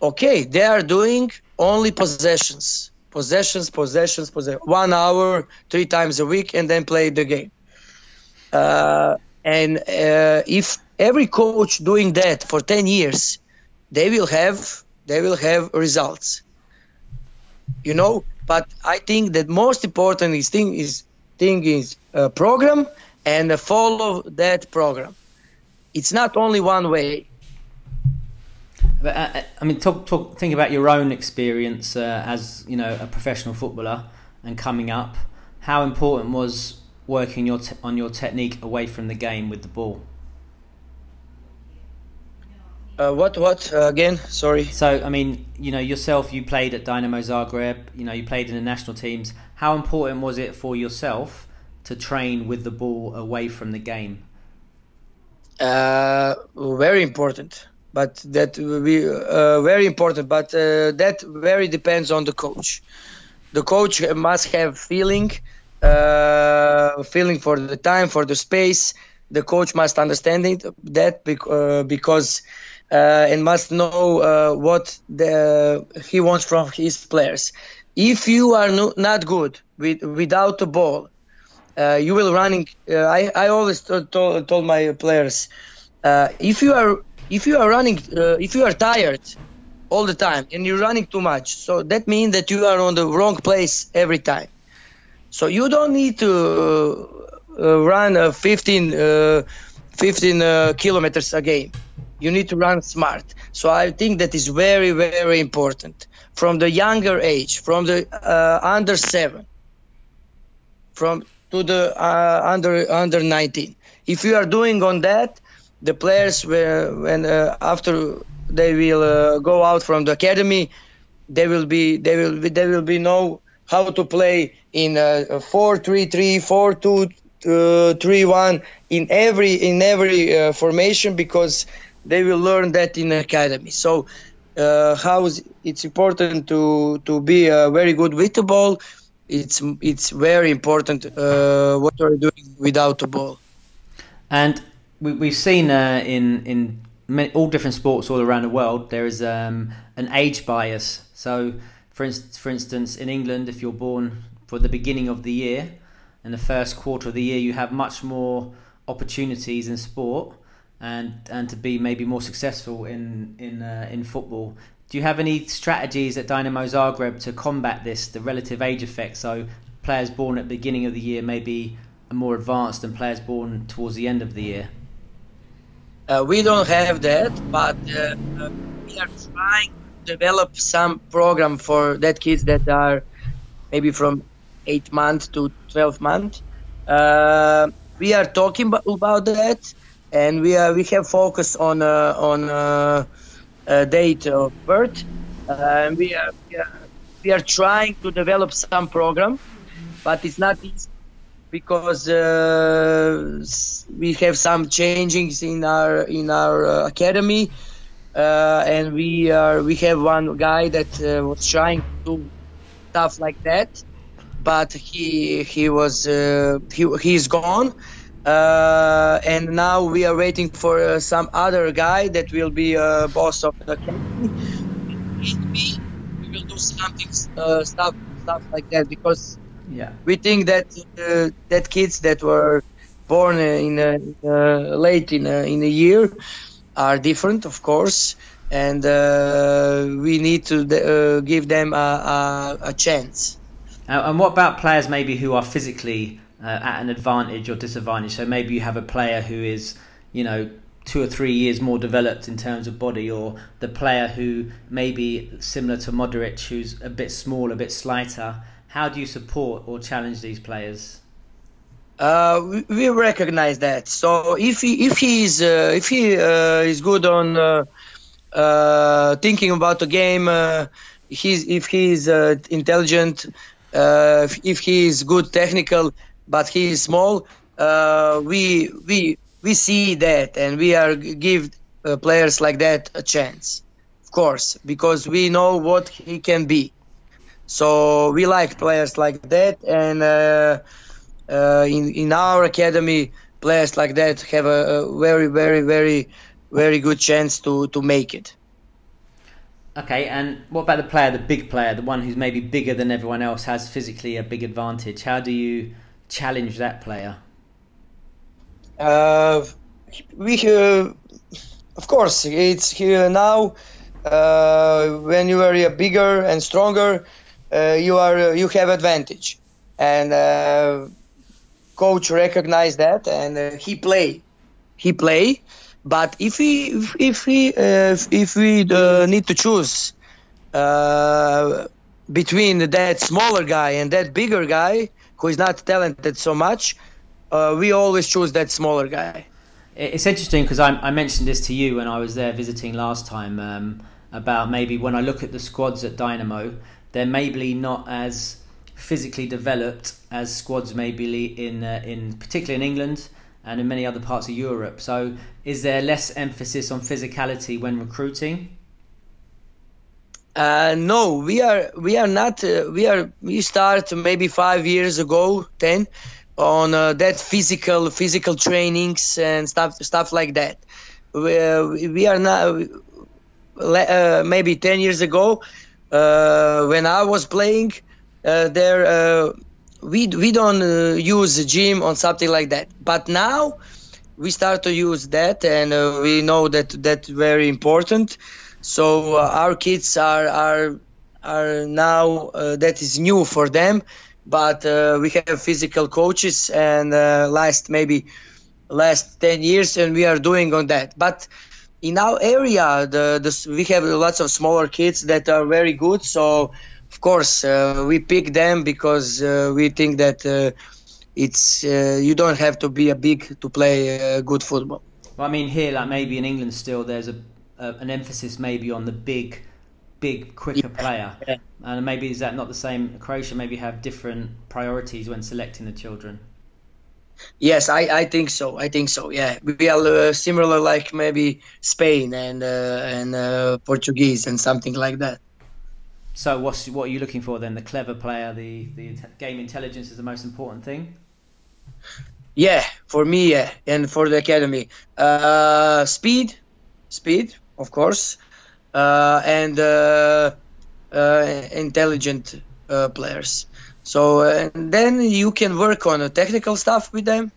Okay, 0.00 0.44
they 0.44 0.62
are 0.62 0.82
doing 0.82 1.32
only 1.58 1.90
possessions, 1.90 2.92
possessions, 3.10 3.70
possessions, 3.70 4.30
possessions. 4.30 4.62
One 4.64 4.92
hour, 4.92 5.48
three 5.68 5.86
times 5.86 6.20
a 6.20 6.26
week, 6.34 6.54
and 6.54 6.70
then 6.70 6.84
play 6.84 7.10
the 7.10 7.24
game. 7.24 7.50
Uh, 8.52 9.16
and 9.44 9.76
uh, 9.76 10.42
if 10.60 10.78
every 11.00 11.26
coach 11.26 11.78
doing 11.78 12.12
that 12.12 12.44
for 12.44 12.60
10 12.60 12.86
years, 12.86 13.38
they 13.90 14.08
will 14.08 14.28
have 14.28 14.84
they 15.06 15.20
will 15.20 15.36
have 15.36 15.74
results. 15.74 16.42
You 17.84 17.94
know, 17.94 18.24
but 18.46 18.68
I 18.84 18.98
think 18.98 19.32
that 19.32 19.48
most 19.48 19.84
important 19.84 20.34
is 20.34 20.48
thing 20.48 20.74
is 20.74 21.04
thing 21.38 21.64
is 21.64 21.96
a 22.12 22.28
program 22.28 22.86
and 23.24 23.58
follow 23.58 24.22
that 24.22 24.70
program. 24.70 25.14
It's 25.94 26.12
not 26.12 26.36
only 26.36 26.60
one 26.60 26.90
way. 26.90 27.26
But, 29.02 29.16
uh, 29.16 29.42
I 29.60 29.64
mean, 29.64 29.80
talk, 29.80 30.06
talk, 30.06 30.38
think 30.38 30.52
about 30.52 30.70
your 30.70 30.88
own 30.88 31.10
experience 31.10 31.96
uh, 31.96 32.22
as 32.26 32.64
you 32.68 32.76
know 32.76 32.96
a 33.00 33.06
professional 33.06 33.54
footballer 33.54 34.04
and 34.44 34.58
coming 34.58 34.90
up. 34.90 35.16
How 35.60 35.82
important 35.82 36.30
was 36.30 36.80
working 37.06 37.46
your 37.46 37.58
te- 37.58 37.76
on 37.82 37.96
your 37.96 38.10
technique 38.10 38.62
away 38.62 38.86
from 38.86 39.08
the 39.08 39.14
game 39.14 39.48
with 39.48 39.62
the 39.62 39.68
ball? 39.68 40.02
Uh, 43.00 43.14
what 43.14 43.38
what 43.38 43.72
uh, 43.72 43.86
again? 43.86 44.18
Sorry. 44.28 44.64
So 44.64 45.02
I 45.02 45.08
mean, 45.08 45.46
you 45.58 45.72
know, 45.72 45.78
yourself, 45.78 46.34
you 46.34 46.44
played 46.44 46.74
at 46.74 46.84
Dinamo 46.84 47.20
Zagreb. 47.22 47.78
You 47.96 48.04
know, 48.04 48.12
you 48.12 48.24
played 48.24 48.50
in 48.50 48.54
the 48.54 48.60
national 48.60 48.94
teams. 48.94 49.32
How 49.54 49.74
important 49.74 50.20
was 50.20 50.36
it 50.36 50.54
for 50.54 50.76
yourself 50.76 51.48
to 51.84 51.96
train 51.96 52.46
with 52.46 52.62
the 52.62 52.70
ball 52.70 53.14
away 53.16 53.48
from 53.48 53.72
the 53.72 53.78
game? 53.78 54.22
Uh, 55.58 56.34
very 56.54 57.02
important, 57.02 57.66
but 57.94 58.16
that 58.26 58.58
we 58.58 59.08
uh, 59.08 59.62
very 59.62 59.86
important. 59.86 60.28
But 60.28 60.52
uh, 60.54 60.92
that 60.92 61.22
very 61.22 61.68
depends 61.68 62.10
on 62.10 62.24
the 62.24 62.34
coach. 62.34 62.82
The 63.54 63.62
coach 63.62 64.02
must 64.14 64.52
have 64.52 64.78
feeling 64.78 65.30
uh, 65.80 67.02
feeling 67.04 67.38
for 67.38 67.58
the 67.58 67.78
time, 67.78 68.08
for 68.08 68.26
the 68.26 68.36
space. 68.36 68.92
The 69.30 69.42
coach 69.42 69.74
must 69.74 69.98
understand 69.98 70.44
it, 70.44 70.64
that 70.92 71.22
uh, 71.48 71.84
because 71.84 72.42
and 72.90 73.44
must 73.44 73.70
know 73.70 74.20
uh, 74.20 74.54
what 74.54 74.98
the, 75.08 75.86
he 76.08 76.20
wants 76.20 76.44
from 76.44 76.70
his 76.72 77.06
players. 77.06 77.52
If 77.96 78.28
you 78.28 78.54
are 78.54 78.70
no, 78.70 78.92
not 78.96 79.26
good 79.26 79.60
with, 79.78 80.02
without 80.02 80.58
the 80.58 80.66
ball, 80.66 81.08
uh, 81.76 81.98
you 82.02 82.14
will 82.14 82.32
running. 82.32 82.66
Uh, 82.88 82.96
I, 82.96 83.30
I 83.34 83.48
always 83.48 83.80
told, 83.82 84.10
told 84.12 84.64
my 84.64 84.92
players, 84.92 85.48
if 86.04 86.62
you 86.62 86.72
are 86.74 86.98
if 87.28 87.46
you 87.46 87.58
are 87.58 87.68
running, 87.68 88.00
if 88.10 88.54
you 88.56 88.64
are 88.64 88.72
tired 88.72 89.20
all 89.88 90.04
the 90.04 90.14
time 90.14 90.46
and 90.52 90.66
you're 90.66 90.78
running 90.78 91.06
too 91.06 91.20
much, 91.20 91.54
so 91.54 91.82
that 91.84 92.08
means 92.08 92.32
that 92.32 92.50
you 92.50 92.66
are 92.66 92.80
on 92.80 92.96
the 92.96 93.06
wrong 93.06 93.36
place 93.36 93.88
every 93.94 94.18
time. 94.18 94.48
So 95.30 95.46
you 95.46 95.68
don't 95.68 95.92
need 95.92 96.18
to 96.18 97.30
uh, 97.58 97.80
run 97.80 98.16
uh, 98.16 98.32
15, 98.32 98.94
uh, 98.94 99.42
15 99.96 100.42
uh, 100.42 100.72
kilometers 100.76 101.32
a 101.34 101.40
game. 101.40 101.70
You 102.20 102.30
need 102.30 102.48
to 102.50 102.56
run 102.56 102.82
smart. 102.82 103.24
So 103.52 103.70
I 103.70 103.90
think 103.90 104.18
that 104.18 104.34
is 104.34 104.48
very, 104.48 104.92
very 104.92 105.40
important 105.40 106.06
from 106.34 106.58
the 106.58 106.70
younger 106.70 107.18
age, 107.18 107.60
from 107.60 107.86
the 107.86 108.06
uh, 108.12 108.60
under 108.62 108.96
seven, 108.96 109.46
from 110.92 111.24
to 111.50 111.62
the 111.62 111.94
uh, 111.96 112.42
under 112.44 112.90
under 112.90 113.22
19. 113.22 113.74
If 114.06 114.24
you 114.24 114.36
are 114.36 114.46
doing 114.46 114.82
on 114.82 115.00
that, 115.02 115.40
the 115.82 115.94
players 115.94 116.44
will, 116.44 117.02
when 117.02 117.24
after 117.26 118.18
they 118.48 118.74
will 118.74 119.40
go 119.40 119.64
out 119.64 119.82
from 119.82 120.04
the 120.04 120.12
academy, 120.12 120.70
they 121.28 121.46
will 121.46 121.66
be 121.66 121.96
they 121.96 122.16
will 122.16 122.38
be, 122.38 122.48
they 122.48 122.66
will 122.66 122.82
be 122.82 122.98
know 122.98 123.40
how 123.66 123.90
to 123.90 124.04
play 124.04 124.54
in 124.72 124.96
a, 124.96 125.40
4 125.40 125.78
3 125.78 126.06
3 126.06 126.38
4 126.40 126.74
2 126.74 127.08
uh, 127.46 127.94
3 127.94 128.24
1 128.24 128.62
in 128.90 129.06
every 129.10 129.54
in 129.54 129.80
every 129.80 130.36
uh, 130.36 130.52
formation 130.52 131.14
because 131.14 131.66
they 132.04 132.22
will 132.24 132.38
learn 132.38 132.72
that 132.72 132.96
in 132.98 133.12
academy. 133.12 133.70
So 133.70 134.06
uh, 134.56 134.94
how 134.96 135.26
is, 135.26 135.42
it's 135.64 135.84
important 135.84 136.48
to 136.48 136.98
to 137.04 137.20
be 137.20 137.50
uh, 137.50 137.70
very 137.70 137.92
good 137.92 138.14
with 138.14 138.34
the 138.34 138.42
ball. 138.42 138.80
It's 139.28 139.62
it's 139.80 140.10
very 140.10 140.50
important 140.50 141.06
uh, 141.06 141.78
what 141.78 142.00
are 142.00 142.10
you 142.10 142.18
doing 142.18 142.56
without 142.58 142.98
the 142.98 143.06
ball. 143.06 143.38
And 144.30 144.60
we, 145.00 145.12
we've 145.12 145.36
seen 145.36 145.70
uh, 145.70 146.02
in 146.04 146.46
in 146.46 146.80
many, 147.08 147.32
all 147.32 147.48
different 147.48 147.74
sports 147.74 148.10
all 148.10 148.20
around 148.20 148.42
the 148.42 148.48
world 148.48 148.90
there 148.90 149.06
is 149.06 149.22
um, 149.22 149.72
an 149.96 150.08
age 150.12 150.46
bias. 150.46 151.02
So 151.14 151.54
for, 151.90 152.04
instance, 152.04 152.38
for 152.38 152.50
instance, 152.50 152.96
in 152.96 153.08
England, 153.08 153.48
if 153.48 153.60
you're 153.60 153.72
born 153.72 154.24
for 154.46 154.58
the 154.58 154.68
beginning 154.68 155.08
of 155.08 155.22
the 155.22 155.32
year, 155.32 155.74
in 156.24 156.32
the 156.32 156.38
first 156.38 156.76
quarter 156.76 157.08
of 157.08 157.14
the 157.14 157.22
year, 157.22 157.38
you 157.38 157.52
have 157.52 157.72
much 157.72 158.02
more 158.02 158.52
opportunities 158.88 159.68
in 159.68 159.76
sport 159.76 160.34
and 160.80 161.12
and 161.30 161.48
to 161.50 161.56
be 161.56 161.78
maybe 161.78 162.04
more 162.04 162.22
successful 162.22 162.84
in 162.84 163.36
in 163.38 163.62
uh, 163.62 163.88
in 163.90 164.04
football. 164.04 164.56
Do 164.88 164.98
you 164.98 165.02
have 165.04 165.20
any 165.20 165.46
strategies 165.46 166.18
at 166.18 166.26
Dinamo 166.26 166.64
Zagreb 166.64 167.20
to 167.20 167.32
combat 167.32 167.84
this, 167.84 168.08
the 168.08 168.20
relative 168.20 168.60
age 168.60 168.82
effect? 168.82 169.16
So 169.16 169.46
players 169.82 170.10
born 170.10 170.36
at 170.36 170.48
the 170.48 170.56
beginning 170.56 170.86
of 170.86 170.94
the 170.94 171.00
year 171.00 171.22
may 171.22 171.38
be 171.38 171.76
more 172.12 172.34
advanced 172.34 172.82
than 172.82 172.96
players 172.96 173.20
born 173.20 173.66
towards 173.68 173.94
the 173.94 174.08
end 174.08 174.20
of 174.20 174.34
the 174.34 174.42
year. 174.42 174.68
Uh, 176.08 176.24
we 176.26 176.42
don't 176.42 176.66
have 176.66 177.02
that, 177.02 177.30
but 177.52 177.76
uh, 177.96 178.16
we 178.84 178.98
are 178.98 179.08
trying 179.32 179.70
to 180.04 180.16
develop 180.16 180.56
some 180.56 180.98
program 181.10 181.56
for 181.56 181.96
that 181.98 182.18
kids 182.18 182.44
that 182.44 182.68
are 182.68 183.04
maybe 183.70 183.92
from 183.92 184.24
eight 184.66 184.92
months 184.92 185.28
to 185.28 185.52
12 185.68 186.00
months. 186.00 186.42
Uh, 186.88 187.70
we 188.00 188.12
are 188.12 188.24
talking 188.24 188.72
about 188.74 189.24
that, 189.26 189.72
and 190.12 190.40
we 190.40 190.56
are 190.56 190.72
we 190.74 190.84
have 190.84 191.06
focused 191.08 191.56
on 191.58 191.82
uh, 191.82 192.14
on 192.16 192.48
uh, 192.50 193.04
uh, 193.66 193.84
date 193.86 194.26
of 194.26 194.52
birth. 194.66 195.04
and 195.48 195.96
we 195.98 196.14
are, 196.14 196.30
we 196.50 196.56
are 196.56 196.88
we 197.24 197.30
are 197.32 197.40
trying 197.40 197.96
to 198.02 198.10
develop 198.12 198.52
some 198.52 198.88
program, 198.88 199.38
but 200.04 200.24
it's 200.24 200.38
not 200.38 200.56
easy 200.62 200.90
because 201.50 202.08
uh, 202.08 203.40
we 203.98 204.14
have 204.14 204.36
some 204.38 204.66
changings 204.66 205.42
in 205.42 205.64
our 205.64 206.02
in 206.02 206.30
our 206.30 206.66
uh, 206.66 206.86
academy, 206.86 207.50
uh, 208.14 208.64
and 208.66 208.92
we 208.94 209.30
are 209.30 209.62
we 209.62 209.76
have 209.76 210.00
one 210.00 210.36
guy 210.36 210.68
that 210.70 210.92
uh, 211.00 211.26
was 211.26 211.46
trying 211.46 211.82
to 211.82 211.96
do 212.04 212.30
stuff 212.90 213.18
like 213.18 213.38
that, 213.44 213.70
but 214.38 214.72
he 214.72 215.42
he 215.44 215.68
was 215.70 216.06
uh, 216.06 216.58
he 216.72 216.86
he's 217.02 217.28
gone. 217.28 217.72
Uh, 218.24 219.18
and 219.24 219.50
now 219.50 219.84
we 219.84 220.04
are 220.04 220.14
waiting 220.14 220.50
for 220.50 221.00
some 221.00 221.30
other 221.32 221.72
guy 221.72 222.08
that 222.08 222.32
will 222.32 222.50
be 222.50 222.74
a 222.74 223.08
boss 223.08 223.44
of 223.44 223.54
the 223.64 223.72
academy. 223.72 224.28
We 226.20 226.28
will 226.28 226.46
do 226.46 226.56
something 226.58 227.10
stuff 227.12 227.66
stuff 227.66 228.42
like 228.52 228.68
that 228.70 228.88
because 228.88 229.38
yeah. 229.70 229.92
We 230.04 230.16
think 230.16 230.46
that 230.46 230.66
uh, 230.98 231.30
that 231.48 231.70
kids 231.70 232.00
that 232.00 232.22
were 232.22 232.62
born 233.06 233.38
in 233.38 233.78
a, 233.78 233.98
uh, 234.24 234.76
late 234.76 235.12
in 235.12 235.26
a, 235.26 235.42
in 235.44 235.62
a 235.62 235.68
year 235.68 236.12
are 236.76 236.98
different, 236.98 237.44
of 237.44 237.62
course, 237.62 238.16
and 238.50 238.84
uh, 238.84 239.86
we 239.86 240.18
need 240.18 240.46
to 240.46 240.62
uh, 240.62 241.20
give 241.20 241.48
them 241.48 241.72
a, 241.72 241.76
a, 241.76 242.58
a 242.70 242.72
chance. 242.72 243.36
and 243.88 244.18
what 244.18 244.32
about 244.32 244.58
players 244.58 244.88
maybe 244.88 245.16
who 245.16 245.32
are 245.34 245.42
physically 245.42 246.19
uh, 246.42 246.46
at 246.46 246.80
an 246.80 246.90
advantage 246.90 247.48
or 247.48 247.54
disadvantage? 247.54 248.16
So 248.16 248.26
maybe 248.26 248.54
you 248.54 248.60
have 248.60 248.76
a 248.76 248.82
player 248.82 249.20
who 249.20 249.42
is, 249.42 249.76
you 250.12 250.24
know, 250.24 250.50
two 250.84 251.02
or 251.02 251.06
three 251.06 251.32
years 251.32 251.60
more 251.60 251.78
developed 251.78 252.28
in 252.28 252.36
terms 252.36 252.66
of 252.66 252.78
body, 252.78 253.10
or 253.10 253.36
the 253.60 253.68
player 253.68 254.08
who 254.08 254.50
maybe 254.68 255.30
similar 255.40 255.76
to 255.78 255.92
Modric, 255.92 256.48
who's 256.48 256.80
a 256.82 256.90
bit 256.90 257.10
small, 257.10 257.52
a 257.52 257.56
bit 257.56 257.70
slighter 257.70 258.42
how 258.70 258.88
do 258.88 259.00
you 259.00 259.06
support 259.06 259.64
or 259.66 259.80
challenge 259.80 260.20
these 260.20 260.38
players? 260.38 261.00
Uh, 261.98 262.62
we, 262.68 262.88
recognize 262.88 263.58
that. 263.58 263.88
So 263.88 264.36
if 264.36 264.60
he 264.62 264.86
if 264.86 264.98
he 264.98 265.24
is 265.24 265.42
uh, 265.42 265.72
if 265.74 265.88
he 265.88 266.16
uh, 266.16 266.62
is 266.62 266.80
good 266.80 267.04
on 267.04 267.36
uh, 267.36 267.64
uh, 268.32 269.16
thinking 269.16 269.50
about 269.50 269.80
the 269.80 269.86
game, 269.86 270.28
uh, 270.28 270.66
he's 271.10 271.46
if 271.48 271.66
he 271.66 271.90
is 271.90 272.08
intelligent, 272.08 273.26
if, 273.72 274.40
if, 274.44 274.60
he 274.60 274.86
is 274.86 275.02
good 275.02 275.32
technical, 275.32 275.92
but 276.30 276.48
he 276.48 276.70
is 276.70 276.82
small, 276.82 277.26
we 277.58 278.70
we 278.86 279.18
we 279.42 279.54
see 279.54 279.96
that 279.96 280.36
and 280.36 280.58
we 280.58 280.74
are 280.74 280.94
give 280.94 281.50
players 282.00 282.40
like 282.40 282.58
that 282.60 282.90
a 282.94 283.02
chance, 283.02 283.62
of 284.04 284.10
course, 284.10 284.58
because 284.64 285.08
we 285.08 285.28
know 285.28 285.56
what 285.58 285.88
he 285.88 286.18
can 286.18 286.46
be. 286.46 286.72
So 287.46 288.12
we 288.12 288.26
like 288.26 288.58
players 288.58 288.96
like 288.96 289.28
that, 289.30 289.64
and 289.64 290.02
uh, 290.02 290.60
uh, 291.28 291.66
in 291.68 291.90
in 291.90 292.12
our 292.12 292.44
academy, 292.44 293.10
players 293.40 293.76
like 293.76 293.96
that 293.96 294.20
have 294.20 294.46
a, 294.46 294.84
a, 294.84 295.00
very, 295.00 295.26
very, 295.26 295.62
very, 295.62 296.08
very 296.52 296.78
good 296.78 297.00
chance 297.00 297.40
to 297.40 297.66
to 297.68 297.82
make 297.82 298.14
it. 298.14 298.36
Okay, 299.76 300.06
and 300.06 300.42
what 300.50 300.62
about 300.62 300.76
the 300.76 300.84
player, 300.84 301.10
the 301.10 301.18
big 301.18 301.50
player, 301.50 301.74
the 301.74 301.82
one 301.82 302.02
who's 302.02 302.16
maybe 302.16 302.40
bigger 302.40 302.74
than 302.74 302.90
everyone 302.90 303.22
else, 303.22 303.44
has 303.44 303.68
physically 303.68 304.16
a 304.16 304.22
big 304.22 304.44
advantage? 304.44 305.02
How 305.02 305.18
do 305.18 305.32
you 305.32 305.74
challenge 306.10 306.58
that 306.58 306.82
player? 306.82 307.16
Uh, 308.78 309.46
we, 310.16 310.40
uh, 310.46 310.92
of 311.76 311.86
course, 311.86 312.24
it's 312.26 312.70
here 312.70 313.08
now. 313.08 313.54
Uh, 314.04 314.88
when 314.98 315.28
you 315.28 315.42
are 315.42 315.70
bigger 315.70 316.22
and 316.22 316.42
stronger, 316.42 317.04
uh, 317.52 317.76
you 317.78 317.98
are 317.98 318.16
uh, 318.16 318.32
you 318.32 318.48
have 318.48 318.70
advantage, 318.70 319.38
and 319.78 320.12
uh, 320.12 320.88
coach 321.76 322.10
recognize 322.10 322.78
that, 322.78 323.06
and 323.06 323.60
he 323.60 323.76
play, 323.76 324.22
he 324.76 324.92
play. 324.94 325.42
But 325.84 326.16
if 326.18 326.38
we 326.38 326.68
if, 326.68 326.96
if 326.98 327.26
we 327.26 327.48
if 327.48 328.36
we 328.36 328.64
need 328.64 329.26
to 329.26 329.34
choose 329.34 329.92
between 332.10 332.70
that 332.70 333.00
smaller 333.00 333.44
guy 333.44 333.70
and 333.70 333.90
that 333.90 334.14
bigger 334.14 334.46
guy 334.46 334.88
who 335.20 335.28
is 335.28 335.38
not 335.38 335.58
talented 335.58 336.16
so 336.16 336.34
much, 336.34 336.76
uh, 337.30 337.54
we 337.58 337.72
always 337.72 338.06
choose 338.06 338.32
that 338.32 338.50
smaller 338.50 338.88
guy. 338.88 339.26
It's 339.76 340.06
interesting 340.06 340.44
because 340.44 340.58
I, 340.58 340.70
I, 340.80 340.90
mentioned 340.90 341.28
this 341.28 341.46
to 341.46 341.54
you 341.54 341.76
when 341.76 341.86
I 341.86 341.98
was 341.98 342.14
there 342.14 342.32
visiting 342.32 342.74
last 342.74 343.06
time 343.06 343.38
um, 343.38 343.82
about 344.12 344.50
maybe 344.50 344.76
when 344.76 344.94
I 344.94 345.00
look 345.00 345.22
at 345.22 345.32
the 345.32 345.38
squads 345.38 345.84
at 345.84 345.96
Dinamo, 345.96 346.58
they're 346.92 347.06
maybe 347.06 347.54
not 347.54 347.88
as 347.88 348.42
physically 348.74 349.26
developed 349.26 349.94
as 350.10 350.34
squads 350.34 350.74
maybe 350.74 351.26
in 351.46 351.62
uh, 351.62 351.82
in 351.84 352.14
particularly 352.14 352.54
in 352.54 352.62
England 352.62 353.08
and 353.44 353.60
in 353.60 353.68
many 353.68 353.86
other 353.86 354.00
parts 354.00 354.28
of 354.28 354.34
Europe. 354.34 354.80
So, 354.80 355.16
is 355.44 355.62
there 355.62 355.80
less 355.80 356.14
emphasis 356.16 356.70
on 356.70 356.80
physicality 356.80 357.60
when 357.60 357.78
recruiting? 357.78 358.56
Uh, 360.34 360.74
no, 360.78 361.18
we 361.18 361.40
are 361.42 361.70
we 361.76 361.96
are 361.96 362.06
not. 362.06 362.44
Uh, 362.44 362.70
we 362.72 362.86
are 362.86 363.12
we 363.20 363.40
start 363.40 363.92
maybe 363.92 364.28
five 364.28 364.64
years 364.66 364.98
ago, 364.98 365.46
ten, 365.58 365.88
on 366.38 366.72
uh, 366.72 366.92
that 366.92 367.18
physical 367.18 367.90
physical 367.90 368.36
trainings 368.36 369.18
and 369.18 369.48
stuff 369.48 369.74
stuff 369.82 370.12
like 370.12 370.34
that. 370.34 370.64
We, 371.12 371.36
uh, 371.38 371.66
we 371.66 372.06
are 372.06 372.18
not. 372.18 372.62
Uh, 373.60 374.22
maybe 374.24 374.56
ten 374.56 374.80
years 374.80 375.02
ago, 375.02 375.42
uh, 375.92 376.66
when 376.66 376.86
I 376.86 377.02
was 377.02 377.26
playing 377.26 377.72
uh, 378.24 378.48
there, 378.48 378.86
uh, 378.86 379.32
we 379.82 380.06
we 380.06 380.32
don't 380.32 380.62
uh, 380.62 380.94
use 380.94 381.44
gym 381.44 381.82
on 381.82 381.96
something 381.96 382.28
like 382.28 382.50
that. 382.50 382.68
But 382.80 383.08
now 383.08 383.58
we 384.16 384.30
start 384.30 384.64
to 384.64 384.72
use 384.72 385.08
that, 385.08 385.44
and 385.44 385.72
uh, 385.72 386.00
we 386.02 386.22
know 386.22 386.48
that 386.48 386.70
that's 386.82 387.08
very 387.08 387.48
important. 387.48 388.18
So 388.60 389.16
uh, 389.16 389.30
our 389.32 389.56
kids 389.56 389.96
are 389.96 390.28
are 390.28 390.80
are 391.22 391.66
now 391.66 392.30
that 392.32 392.82
is 392.82 392.98
new 392.98 393.24
for 393.24 393.48
them. 393.48 393.82
But 394.26 394.64
we 394.64 395.10
have 395.10 395.40
physical 395.40 395.88
coaches, 395.88 396.50
and 396.50 396.90
last 396.90 397.70
maybe 397.70 398.06
last 398.68 399.20
10 399.20 399.42
years 399.42 399.76
and 399.76 399.94
we 399.94 400.04
are 400.04 400.18
doing 400.18 400.54
on 400.54 400.68
that 400.68 400.96
but 400.96 401.26
in 401.82 401.98
our 401.98 402.18
area, 402.20 402.86
the, 402.86 403.20
the 403.22 403.50
we 403.50 403.64
have 403.64 403.84
lots 403.84 404.20
of 404.20 404.30
smaller 404.30 404.68
kids 404.68 405.02
that 405.06 405.28
are 405.28 405.46
very 405.46 405.72
good. 405.72 406.02
So 406.02 406.52
of 406.90 407.00
course 407.00 407.44
uh, 407.44 407.84
we 407.86 408.00
pick 408.00 408.32
them 408.32 408.64
because 408.64 409.22
uh, 409.22 409.52
we 409.54 409.70
think 409.70 409.98
that 409.98 410.26
uh, 410.26 410.50
it's 411.16 411.64
uh, 411.64 411.98
you 412.02 412.14
don't 412.14 412.38
have 412.38 412.58
to 412.60 412.68
be 412.68 412.90
a 412.90 412.94
big 412.94 413.40
to 413.40 413.48
play 413.48 414.16
uh, 414.16 414.20
good 414.20 414.42
football. 414.42 414.82
I 415.18 415.28
mean 415.28 415.48
here, 415.48 415.72
like 415.72 415.88
maybe 415.88 416.16
in 416.18 416.24
England, 416.24 416.54
still 416.54 416.82
there's 416.82 417.08
a, 417.08 417.14
a 417.60 417.74
an 417.80 417.90
emphasis 417.90 418.38
maybe 418.38 418.70
on 418.70 418.84
the 418.84 418.92
big, 418.92 419.42
big, 420.00 420.34
quicker 420.34 420.68
yeah. 420.68 420.80
player, 420.80 421.16
yeah. 421.28 421.36
and 421.62 421.84
maybe 421.84 422.10
is 422.10 422.18
that 422.18 422.34
not 422.34 422.48
the 422.48 422.54
same? 422.54 422.98
Croatia 422.98 423.34
maybe 423.34 423.56
have 423.56 423.82
different 423.82 424.30
priorities 424.48 425.08
when 425.08 425.22
selecting 425.22 425.66
the 425.66 425.72
children. 425.72 426.18
Yes, 427.38 427.68
I, 427.68 427.80
I 427.80 428.04
think 428.06 428.30
so. 428.30 428.58
I 428.58 428.68
think 428.68 428.88
so. 428.88 429.10
Yeah, 429.10 429.38
we 429.42 429.68
are 429.68 429.86
uh, 429.86 430.12
similar, 430.12 430.58
like 430.58 430.94
maybe 430.94 431.40
Spain 431.60 432.14
and 432.14 432.42
uh, 432.42 432.80
and 432.84 433.14
uh, 433.14 433.58
Portuguese 433.58 434.26
and 434.26 434.40
something 434.40 434.74
like 434.74 434.98
that. 434.98 435.20
So, 436.14 436.38
what's 436.38 436.68
what 436.68 436.84
are 436.84 436.92
you 436.92 436.98
looking 436.98 437.22
for 437.22 437.38
then? 437.38 437.54
The 437.54 437.62
clever 437.62 437.94
player, 437.94 438.32
the 438.32 438.66
the 438.74 438.96
game 439.18 439.38
intelligence 439.38 439.90
is 439.90 439.96
the 439.96 440.02
most 440.02 440.24
important 440.24 440.64
thing. 440.64 440.94
Yeah, 442.34 442.64
for 442.86 443.04
me, 443.04 443.30
yeah, 443.30 443.50
and 443.66 443.90
for 443.90 444.08
the 444.08 444.16
academy, 444.18 444.68
uh, 444.96 445.84
speed, 445.84 446.34
speed, 446.88 447.34
of 447.60 447.70
course, 447.70 448.18
uh, 448.74 449.22
and 449.24 449.58
uh, 449.60 450.32
intelligent 451.52 452.40
players. 452.94 453.46
So 453.82 454.48
then 454.54 455.00
you 455.00 455.30
can 455.32 455.58
work 455.58 455.86
on 455.86 456.10
technical 456.10 456.56
stuff 456.56 456.92
with 456.92 457.04
them. 457.04 457.32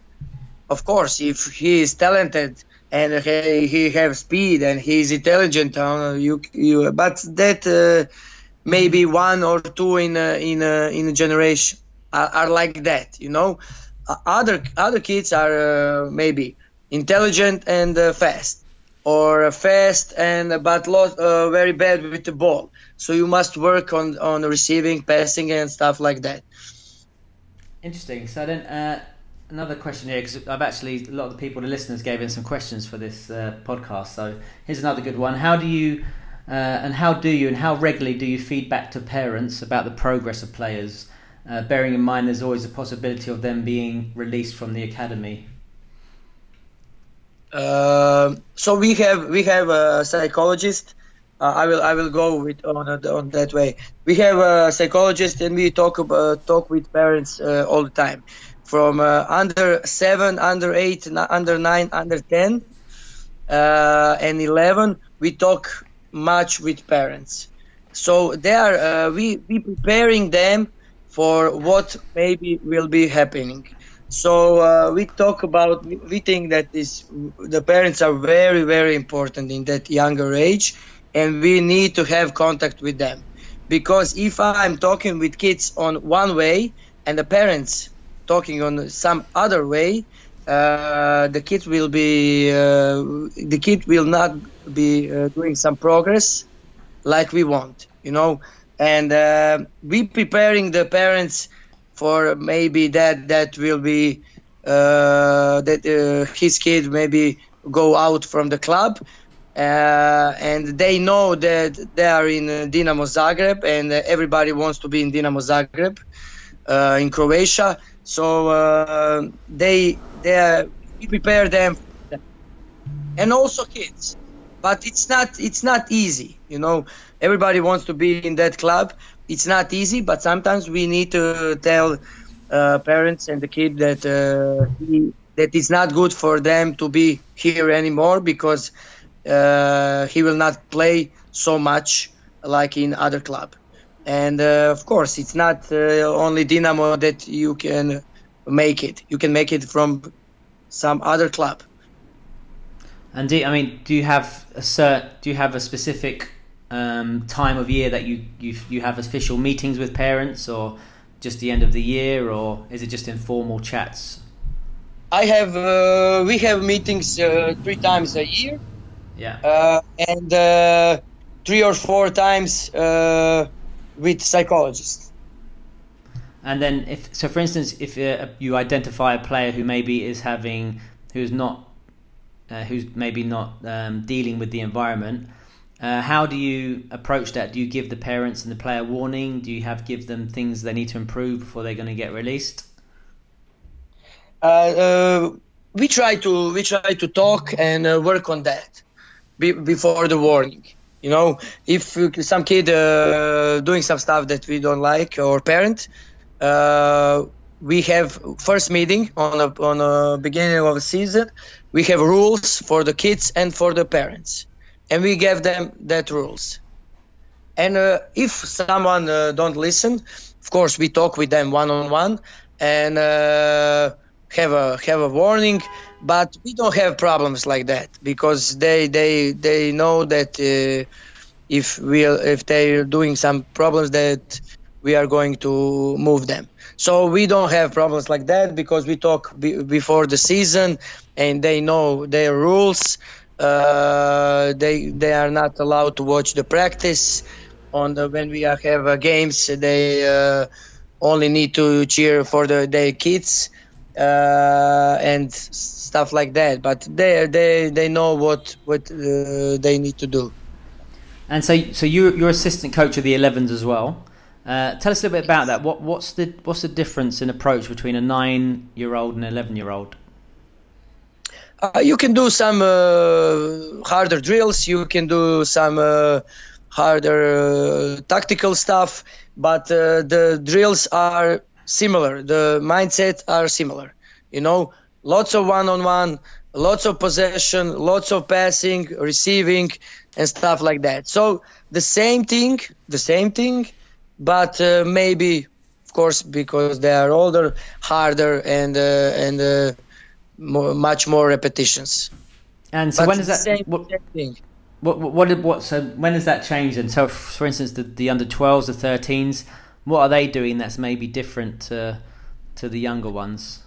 Of 0.70 0.86
course, 0.86 1.22
if 1.22 1.54
he 1.54 1.82
is 1.82 1.94
talented 1.96 2.64
and 2.92 3.24
he, 3.24 3.68
he 3.68 3.90
have 3.92 4.16
speed 4.16 4.62
and 4.64 4.80
he 4.80 5.02
is 5.02 5.12
intelligent, 5.12 5.78
uh, 5.78 6.14
you 6.18 6.42
you. 6.54 6.92
But 6.92 7.24
that 7.36 7.66
uh, 7.66 8.12
maybe 8.64 9.06
one 9.06 9.44
or 9.44 9.60
two 9.60 9.98
in 9.98 10.16
a, 10.16 10.40
in 10.40 10.62
a, 10.62 10.90
in 10.90 11.08
a 11.10 11.14
generation 11.14 11.80
are, 12.12 12.30
are 12.30 12.50
like 12.50 12.84
that. 12.84 13.20
You 13.20 13.30
know, 13.30 13.60
uh, 14.08 14.16
other 14.26 14.64
other 14.78 15.00
kids 15.00 15.34
are 15.34 16.06
uh, 16.06 16.12
maybe 16.12 16.56
intelligent 16.92 17.64
and 17.68 17.98
uh, 17.98 18.14
fast, 18.14 18.63
or 19.04 19.52
fast 19.52 20.14
and 20.18 20.64
but 20.64 20.88
lost, 20.88 21.18
uh, 21.18 21.50
very 21.50 21.74
bad 21.74 22.04
with 22.04 22.24
the 22.24 22.32
ball. 22.32 22.72
So 22.98 23.14
you 23.14 23.28
must 23.28 23.58
work 23.58 23.94
on 23.94 24.18
on 24.18 24.44
receiving, 24.44 25.02
passing, 25.02 25.52
and 25.52 25.70
stuff 25.70 26.00
like 26.00 26.22
that. 26.22 26.44
Interesting. 27.82 28.28
So 28.28 28.46
then, 28.46 28.62
uh, 28.66 29.04
another 29.50 29.76
question 29.76 30.10
here 30.10 30.22
because 30.22 30.48
I've 30.48 30.62
actually 30.62 31.06
a 31.06 31.12
lot 31.12 31.26
of 31.26 31.34
the 31.34 31.38
people, 31.38 31.62
the 31.62 31.68
listeners, 31.68 32.02
gave 32.02 32.22
in 32.22 32.30
some 32.30 32.44
questions 32.44 32.88
for 32.88 32.98
this 32.98 33.30
uh, 33.30 33.60
podcast. 33.66 34.08
So 34.08 34.40
here's 34.66 34.80
another 34.80 35.02
good 35.02 35.18
one. 35.18 35.36
How 35.36 35.58
do 35.58 35.68
you 35.68 36.06
uh, 36.48 36.52
and 36.52 36.94
how 36.94 37.14
do 37.14 37.30
you 37.30 37.48
and 37.48 37.58
how 37.58 37.76
regularly 37.76 38.18
do 38.18 38.26
you 38.26 38.40
feed 38.40 38.70
back 38.70 38.92
to 38.92 39.00
parents 39.00 39.62
about 39.62 39.86
the 39.86 39.92
progress 39.92 40.44
of 40.44 40.54
players? 40.54 41.08
Uh, 41.50 41.62
bearing 41.62 41.94
in 41.94 42.02
mind 42.02 42.28
there's 42.28 42.42
always 42.42 42.64
a 42.64 42.70
possibility 42.70 43.30
of 43.30 43.42
them 43.42 43.64
being 43.64 44.12
released 44.16 44.56
from 44.56 44.74
the 44.74 44.84
academy. 44.84 45.48
Uh, 47.54 48.36
so 48.56 48.76
we 48.78 48.96
have 48.96 49.30
we 49.30 49.44
have 49.44 49.70
a 49.70 50.06
psychologist. 50.06 50.96
Uh, 51.40 51.54
I 51.56 51.68
will 51.68 51.82
I 51.82 51.94
will 51.94 52.10
go 52.10 52.44
with 52.44 52.66
on 52.66 52.88
on 53.06 53.30
that 53.32 53.54
way. 53.54 53.78
We 54.06 54.16
have 54.16 54.38
a 54.40 54.72
psychologist 54.72 55.42
and 55.42 55.56
we 55.56 55.72
talk 55.72 56.00
about 56.00 56.48
talk 56.48 56.70
with 56.70 56.92
parents 56.92 57.40
uh, 57.40 57.66
all 57.70 57.84
the 57.84 57.92
time, 57.92 58.24
from 58.66 59.00
uh, 59.00 59.26
under 59.30 59.82
seven, 59.86 60.40
under 60.40 60.74
eight, 60.74 61.08
under 61.08 61.60
nine, 61.60 61.90
under 61.94 62.20
ten, 62.20 62.64
uh, 63.50 64.18
and 64.22 64.42
eleven. 64.42 64.98
We 65.20 65.32
talk 65.34 65.86
much 66.12 66.60
with 66.60 66.88
parents, 66.88 67.50
so 67.94 68.36
they 68.36 68.54
are 68.54 69.12
we 69.12 69.38
we 69.48 69.60
preparing 69.60 70.32
them 70.32 70.74
for 71.08 71.56
what 71.58 71.96
maybe 72.16 72.60
will 72.64 72.88
be 72.88 73.08
happening. 73.08 73.68
So 74.22 74.60
uh, 74.60 74.92
we 74.94 75.06
talk 75.08 75.44
about 75.44 75.86
we 75.86 76.20
think 76.30 76.52
that 76.52 76.72
this 76.72 76.92
the 77.56 77.64
parents 77.74 78.02
are 78.02 78.14
very 78.34 78.64
very 78.64 78.96
important 78.96 79.52
in 79.52 79.66
that 79.66 79.90
younger 79.90 80.34
age, 80.34 80.68
and 81.14 81.42
we 81.42 81.62
need 81.62 81.96
to 81.96 82.04
have 82.06 82.34
contact 82.34 82.82
with 82.82 82.98
them, 83.00 83.18
because 83.68 84.10
if 84.18 84.40
I'm 84.40 84.78
talking 84.78 85.20
with 85.20 85.38
kids 85.38 85.74
on 85.78 85.96
one 86.20 86.36
way 86.36 86.76
and 87.06 87.18
the 87.18 87.24
parents 87.38 87.90
talking 88.28 88.62
on 88.62 88.90
some 88.90 89.26
other 89.36 89.68
way, 89.68 90.08
uh, 90.48 91.28
the 91.36 91.42
kid 91.50 91.66
will 91.66 91.90
be 91.90 92.52
uh, 92.52 93.02
the 93.54 93.60
kid 93.68 93.86
will 93.88 94.06
not 94.06 94.32
be 94.82 95.12
uh, 95.12 95.30
doing 95.38 95.56
some 95.56 95.78
progress 95.78 96.46
like 97.06 97.32
we 97.34 97.44
want, 97.44 97.88
you 98.04 98.12
know, 98.12 98.40
and 98.80 99.12
uh, 99.12 99.60
we 99.82 100.08
preparing 100.08 100.72
the 100.72 100.86
parents 100.86 101.50
for 101.94 102.36
maybe 102.36 102.88
that 102.90 103.28
that 103.30 103.58
will 103.58 103.80
be 103.80 104.24
uh, 104.66 105.62
that 105.62 105.86
uh, 105.86 106.34
his 106.34 106.60
kid 106.60 106.92
maybe 106.92 107.40
go 107.70 107.96
out 107.96 108.26
from 108.26 108.50
the 108.50 108.60
club. 108.60 109.00
Uh, 109.56 110.34
and 110.40 110.80
they 110.80 111.00
know 111.00 111.36
that 111.36 111.78
they 111.96 112.06
are 112.06 112.28
in 112.28 112.50
uh, 112.50 112.66
Dinamo 112.70 113.06
Zagreb 113.06 113.64
and 113.64 113.92
everybody 113.92 114.52
wants 114.52 114.80
to 114.80 114.90
be 114.90 115.02
in 115.02 115.12
Dinamo 115.12 115.42
Zagreb 115.42 115.98
uh, 116.68 116.98
in 117.02 117.12
Croatia. 117.12 117.78
So 118.04 118.48
uh, 118.50 119.24
they 119.48 120.02
they 120.16 120.66
prepare 121.10 121.50
them 121.50 121.76
and 123.18 123.34
also 123.34 123.66
kids. 123.66 124.18
But 124.62 124.86
it's 124.86 125.10
not 125.10 125.30
it's 125.40 125.64
not 125.64 125.92
easy 125.92 126.42
you 126.48 126.60
know. 126.60 126.86
Everybody 127.22 127.60
wants 127.62 127.86
to 127.86 127.94
be 127.94 128.26
in 128.26 128.36
that 128.36 128.58
club 128.58 128.94
it's 129.28 129.48
not 129.48 129.72
easy, 129.74 130.02
but 130.02 130.22
sometimes 130.22 130.70
we 130.70 130.88
need 130.88 131.12
to 131.12 131.56
tell 131.62 131.98
uh, 132.50 132.80
parents 132.80 133.28
and 133.28 133.42
the 133.42 133.48
kid 133.48 133.78
that 133.78 134.06
uh, 134.06 134.66
that 135.36 135.56
it's 135.56 135.70
not 135.70 135.94
good 135.94 136.14
for 136.14 136.40
them 136.40 136.76
to 136.76 136.90
be 136.90 137.20
here 137.36 137.72
anymore 137.72 138.20
because 138.20 138.72
uh, 139.26 140.06
he 140.08 140.22
will 140.24 140.36
not 140.36 140.70
play 140.70 141.12
so 141.32 141.58
much 141.58 142.12
like 142.44 142.78
in 142.78 142.94
other 142.94 143.20
club. 143.20 143.56
And 144.06 144.40
uh, 144.42 144.70
of 144.72 144.86
course, 144.86 145.18
it's 145.18 145.34
not 145.34 145.72
uh, 145.72 145.76
only 145.76 146.46
Dinamo 146.46 147.00
that 147.00 147.28
you 147.28 147.56
can 147.56 148.04
make 148.46 148.84
it. 148.84 149.02
You 149.08 149.18
can 149.18 149.32
make 149.32 149.52
it 149.54 149.64
from 149.64 150.14
some 150.70 151.02
other 151.02 151.30
club. 151.30 151.64
And 153.14 153.30
do, 153.30 153.44
I 153.44 153.52
mean, 153.52 153.80
do 153.86 153.94
you 153.94 154.04
have 154.04 154.46
a 154.56 154.60
cert, 154.60 155.22
do 155.22 155.30
you 155.30 155.36
have 155.36 155.56
a 155.56 155.60
specific 155.60 156.30
um, 156.74 157.28
time 157.28 157.58
of 157.58 157.70
year 157.70 157.90
that 157.92 158.04
you, 158.04 158.26
you 158.40 158.56
you 158.70 158.82
have 158.82 158.98
official 158.98 159.38
meetings 159.38 159.78
with 159.78 159.94
parents, 159.94 160.50
or 160.50 160.78
just 161.20 161.40
the 161.40 161.52
end 161.52 161.64
of 161.64 161.72
the 161.72 161.82
year, 161.82 162.30
or 162.30 162.66
is 162.72 162.82
it 162.82 162.88
just 162.88 163.08
informal 163.08 163.60
chats? 163.60 164.20
I 165.12 165.26
have 165.26 165.56
uh, 165.56 166.26
we 166.26 166.40
have 166.40 166.64
meetings 166.64 167.20
uh, 167.20 167.54
three 167.64 167.76
times 167.76 168.16
a 168.16 168.26
year. 168.26 168.60
Yeah. 169.16 169.38
Uh, 169.44 169.82
and 170.00 170.34
uh, 170.34 171.02
three 171.46 171.62
or 171.62 171.76
four 171.76 172.10
times 172.10 172.74
uh, 172.74 173.48
with 173.96 174.22
psychologists. 174.22 175.12
And 176.44 176.60
then, 176.60 176.86
if 176.88 177.14
so, 177.14 177.28
for 177.28 177.40
instance, 177.40 177.76
if 177.80 177.98
uh, 177.98 178.28
you 178.40 178.56
identify 178.56 179.14
a 179.14 179.24
player 179.24 179.52
who 179.52 179.64
maybe 179.64 180.04
is 180.04 180.22
having, 180.22 180.82
who's 181.14 181.32
not, 181.32 181.70
who's 182.68 182.86
maybe 182.96 183.24
not 183.24 183.54
um, 183.64 184.02
dealing 184.02 184.40
with 184.40 184.50
the 184.50 184.60
environment, 184.60 185.30
uh, 185.82 186.02
how 186.02 186.26
do 186.26 186.36
you 186.36 186.84
approach 186.92 187.34
that? 187.34 187.54
Do 187.54 187.60
you 187.60 187.68
give 187.68 187.90
the 187.90 187.96
parents 187.96 188.44
and 188.44 188.52
the 188.52 188.56
player 188.56 188.84
warning? 188.84 189.42
Do 189.42 189.52
you 189.52 189.64
have 189.64 189.86
give 189.86 190.08
them 190.08 190.30
things 190.30 190.62
they 190.62 190.74
need 190.74 190.90
to 190.90 190.98
improve 190.98 191.40
before 191.42 191.64
they're 191.64 191.76
going 191.76 191.88
to 191.88 191.96
get 191.96 192.14
released? 192.14 192.66
Uh, 194.42 194.46
uh, 194.46 195.32
we 195.74 195.88
try 195.88 196.16
to 196.16 196.54
we 196.54 196.64
try 196.64 196.94
to 196.94 197.08
talk 197.08 197.54
and 197.58 197.88
uh, 197.88 198.00
work 198.04 198.30
on 198.30 198.44
that 198.44 198.82
be, 199.40 199.52
before 199.52 200.08
the 200.08 200.18
warning. 200.18 200.64
You 201.02 201.10
know, 201.10 201.40
if 201.66 201.98
some 202.24 202.44
kid 202.44 202.70
uh, 202.70 203.60
doing 203.62 203.82
some 203.82 204.00
stuff 204.00 204.28
that 204.28 204.48
we 204.48 204.60
don't 204.60 204.80
like 204.80 205.20
or 205.20 205.42
parent, 205.42 205.90
uh, 206.40 207.26
we 207.62 207.82
have 207.82 208.20
first 208.40 208.72
meeting 208.72 209.12
on 209.18 209.42
a, 209.42 209.48
on 209.62 209.82
a 209.82 210.18
beginning 210.18 210.60
of 210.60 210.78
a 210.78 210.82
season. 210.82 211.30
We 211.74 211.84
have 211.84 212.00
rules 212.00 212.60
for 212.60 212.86
the 212.86 212.94
kids 212.94 213.34
and 213.36 213.54
for 213.54 213.74
the 213.74 213.84
parents 213.84 214.46
and 214.90 215.04
we 215.04 215.16
gave 215.18 215.42
them 215.44 215.72
that 215.82 216.12
rules. 216.12 216.60
And 217.58 217.78
uh, 217.78 218.00
if 218.16 218.32
someone 218.32 219.10
uh, 219.10 219.32
don't 219.32 219.56
listen, 219.58 219.94
of 219.94 220.50
course 220.52 220.78
we 220.78 220.90
talk 220.90 221.18
with 221.18 221.30
them 221.30 221.52
one 221.52 221.70
on 221.70 221.90
one 221.90 222.20
and 222.60 222.98
uh, 222.98 223.92
have 224.32 224.52
a 224.52 224.78
have 224.86 225.00
a 225.02 225.10
warning. 225.10 225.62
But 226.02 226.34
we 226.44 226.54
don't 226.56 226.76
have 226.76 226.98
problems 226.98 227.46
like 227.46 227.68
that 227.68 227.90
because 228.02 228.58
they 228.58 228.88
they 228.88 229.32
they 229.34 229.72
know 229.72 230.06
that 230.06 230.40
uh, 230.40 230.90
if 231.50 231.80
we 231.80 232.06
if 232.06 232.46
they're 232.46 232.86
doing 232.86 233.16
some 233.16 233.46
problems 233.54 233.92
that 233.92 234.40
we 234.82 234.96
are 234.96 235.08
going 235.08 235.36
to 235.36 235.98
move 235.98 236.28
them. 236.28 236.50
So 236.78 237.08
we 237.08 237.28
don't 237.28 237.52
have 237.52 237.74
problems 237.74 238.10
like 238.10 238.28
that 238.28 238.56
because 238.56 238.86
we 238.86 238.98
talk 238.98 239.34
be, 239.38 239.62
before 239.64 240.08
the 240.08 240.18
season 240.18 240.78
and 241.16 241.42
they 241.44 241.62
know 241.62 242.06
their 242.06 242.36
rules 242.36 242.98
uh, 243.40 244.54
they 244.54 244.90
they 244.90 245.14
are 245.14 245.32
not 245.32 245.60
allowed 245.60 245.98
to 245.98 246.04
watch 246.04 246.34
the 246.34 246.44
practice. 246.44 247.24
On 247.74 247.96
the 247.96 248.08
when 248.08 248.30
we 248.30 248.42
have 248.42 248.64
uh, 248.66 248.98
games, 248.98 249.48
they 249.48 250.08
uh, 250.08 250.46
only 251.02 251.30
need 251.30 251.56
to 251.56 251.86
cheer 251.86 252.24
for 252.24 252.46
the 252.46 252.68
their 252.70 252.92
kids 252.92 253.50
uh, 253.98 254.98
and 255.02 255.34
stuff 255.34 256.14
like 256.14 256.34
that. 256.34 256.62
But 256.62 256.88
they 256.90 257.28
they 257.28 257.70
they 257.70 257.90
know 257.90 258.16
what 258.16 258.56
what 258.66 258.92
uh, 258.92 259.58
they 259.58 259.80
need 259.80 259.98
to 260.00 260.08
do. 260.08 260.32
And 261.30 261.44
so 261.44 261.60
so 261.72 261.86
you 261.86 262.12
you're 262.16 262.30
assistant 262.30 262.74
coach 262.74 262.98
of 262.98 263.04
the 263.04 263.16
11s 263.16 263.50
as 263.50 263.66
well. 263.66 264.06
Uh, 264.46 264.76
tell 264.76 264.92
us 264.92 265.04
a 265.04 265.08
little 265.08 265.20
bit 265.20 265.26
about 265.26 265.48
that. 265.48 265.64
What 265.64 265.82
what's 265.82 266.14
the 266.14 266.34
what's 266.44 266.62
the 266.62 266.68
difference 266.68 267.22
in 267.22 267.30
approach 267.30 267.70
between 267.70 267.96
a 267.96 268.02
nine 268.02 268.70
year 268.76 268.94
old 268.94 269.16
and 269.16 269.24
an 269.24 269.32
eleven 269.32 269.56
year 269.56 269.70
old? 269.70 269.96
Uh, 271.64 271.80
you 271.80 271.96
can 271.96 272.14
do 272.14 272.30
some 272.30 272.62
uh, 272.62 273.88
harder 273.88 274.20
drills. 274.20 274.68
You 274.68 274.86
can 274.86 275.08
do 275.08 275.46
some 275.46 275.78
uh, 275.78 276.20
harder 276.68 277.20
uh, 277.24 278.02
tactical 278.06 278.54
stuff, 278.54 279.06
but 279.38 279.72
uh, 279.72 280.02
the 280.02 280.42
drills 280.44 280.88
are 280.92 281.42
similar. 281.64 282.22
The 282.22 282.60
mindset 282.62 283.24
are 283.30 283.48
similar. 283.48 283.94
You 284.30 284.42
know, 284.42 284.74
lots 285.04 285.36
of 285.36 285.48
one-on-one, 285.48 286.20
lots 286.54 286.86
of 286.86 287.00
possession, 287.00 287.78
lots 287.80 288.12
of 288.12 288.28
passing, 288.28 288.88
receiving, 289.00 289.72
and 290.18 290.28
stuff 290.28 290.62
like 290.62 290.82
that. 290.82 291.08
So 291.08 291.44
the 291.72 291.80
same 291.80 292.26
thing, 292.26 292.60
the 292.90 292.98
same 292.98 293.32
thing, 293.32 293.68
but 294.20 294.60
uh, 294.60 294.84
maybe, 294.86 295.48
of 295.86 295.94
course, 295.94 296.24
because 296.24 296.82
they 296.82 296.94
are 296.94 297.12
older, 297.12 297.56
harder, 297.80 298.42
and 298.42 298.76
and 298.76 299.78
more, 300.38 300.74
much 300.74 301.08
more 301.08 301.28
repetitions. 301.28 302.10
And 302.72 302.94
so 302.94 303.04
but 303.04 303.10
when 303.10 303.20
is 303.20 303.28
that? 303.28 303.40
Same, 303.40 303.64
what, 303.66 303.90
thing. 304.14 304.38
What, 304.82 305.00
what, 305.00 305.40
what, 305.40 305.64
so 305.64 305.82
when 305.82 306.14
does 306.14 306.26
that 306.26 306.44
change? 306.44 306.78
And 306.78 306.92
so, 306.92 307.08
for 307.08 307.46
instance, 307.46 307.72
the, 307.72 307.84
the 307.84 308.10
under 308.10 308.26
12s, 308.26 308.66
the 308.66 308.74
13s, 308.74 309.46
what 309.86 310.00
are 310.00 310.10
they 310.10 310.28
doing 310.28 310.58
that's 310.58 310.78
maybe 310.78 311.08
different 311.08 311.62
to, 311.64 312.00
to 312.56 312.70
the 312.70 312.80
younger 312.80 313.10
ones? 313.10 313.64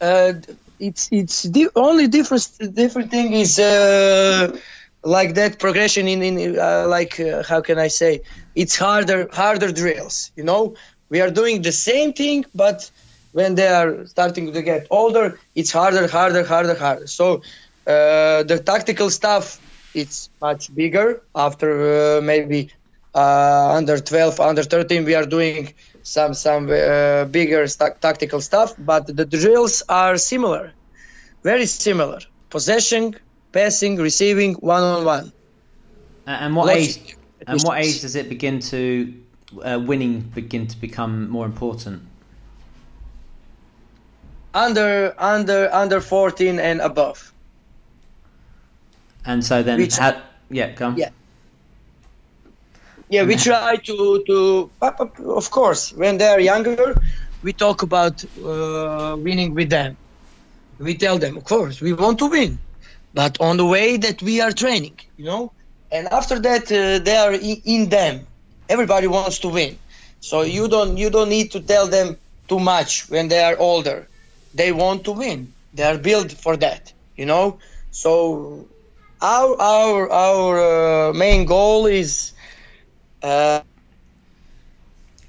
Uh, 0.00 0.32
it's 0.80 1.08
it's 1.12 1.44
the 1.44 1.70
only 1.76 2.08
different 2.08 2.44
different 2.74 3.10
thing 3.12 3.32
is 3.32 3.58
uh, 3.60 4.56
like 5.04 5.34
that 5.34 5.60
progression 5.60 6.08
in 6.08 6.22
in 6.22 6.58
uh, 6.58 6.86
like 6.88 7.20
uh, 7.20 7.44
how 7.44 7.60
can 7.60 7.78
I 7.78 7.86
say 7.86 8.22
it's 8.56 8.76
harder 8.76 9.28
harder 9.32 9.70
drills. 9.70 10.32
You 10.34 10.42
know, 10.42 10.74
we 11.08 11.20
are 11.20 11.30
doing 11.30 11.62
the 11.62 11.72
same 11.72 12.12
thing, 12.12 12.44
but 12.52 12.90
when 13.32 13.54
they 13.54 13.68
are 13.68 14.06
starting 14.06 14.52
to 14.52 14.62
get 14.62 14.86
older, 14.90 15.38
it's 15.54 15.72
harder, 15.72 16.06
harder, 16.08 16.44
harder, 16.44 16.74
harder. 16.74 17.06
So 17.06 17.42
uh, 17.86 18.42
the 18.44 18.62
tactical 18.64 19.10
stuff 19.10 19.60
it's 19.94 20.30
much 20.40 20.74
bigger 20.74 21.22
after 21.34 22.18
uh, 22.18 22.20
maybe 22.20 22.70
uh, 23.14 23.74
under 23.74 23.98
12, 23.98 24.40
under 24.40 24.62
13. 24.62 25.04
We 25.04 25.14
are 25.14 25.26
doing 25.26 25.74
some 26.02 26.34
some 26.34 26.70
uh, 26.70 27.26
bigger 27.26 27.66
st- 27.66 28.00
tactical 28.00 28.40
stuff, 28.40 28.74
but 28.78 29.06
the 29.06 29.24
drills 29.24 29.82
are 29.88 30.16
similar, 30.16 30.72
very 31.42 31.66
similar. 31.66 32.20
Possession, 32.50 33.16
passing, 33.52 33.96
receiving, 33.96 34.54
one 34.54 34.82
on 34.82 35.04
one. 35.04 35.32
And 36.26 36.56
what 36.56 36.76
age? 36.76 37.16
And 37.46 37.62
what 37.62 37.78
age 37.78 38.00
does 38.00 38.14
it 38.14 38.28
begin 38.28 38.60
to 38.60 39.14
uh, 39.62 39.80
winning 39.84 40.20
begin 40.20 40.66
to 40.66 40.76
become 40.80 41.28
more 41.28 41.46
important? 41.46 42.02
Under 44.54 45.14
under 45.18 45.72
under 45.72 46.00
14 46.00 46.60
and 46.60 46.80
above. 46.80 47.32
And 49.24 49.44
so 49.44 49.62
then, 49.62 49.78
Which, 49.78 49.98
yeah, 50.50 50.72
come. 50.72 50.96
Yeah. 50.98 51.10
Yeah, 53.08 53.24
we 53.24 53.36
try 53.36 53.76
to 53.76 54.24
to 54.26 54.70
of 54.80 55.50
course 55.50 55.92
when 55.92 56.18
they 56.18 56.28
are 56.28 56.40
younger, 56.40 56.94
we 57.42 57.52
talk 57.52 57.82
about 57.82 58.24
uh, 58.24 59.16
winning 59.18 59.54
with 59.54 59.70
them. 59.70 59.96
We 60.78 60.94
tell 60.94 61.18
them, 61.18 61.36
of 61.36 61.44
course, 61.44 61.80
we 61.80 61.92
want 61.92 62.18
to 62.20 62.26
win, 62.26 62.58
but 63.14 63.40
on 63.40 63.56
the 63.56 63.66
way 63.66 63.96
that 63.98 64.22
we 64.22 64.40
are 64.40 64.50
training, 64.50 64.98
you 65.16 65.26
know. 65.26 65.52
And 65.90 66.08
after 66.08 66.38
that, 66.40 66.72
uh, 66.72 67.04
they 67.04 67.16
are 67.16 67.34
in, 67.34 67.60
in 67.64 67.88
them. 67.90 68.26
Everybody 68.68 69.06
wants 69.06 69.40
to 69.40 69.48
win, 69.48 69.78
so 70.20 70.40
you 70.42 70.66
don't 70.68 70.96
you 70.96 71.10
don't 71.10 71.28
need 71.28 71.50
to 71.52 71.60
tell 71.60 71.86
them 71.86 72.16
too 72.48 72.58
much 72.58 73.08
when 73.10 73.28
they 73.28 73.42
are 73.42 73.56
older. 73.58 74.08
They 74.54 74.72
want 74.72 75.04
to 75.06 75.12
win. 75.12 75.54
They 75.72 75.84
are 75.84 75.98
built 75.98 76.32
for 76.32 76.56
that, 76.58 76.92
you 77.16 77.26
know. 77.26 77.60
So 77.90 78.68
our 79.22 79.56
our 79.60 80.10
our 80.12 81.10
uh, 81.10 81.12
main 81.14 81.46
goal 81.46 81.86
is 81.86 82.32
uh, 83.22 83.62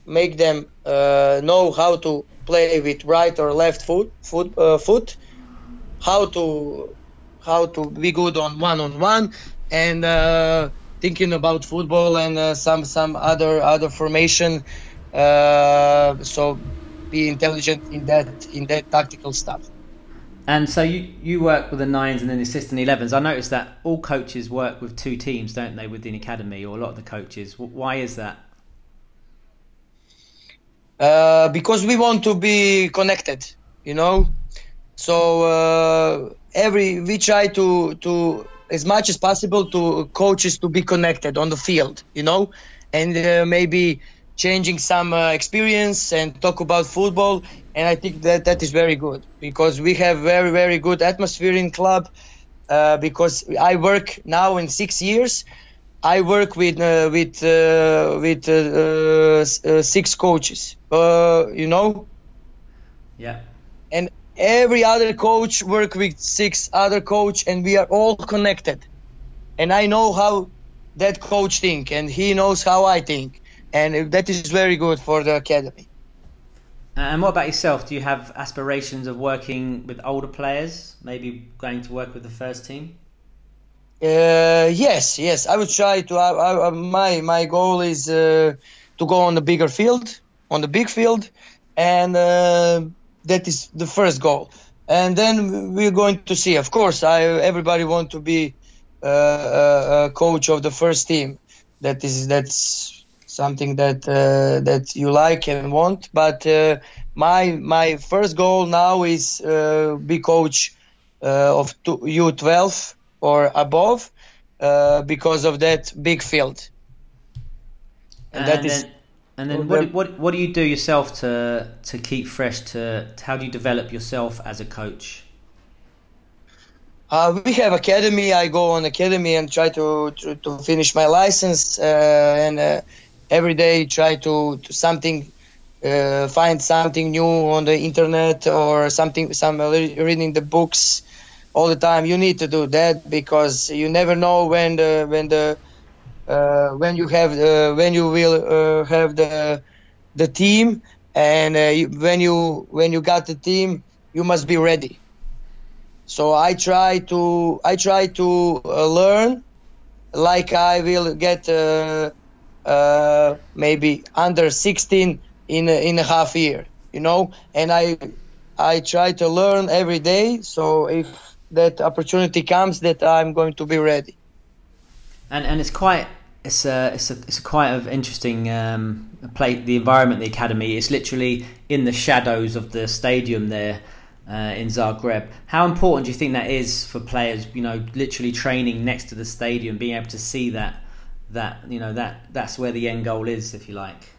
make 0.05 0.37
them 0.37 0.67
uh, 0.85 1.41
know 1.43 1.71
how 1.71 1.97
to 1.97 2.27
play 2.45 2.81
with 2.81 3.05
right 3.05 3.37
or 3.39 3.53
left 3.53 3.83
foot 3.83 4.13
foot 4.23 4.53
uh, 4.57 4.77
foot 4.79 5.17
how 6.01 6.27
to 6.27 6.95
how 7.41 7.67
to 7.67 7.91
be 7.91 8.11
good 8.11 8.37
on 8.37 8.59
one 8.59 8.79
on 8.81 8.99
one 8.99 9.33
and 9.71 10.05
uh, 10.05 10.69
thinking 11.01 11.33
about 11.33 11.65
football 11.65 12.17
and 12.17 12.37
uh, 12.37 12.55
some 12.55 12.85
some 12.85 13.15
other 13.15 13.61
other 13.61 13.89
formation 13.89 14.65
so 16.23 16.63
be 17.15 17.21
intelligent 17.35 17.81
in 17.95 18.05
that 18.11 18.27
in 18.57 18.65
that 18.71 18.83
tactical 18.97 19.33
stuff 19.43 19.63
and 20.45 20.69
so 20.69 20.83
you, 20.83 21.13
you 21.21 21.41
work 21.41 21.71
with 21.71 21.79
the 21.79 21.85
nines 21.85 22.21
and 22.21 22.29
then 22.29 22.37
the 22.37 22.43
assistant 22.43 22.79
11s. 22.81 23.15
I 23.15 23.19
noticed 23.19 23.51
that 23.51 23.79
all 23.83 24.01
coaches 24.01 24.49
work 24.49 24.81
with 24.81 24.97
two 24.97 25.15
teams, 25.15 25.53
don't 25.53 25.75
they, 25.77 25.87
within 25.87 26.15
academy, 26.15 26.65
or 26.65 26.77
a 26.77 26.81
lot 26.81 26.89
of 26.89 26.95
the 26.97 27.01
coaches. 27.01 27.57
Why 27.57 27.95
is 27.95 28.17
that? 28.17 28.37
Uh, 30.99 31.49
because 31.49 31.85
we 31.85 31.95
want 31.95 32.25
to 32.25 32.35
be 32.35 32.89
connected, 32.89 33.49
you 33.85 33.93
know. 33.93 34.29
So 34.95 35.43
uh, 35.43 36.33
every 36.53 36.99
we 37.01 37.17
try 37.17 37.47
to 37.47 37.95
to 37.95 38.47
as 38.69 38.85
much 38.85 39.09
as 39.09 39.17
possible 39.17 39.69
to 39.71 40.05
coaches 40.13 40.59
to 40.59 40.69
be 40.69 40.81
connected 40.81 41.37
on 41.37 41.49
the 41.49 41.57
field, 41.57 42.03
you 42.13 42.23
know, 42.23 42.51
and 42.91 43.17
uh, 43.17 43.45
maybe 43.45 44.01
changing 44.35 44.79
some 44.79 45.13
uh, 45.13 45.31
experience 45.31 46.11
and 46.13 46.41
talk 46.41 46.59
about 46.61 46.85
football 46.87 47.43
and 47.75 47.87
i 47.87 47.95
think 47.95 48.23
that 48.23 48.45
that 48.45 48.61
is 48.63 48.71
very 48.71 48.95
good 48.95 49.25
because 49.39 49.81
we 49.81 49.93
have 49.95 50.19
very 50.19 50.51
very 50.51 50.79
good 50.79 51.01
atmosphere 51.01 51.53
in 51.53 51.71
club 51.71 52.09
uh, 52.69 52.97
because 52.97 53.43
i 53.59 53.75
work 53.75 54.19
now 54.25 54.57
in 54.57 54.67
six 54.69 55.01
years. 55.01 55.45
I 56.03 56.21
work 56.21 56.55
with 56.55 56.79
uh, 56.81 57.09
with 57.11 57.41
uh, 57.43 58.19
with 58.21 58.47
uh, 58.49 59.43
uh, 59.69 59.81
six 59.83 60.15
coaches 60.15 60.75
you 60.91 61.67
know? 61.67 62.09
Yeah. 63.17 63.41
And 63.91 64.09
every 64.37 64.83
other 64.83 65.13
coach 65.13 65.63
work 65.63 65.95
with 65.95 66.19
six 66.19 66.69
other 66.73 67.01
coach 67.01 67.45
and 67.47 67.63
we 67.63 67.77
are 67.77 67.85
all 67.85 68.15
connected. 68.17 68.85
And 69.57 69.73
i 69.73 69.87
know 69.87 70.13
how 70.13 70.51
that 70.95 71.19
coach 71.19 71.59
think 71.59 71.91
and 71.91 72.09
he 72.09 72.33
knows 72.33 72.63
how 72.63 72.85
i 72.85 73.01
think 73.01 73.41
and 73.73 74.11
that 74.11 74.29
is 74.29 74.51
very 74.51 74.77
good 74.77 74.99
for 74.99 75.23
the 75.23 75.35
academy. 75.35 75.87
And 76.95 77.21
what 77.21 77.29
about 77.29 77.47
yourself? 77.47 77.87
Do 77.87 77.95
you 77.95 78.01
have 78.01 78.31
aspirations 78.35 79.07
of 79.07 79.17
working 79.17 79.87
with 79.87 79.99
older 80.05 80.27
players? 80.27 80.95
Maybe 81.03 81.47
going 81.57 81.81
to 81.81 81.91
work 81.91 82.13
with 82.13 82.21
the 82.21 82.29
first 82.29 82.65
team? 82.65 82.95
Uh, 84.01 84.69
yes, 84.71 85.17
yes. 85.17 85.47
I 85.47 85.57
would 85.57 85.69
try 85.69 86.01
to. 86.01 86.15
I, 86.17 86.67
I, 86.67 86.69
my 86.69 87.21
my 87.21 87.45
goal 87.45 87.81
is 87.81 88.07
uh, 88.07 88.53
to 88.97 89.05
go 89.05 89.21
on 89.21 89.33
the 89.33 89.41
bigger 89.41 89.69
field, 89.69 90.19
on 90.51 90.61
the 90.61 90.67
big 90.67 90.89
field, 90.89 91.29
and 91.75 92.15
uh, 92.15 92.81
that 93.25 93.47
is 93.47 93.69
the 93.73 93.87
first 93.87 94.21
goal. 94.21 94.51
And 94.87 95.15
then 95.15 95.73
we're 95.73 95.91
going 95.91 96.23
to 96.23 96.35
see. 96.35 96.57
Of 96.57 96.69
course, 96.69 97.03
I 97.03 97.23
everybody 97.23 97.85
want 97.85 98.11
to 98.11 98.19
be 98.19 98.53
uh, 99.01 99.07
a, 99.07 100.05
a 100.05 100.09
coach 100.11 100.49
of 100.49 100.61
the 100.61 100.71
first 100.71 101.07
team. 101.07 101.39
That 101.81 102.03
is 102.03 102.27
that's 102.27 103.02
something 103.33 103.75
that 103.77 104.07
uh, 104.07 104.59
that 104.61 104.95
you 104.95 105.11
like 105.11 105.47
and 105.47 105.71
want. 105.71 106.09
But 106.13 106.45
uh, 106.45 106.79
my 107.15 107.51
my 107.51 107.97
first 107.97 108.35
goal 108.35 108.65
now 108.65 109.03
is 109.03 109.41
uh, 109.41 109.95
be 109.95 110.19
coach 110.19 110.75
uh, 111.21 111.59
of 111.59 111.73
U12 111.83 112.95
or 113.21 113.51
above 113.55 114.11
uh, 114.59 115.01
because 115.01 115.45
of 115.45 115.59
that 115.59 115.93
big 116.01 116.21
field. 116.21 116.69
And, 118.31 118.45
and 118.45 118.47
that 118.47 118.65
is. 118.65 118.85
And 119.35 119.49
then, 119.49 119.67
what, 119.67 119.91
what 119.91 120.19
what 120.19 120.31
do 120.31 120.37
you 120.37 120.53
do 120.53 120.61
yourself 120.61 121.15
to 121.21 121.71
to 121.83 121.97
keep 121.97 122.27
fresh? 122.27 122.59
To, 122.71 123.07
to 123.15 123.25
how 123.25 123.35
do 123.37 123.45
you 123.45 123.51
develop 123.51 123.91
yourself 123.91 124.39
as 124.45 124.59
a 124.61 124.65
coach? 124.65 125.23
Uh, 127.09 127.41
we 127.45 127.53
have 127.53 127.73
academy. 127.73 128.33
I 128.33 128.47
go 128.47 128.71
on 128.71 128.85
academy 128.85 129.35
and 129.35 129.51
try 129.51 129.69
to 129.69 130.11
to, 130.11 130.35
to 130.35 130.59
finish 130.59 130.93
my 130.93 131.07
license 131.07 131.79
uh, 131.79 132.35
and 132.37 132.59
uh, 132.59 132.81
every 133.33 133.55
day 133.55 133.85
try 133.85 134.15
to, 134.17 134.57
to 134.65 134.73
something 134.73 135.33
uh, 135.85 136.27
find 136.29 136.61
something 136.61 137.11
new 137.11 137.25
on 137.55 137.65
the 137.65 137.77
internet 137.77 138.47
or 138.47 138.89
something 138.89 139.33
some 139.33 139.59
reading 139.59 140.33
the 140.33 140.41
books 140.41 141.03
all 141.53 141.67
the 141.67 141.75
time. 141.75 142.05
You 142.05 142.17
need 142.17 142.39
to 142.39 142.47
do 142.47 142.67
that 142.67 143.09
because 143.09 143.69
you 143.69 143.89
never 143.89 144.15
know 144.15 144.47
when 144.47 144.75
the 144.77 145.05
when 145.09 145.27
the 145.29 145.57
uh, 146.27 146.69
when 146.81 146.95
you 146.95 147.07
have 147.07 147.31
uh, 147.31 147.73
when 147.75 147.93
you 147.93 148.09
will 148.09 148.35
uh, 148.57 148.85
have 148.85 149.15
the 149.15 149.63
the 150.15 150.27
team 150.27 150.81
and 151.15 151.55
uh, 151.55 151.71
when 151.99 152.19
you 152.21 152.67
when 152.69 152.91
you 152.93 153.01
got 153.01 153.27
the 153.27 153.35
team 153.35 153.83
you 154.13 154.23
must 154.23 154.47
be 154.47 154.57
ready. 154.57 155.01
So 156.05 156.33
i 156.33 156.53
try 156.53 156.99
to 157.11 157.59
i 157.65 157.75
try 157.75 158.07
to 158.19 158.61
uh, 158.65 158.87
learn 158.87 159.43
like 160.13 160.53
i 160.53 160.81
will 160.81 161.15
get 161.15 161.47
uh, 162.65 163.35
maybe 163.55 164.03
under 164.15 164.49
16 164.49 165.19
in 165.47 165.69
a, 165.69 165.89
in 165.89 165.99
a 165.99 166.03
half 166.03 166.35
year 166.35 166.65
you 166.91 166.99
know 166.99 167.31
and 167.53 167.71
i 167.71 167.97
i 168.57 168.79
try 168.79 169.11
to 169.11 169.27
learn 169.27 169.69
every 169.69 169.99
day 169.99 170.41
so 170.41 170.87
if 170.87 171.35
that 171.51 171.81
opportunity 171.81 172.41
comes 172.41 172.79
that 172.79 173.03
i'm 173.03 173.33
going 173.33 173.53
to 173.53 173.65
be 173.65 173.77
ready 173.77 174.15
and 175.29 175.45
and 175.45 175.59
it's 175.59 175.69
quite 175.69 176.07
it's 176.43 176.65
a 176.65 176.91
it's 176.93 177.09
a 177.09 177.13
it's 177.13 177.39
a 177.39 177.41
quite 177.41 177.69
of 177.71 177.87
interesting 177.87 178.49
um, 178.49 179.09
play 179.33 179.55
the 179.55 179.75
environment 179.75 180.19
the 180.19 180.27
academy 180.27 180.77
is 180.77 180.91
literally 180.91 181.45
in 181.69 181.85
the 181.85 181.91
shadows 181.91 182.55
of 182.55 182.71
the 182.71 182.87
stadium 182.87 183.49
there 183.49 183.81
uh, 184.29 184.53
in 184.55 184.67
Zagreb. 184.67 185.27
How 185.47 185.65
important 185.65 186.05
do 186.05 186.11
you 186.11 186.17
think 186.17 186.33
that 186.33 186.49
is 186.49 186.85
for 186.85 186.99
players? 186.99 187.47
You 187.53 187.61
know, 187.61 187.85
literally 187.95 188.31
training 188.31 188.85
next 188.85 189.05
to 189.09 189.15
the 189.15 189.25
stadium, 189.25 189.77
being 189.77 189.95
able 189.95 190.09
to 190.09 190.19
see 190.19 190.49
that 190.51 190.82
that 191.33 191.69
you 191.69 191.79
know 191.79 191.93
that 191.93 192.33
that's 192.33 192.57
where 192.59 192.71
the 192.71 192.89
end 192.89 193.05
goal 193.05 193.27
is, 193.27 193.53
if 193.53 193.69
you 193.69 193.75
like. 193.75 194.09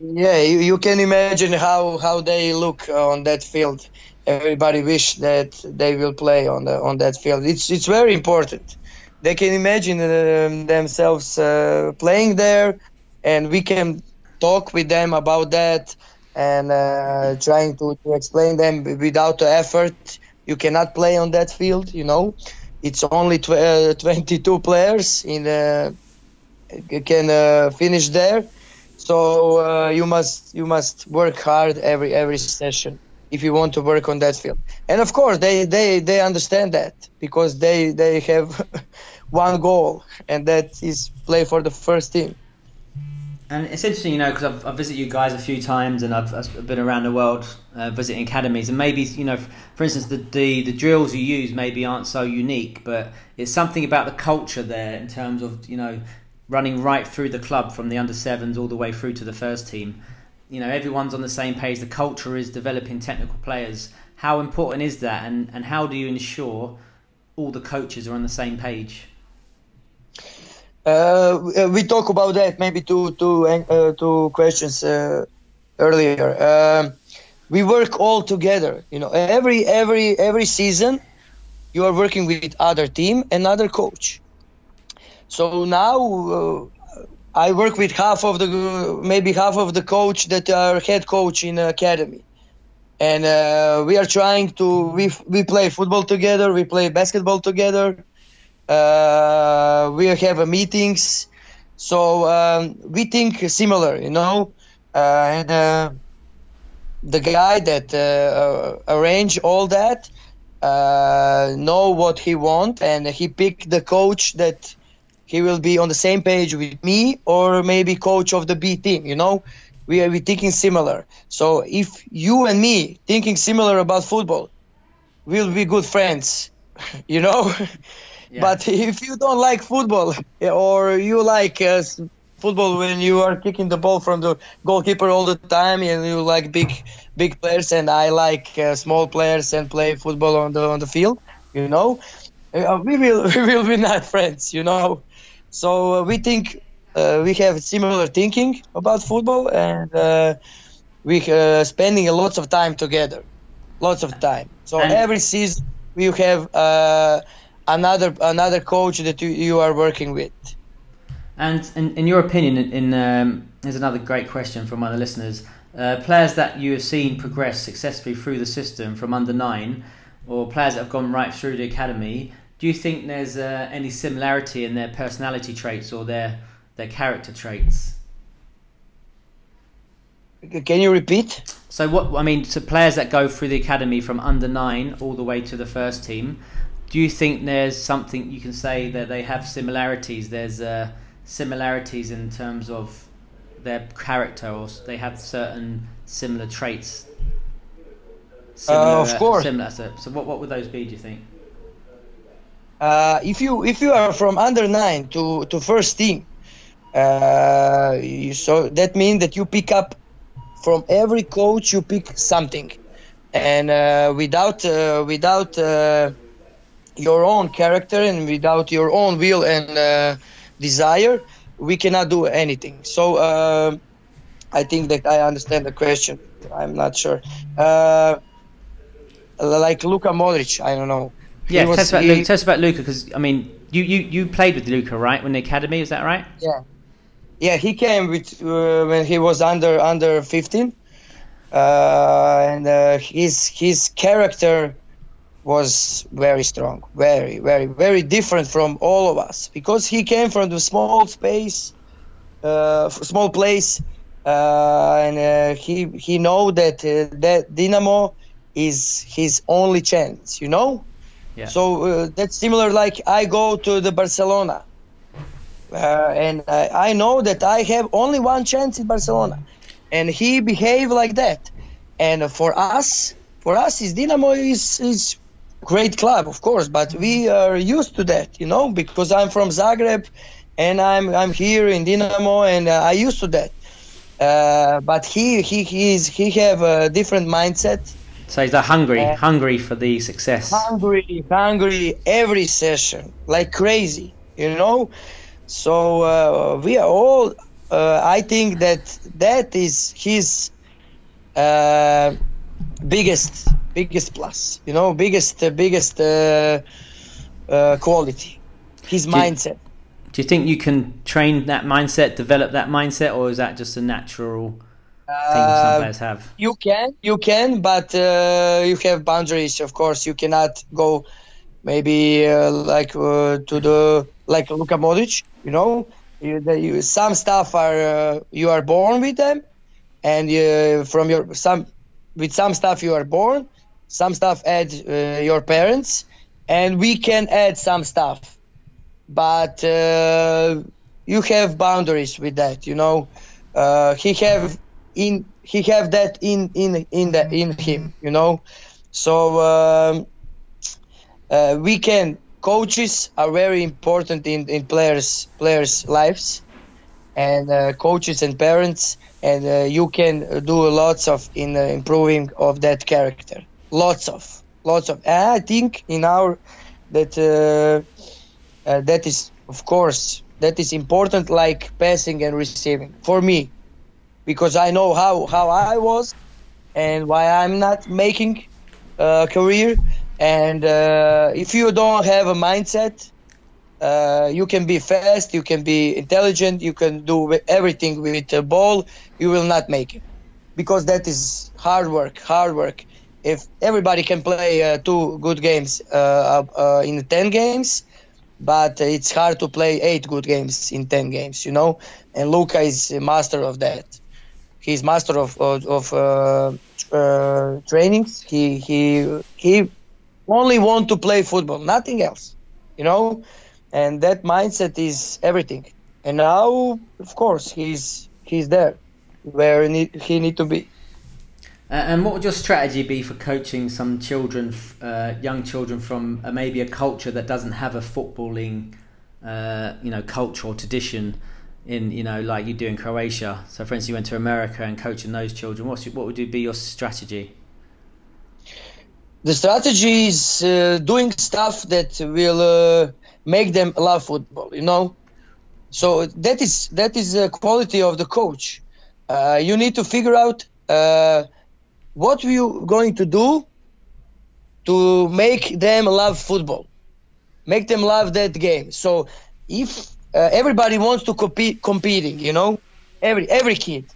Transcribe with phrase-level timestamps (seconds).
[0.00, 3.80] Yeah, you, you can imagine how how they look on that field.
[4.26, 7.44] Everybody wish that they will play on the on that field.
[7.44, 8.76] It's it's very important.
[9.22, 12.78] They can imagine uh, themselves uh, playing there,
[13.22, 14.00] and we can
[14.40, 15.94] talk with them about that
[16.34, 20.18] and uh, trying to, to explain them without the effort.
[20.46, 22.34] You cannot play on that field, you know.
[22.82, 25.96] It's only tw- uh, 22 players in the
[27.04, 28.44] can uh, finish there.
[28.96, 32.98] So uh, you must you must work hard every every session.
[33.32, 34.58] if you want to work on that field.
[34.88, 38.48] And of course, they they they understand that because they they have
[39.30, 42.34] one goal, and that is play for the first team.
[43.50, 46.14] And it's interesting, you know, because I've, I've visited you guys a few times, and
[46.14, 47.44] I've, I've been around the world
[47.74, 49.38] uh, visiting academies, and maybe you know,
[49.74, 53.84] for instance, the, the the drills you use maybe aren't so unique, but it's something
[53.84, 56.00] about the culture there in terms of you know
[56.48, 59.32] running right through the club from the under sevens all the way through to the
[59.32, 60.02] first team.
[60.50, 61.80] You know, everyone's on the same page.
[61.80, 63.90] The culture is developing technical players.
[64.16, 66.78] How important is that, and and how do you ensure
[67.36, 69.08] all the coaches are on the same page?
[70.84, 75.24] Uh, we talk about that maybe two two uh, two questions uh,
[75.78, 76.36] earlier.
[76.42, 76.92] Um,
[77.48, 78.84] we work all together.
[78.90, 81.00] You know, every every every season,
[81.72, 84.20] you are working with other team, another coach.
[85.36, 85.96] So now
[86.38, 86.66] uh,
[87.34, 88.48] I work with half of the
[89.02, 92.24] maybe half of the coach that are head coach in academy,
[93.00, 94.66] and uh, we are trying to
[94.98, 98.04] we we play football together, we play basketball together.
[98.68, 101.28] Uh, we have meetings,
[101.76, 104.54] so um, we think similar, you know.
[104.94, 105.90] Uh, and uh,
[107.02, 110.10] the guy that uh, arrange all that
[111.56, 114.76] know what he want, and he pick the coach that
[115.32, 118.76] he will be on the same page with me, or maybe coach of the B
[118.76, 119.06] team.
[119.06, 119.44] You know,
[119.86, 121.06] we are we thinking similar.
[121.28, 124.52] So if you and me thinking similar about football,
[125.26, 126.50] we'll be good friends.
[127.08, 127.52] you know.
[128.36, 131.82] But if you don't like football or you like uh,
[132.38, 136.14] football when you are kicking the ball from the goalkeeper all the time and you
[136.22, 136.64] like big
[137.10, 140.86] big players and I like uh, small players and play football on the on the
[140.86, 141.20] field,
[141.52, 142.00] you know,
[142.54, 145.04] uh, we will we will be not friends, you know.
[145.52, 146.62] So uh, we think
[146.94, 150.34] uh, we have similar thinking about football and uh,
[151.04, 153.22] we uh, spending a lots of time together,
[153.78, 154.48] lots of time.
[154.64, 156.48] So and every season we have
[157.68, 160.32] another another coach that you, you are working with.
[161.36, 165.00] And in, in your opinion, in um, here's another great question from one of the
[165.00, 165.44] listeners.
[165.76, 169.84] Uh, players that you have seen progress successfully through the system from under nine,
[170.26, 172.32] or players that have gone right through the academy,
[172.62, 176.38] do you think there's uh, any similarity in their personality traits or their
[176.76, 177.96] their character traits?
[180.64, 181.42] Can you repeat?
[181.68, 185.14] So what I mean, to players that go through the academy from under nine all
[185.14, 186.38] the way to the first team,
[186.88, 190.30] do you think there's something you can say that they have similarities?
[190.30, 190.92] There's uh,
[191.24, 193.08] similarities in terms of
[193.64, 197.08] their character, or they have certain similar traits.
[198.54, 199.42] Similar, uh, of course.
[199.42, 199.70] Similar.
[199.70, 200.84] So, so, what what would those be?
[200.84, 201.22] Do you think?
[202.82, 206.26] Uh, if you if you are from under nine to to first team,
[206.94, 209.94] uh, you, so that means that you pick up
[210.64, 212.72] from every coach you pick something,
[213.32, 215.58] and uh, without uh, without
[216.96, 220.16] your own character and without your own will and uh,
[220.60, 221.22] desire,
[221.58, 222.84] we cannot do anything.
[222.84, 223.76] So uh,
[224.52, 226.20] I think that I understand the question.
[226.54, 227.22] I'm not sure.
[227.56, 228.20] Uh,
[229.38, 231.14] like Luka Modric, I don't know.
[231.52, 233.82] Yeah, was, tell, us about he, Luka, tell us about Luka because I mean, you,
[233.82, 235.22] you, you played with Luka right?
[235.22, 236.24] When the academy, is that right?
[236.40, 236.60] Yeah,
[237.40, 237.56] yeah.
[237.56, 240.72] He came with uh, when he was under under 15,
[241.52, 244.76] uh, and uh, his his character
[245.44, 250.48] was very strong, very, very, very different from all of us because he came from
[250.48, 251.74] the small space,
[252.42, 253.82] uh, small place,
[254.24, 258.14] uh, and uh, he he know that uh, that Dinamo
[258.54, 260.86] is his only chance, you know.
[261.34, 261.46] Yeah.
[261.46, 262.70] So uh, that's similar.
[262.70, 264.64] Like I go to the Barcelona,
[265.72, 269.38] uh, and I, I know that I have only one chance in Barcelona,
[269.90, 271.50] and he behave like that,
[271.98, 273.14] and for us.
[273.40, 275.16] For us, is Dinamo is, is
[275.64, 279.48] great club, of course, but we are used to that, you know, because I'm from
[279.48, 280.08] Zagreb
[280.58, 283.50] and I'm I'm here in Dinamo and uh, I used to that.
[284.20, 287.92] Uh, but he he he's he have a different mindset.
[288.32, 290.50] So he's hungry, uh, hungry for the success.
[290.50, 294.88] Hungry, hungry every session, like crazy, you know.
[295.46, 297.34] So uh, we are all.
[297.70, 300.50] Uh, I think that that is his
[301.36, 302.14] uh,
[302.88, 306.60] biggest biggest plus you know biggest uh, biggest uh,
[307.48, 308.38] uh, quality
[308.86, 313.16] his do mindset you, do you think you can train that mindset develop that mindset
[313.16, 314.58] or is that just a natural
[315.06, 316.32] some uh, players have.
[316.38, 320.06] you can you can but uh, you have boundaries of course.
[320.06, 321.04] You cannot go
[321.64, 325.86] maybe uh, like to the like Luka Modric you know?
[326.20, 329.42] You, the, you, some stuff are you are born with them
[330.04, 331.66] and from your some
[332.16, 333.48] with some stuff you are born,
[333.88, 336.04] some stuff add uh, your parents,
[336.48, 338.38] and we can add some stuff,
[339.08, 340.62] but uh,
[341.06, 342.66] you have boundaries with that.
[342.66, 343.08] You know,
[343.54, 344.58] uh, he have
[344.94, 347.94] in he have that in in in the in him.
[348.00, 348.42] You know,
[348.90, 350.06] so um,
[351.30, 356.42] uh, we can coaches are very important in in players players lives.
[357.16, 362.30] And uh, coaches and parents and uh, you can do lots of in uh, improving
[362.38, 363.38] of that character.
[363.70, 364.22] Lots of
[364.64, 365.02] lots of.
[365.04, 366.40] And i think in our
[366.90, 367.82] that uh,
[368.70, 372.90] uh, that is of course that is important like passing and receiving.
[372.98, 373.52] For me
[374.26, 376.14] because i know how how i was
[376.74, 378.44] and why i'm not making
[378.98, 379.76] a career
[380.18, 383.10] and uh, if you don't have a mindset
[383.80, 388.42] uh, you can be fast, you can be intelligent, you can do everything with a
[388.42, 388.86] ball.
[389.18, 390.04] You will not make it
[390.56, 392.18] because that is hard work.
[392.20, 392.84] Hard work.
[393.24, 397.82] If everybody can play uh, two good games uh, uh in ten games,
[398.38, 401.78] but it's hard to play eight good games in ten games, you know.
[402.14, 403.86] And Luka is a master of that.
[404.62, 406.52] He's master of of, of uh,
[406.96, 408.22] uh, trainings.
[408.22, 409.70] He he he
[410.26, 412.34] only want to play football, nothing else,
[412.78, 413.24] you know
[413.72, 415.66] and that mindset is everything.
[416.04, 418.76] And now, of course, he's he's there
[419.22, 420.68] where he need, to be.
[421.70, 426.32] and what would your strategy be for coaching some children, uh, young children from uh,
[426.32, 428.74] maybe a culture that doesn't have a footballing,
[429.24, 431.20] uh, you know, culture or tradition?
[431.66, 433.44] In you know, like you do in Croatia.
[433.48, 435.68] So, for instance, you went to America and coaching those children.
[435.68, 437.34] What's what would be your strategy?
[439.24, 442.92] The strategy is uh, doing stuff that will uh,
[443.24, 444.96] make them love football you know
[445.70, 448.62] so that is that is the quality of the coach
[449.08, 451.24] uh, you need to figure out uh,
[451.94, 453.46] what you going to do
[454.64, 456.66] to make them love football
[457.46, 459.06] make them love that game so
[459.48, 462.60] if uh, everybody wants to compete competing you know
[463.02, 463.86] every every kid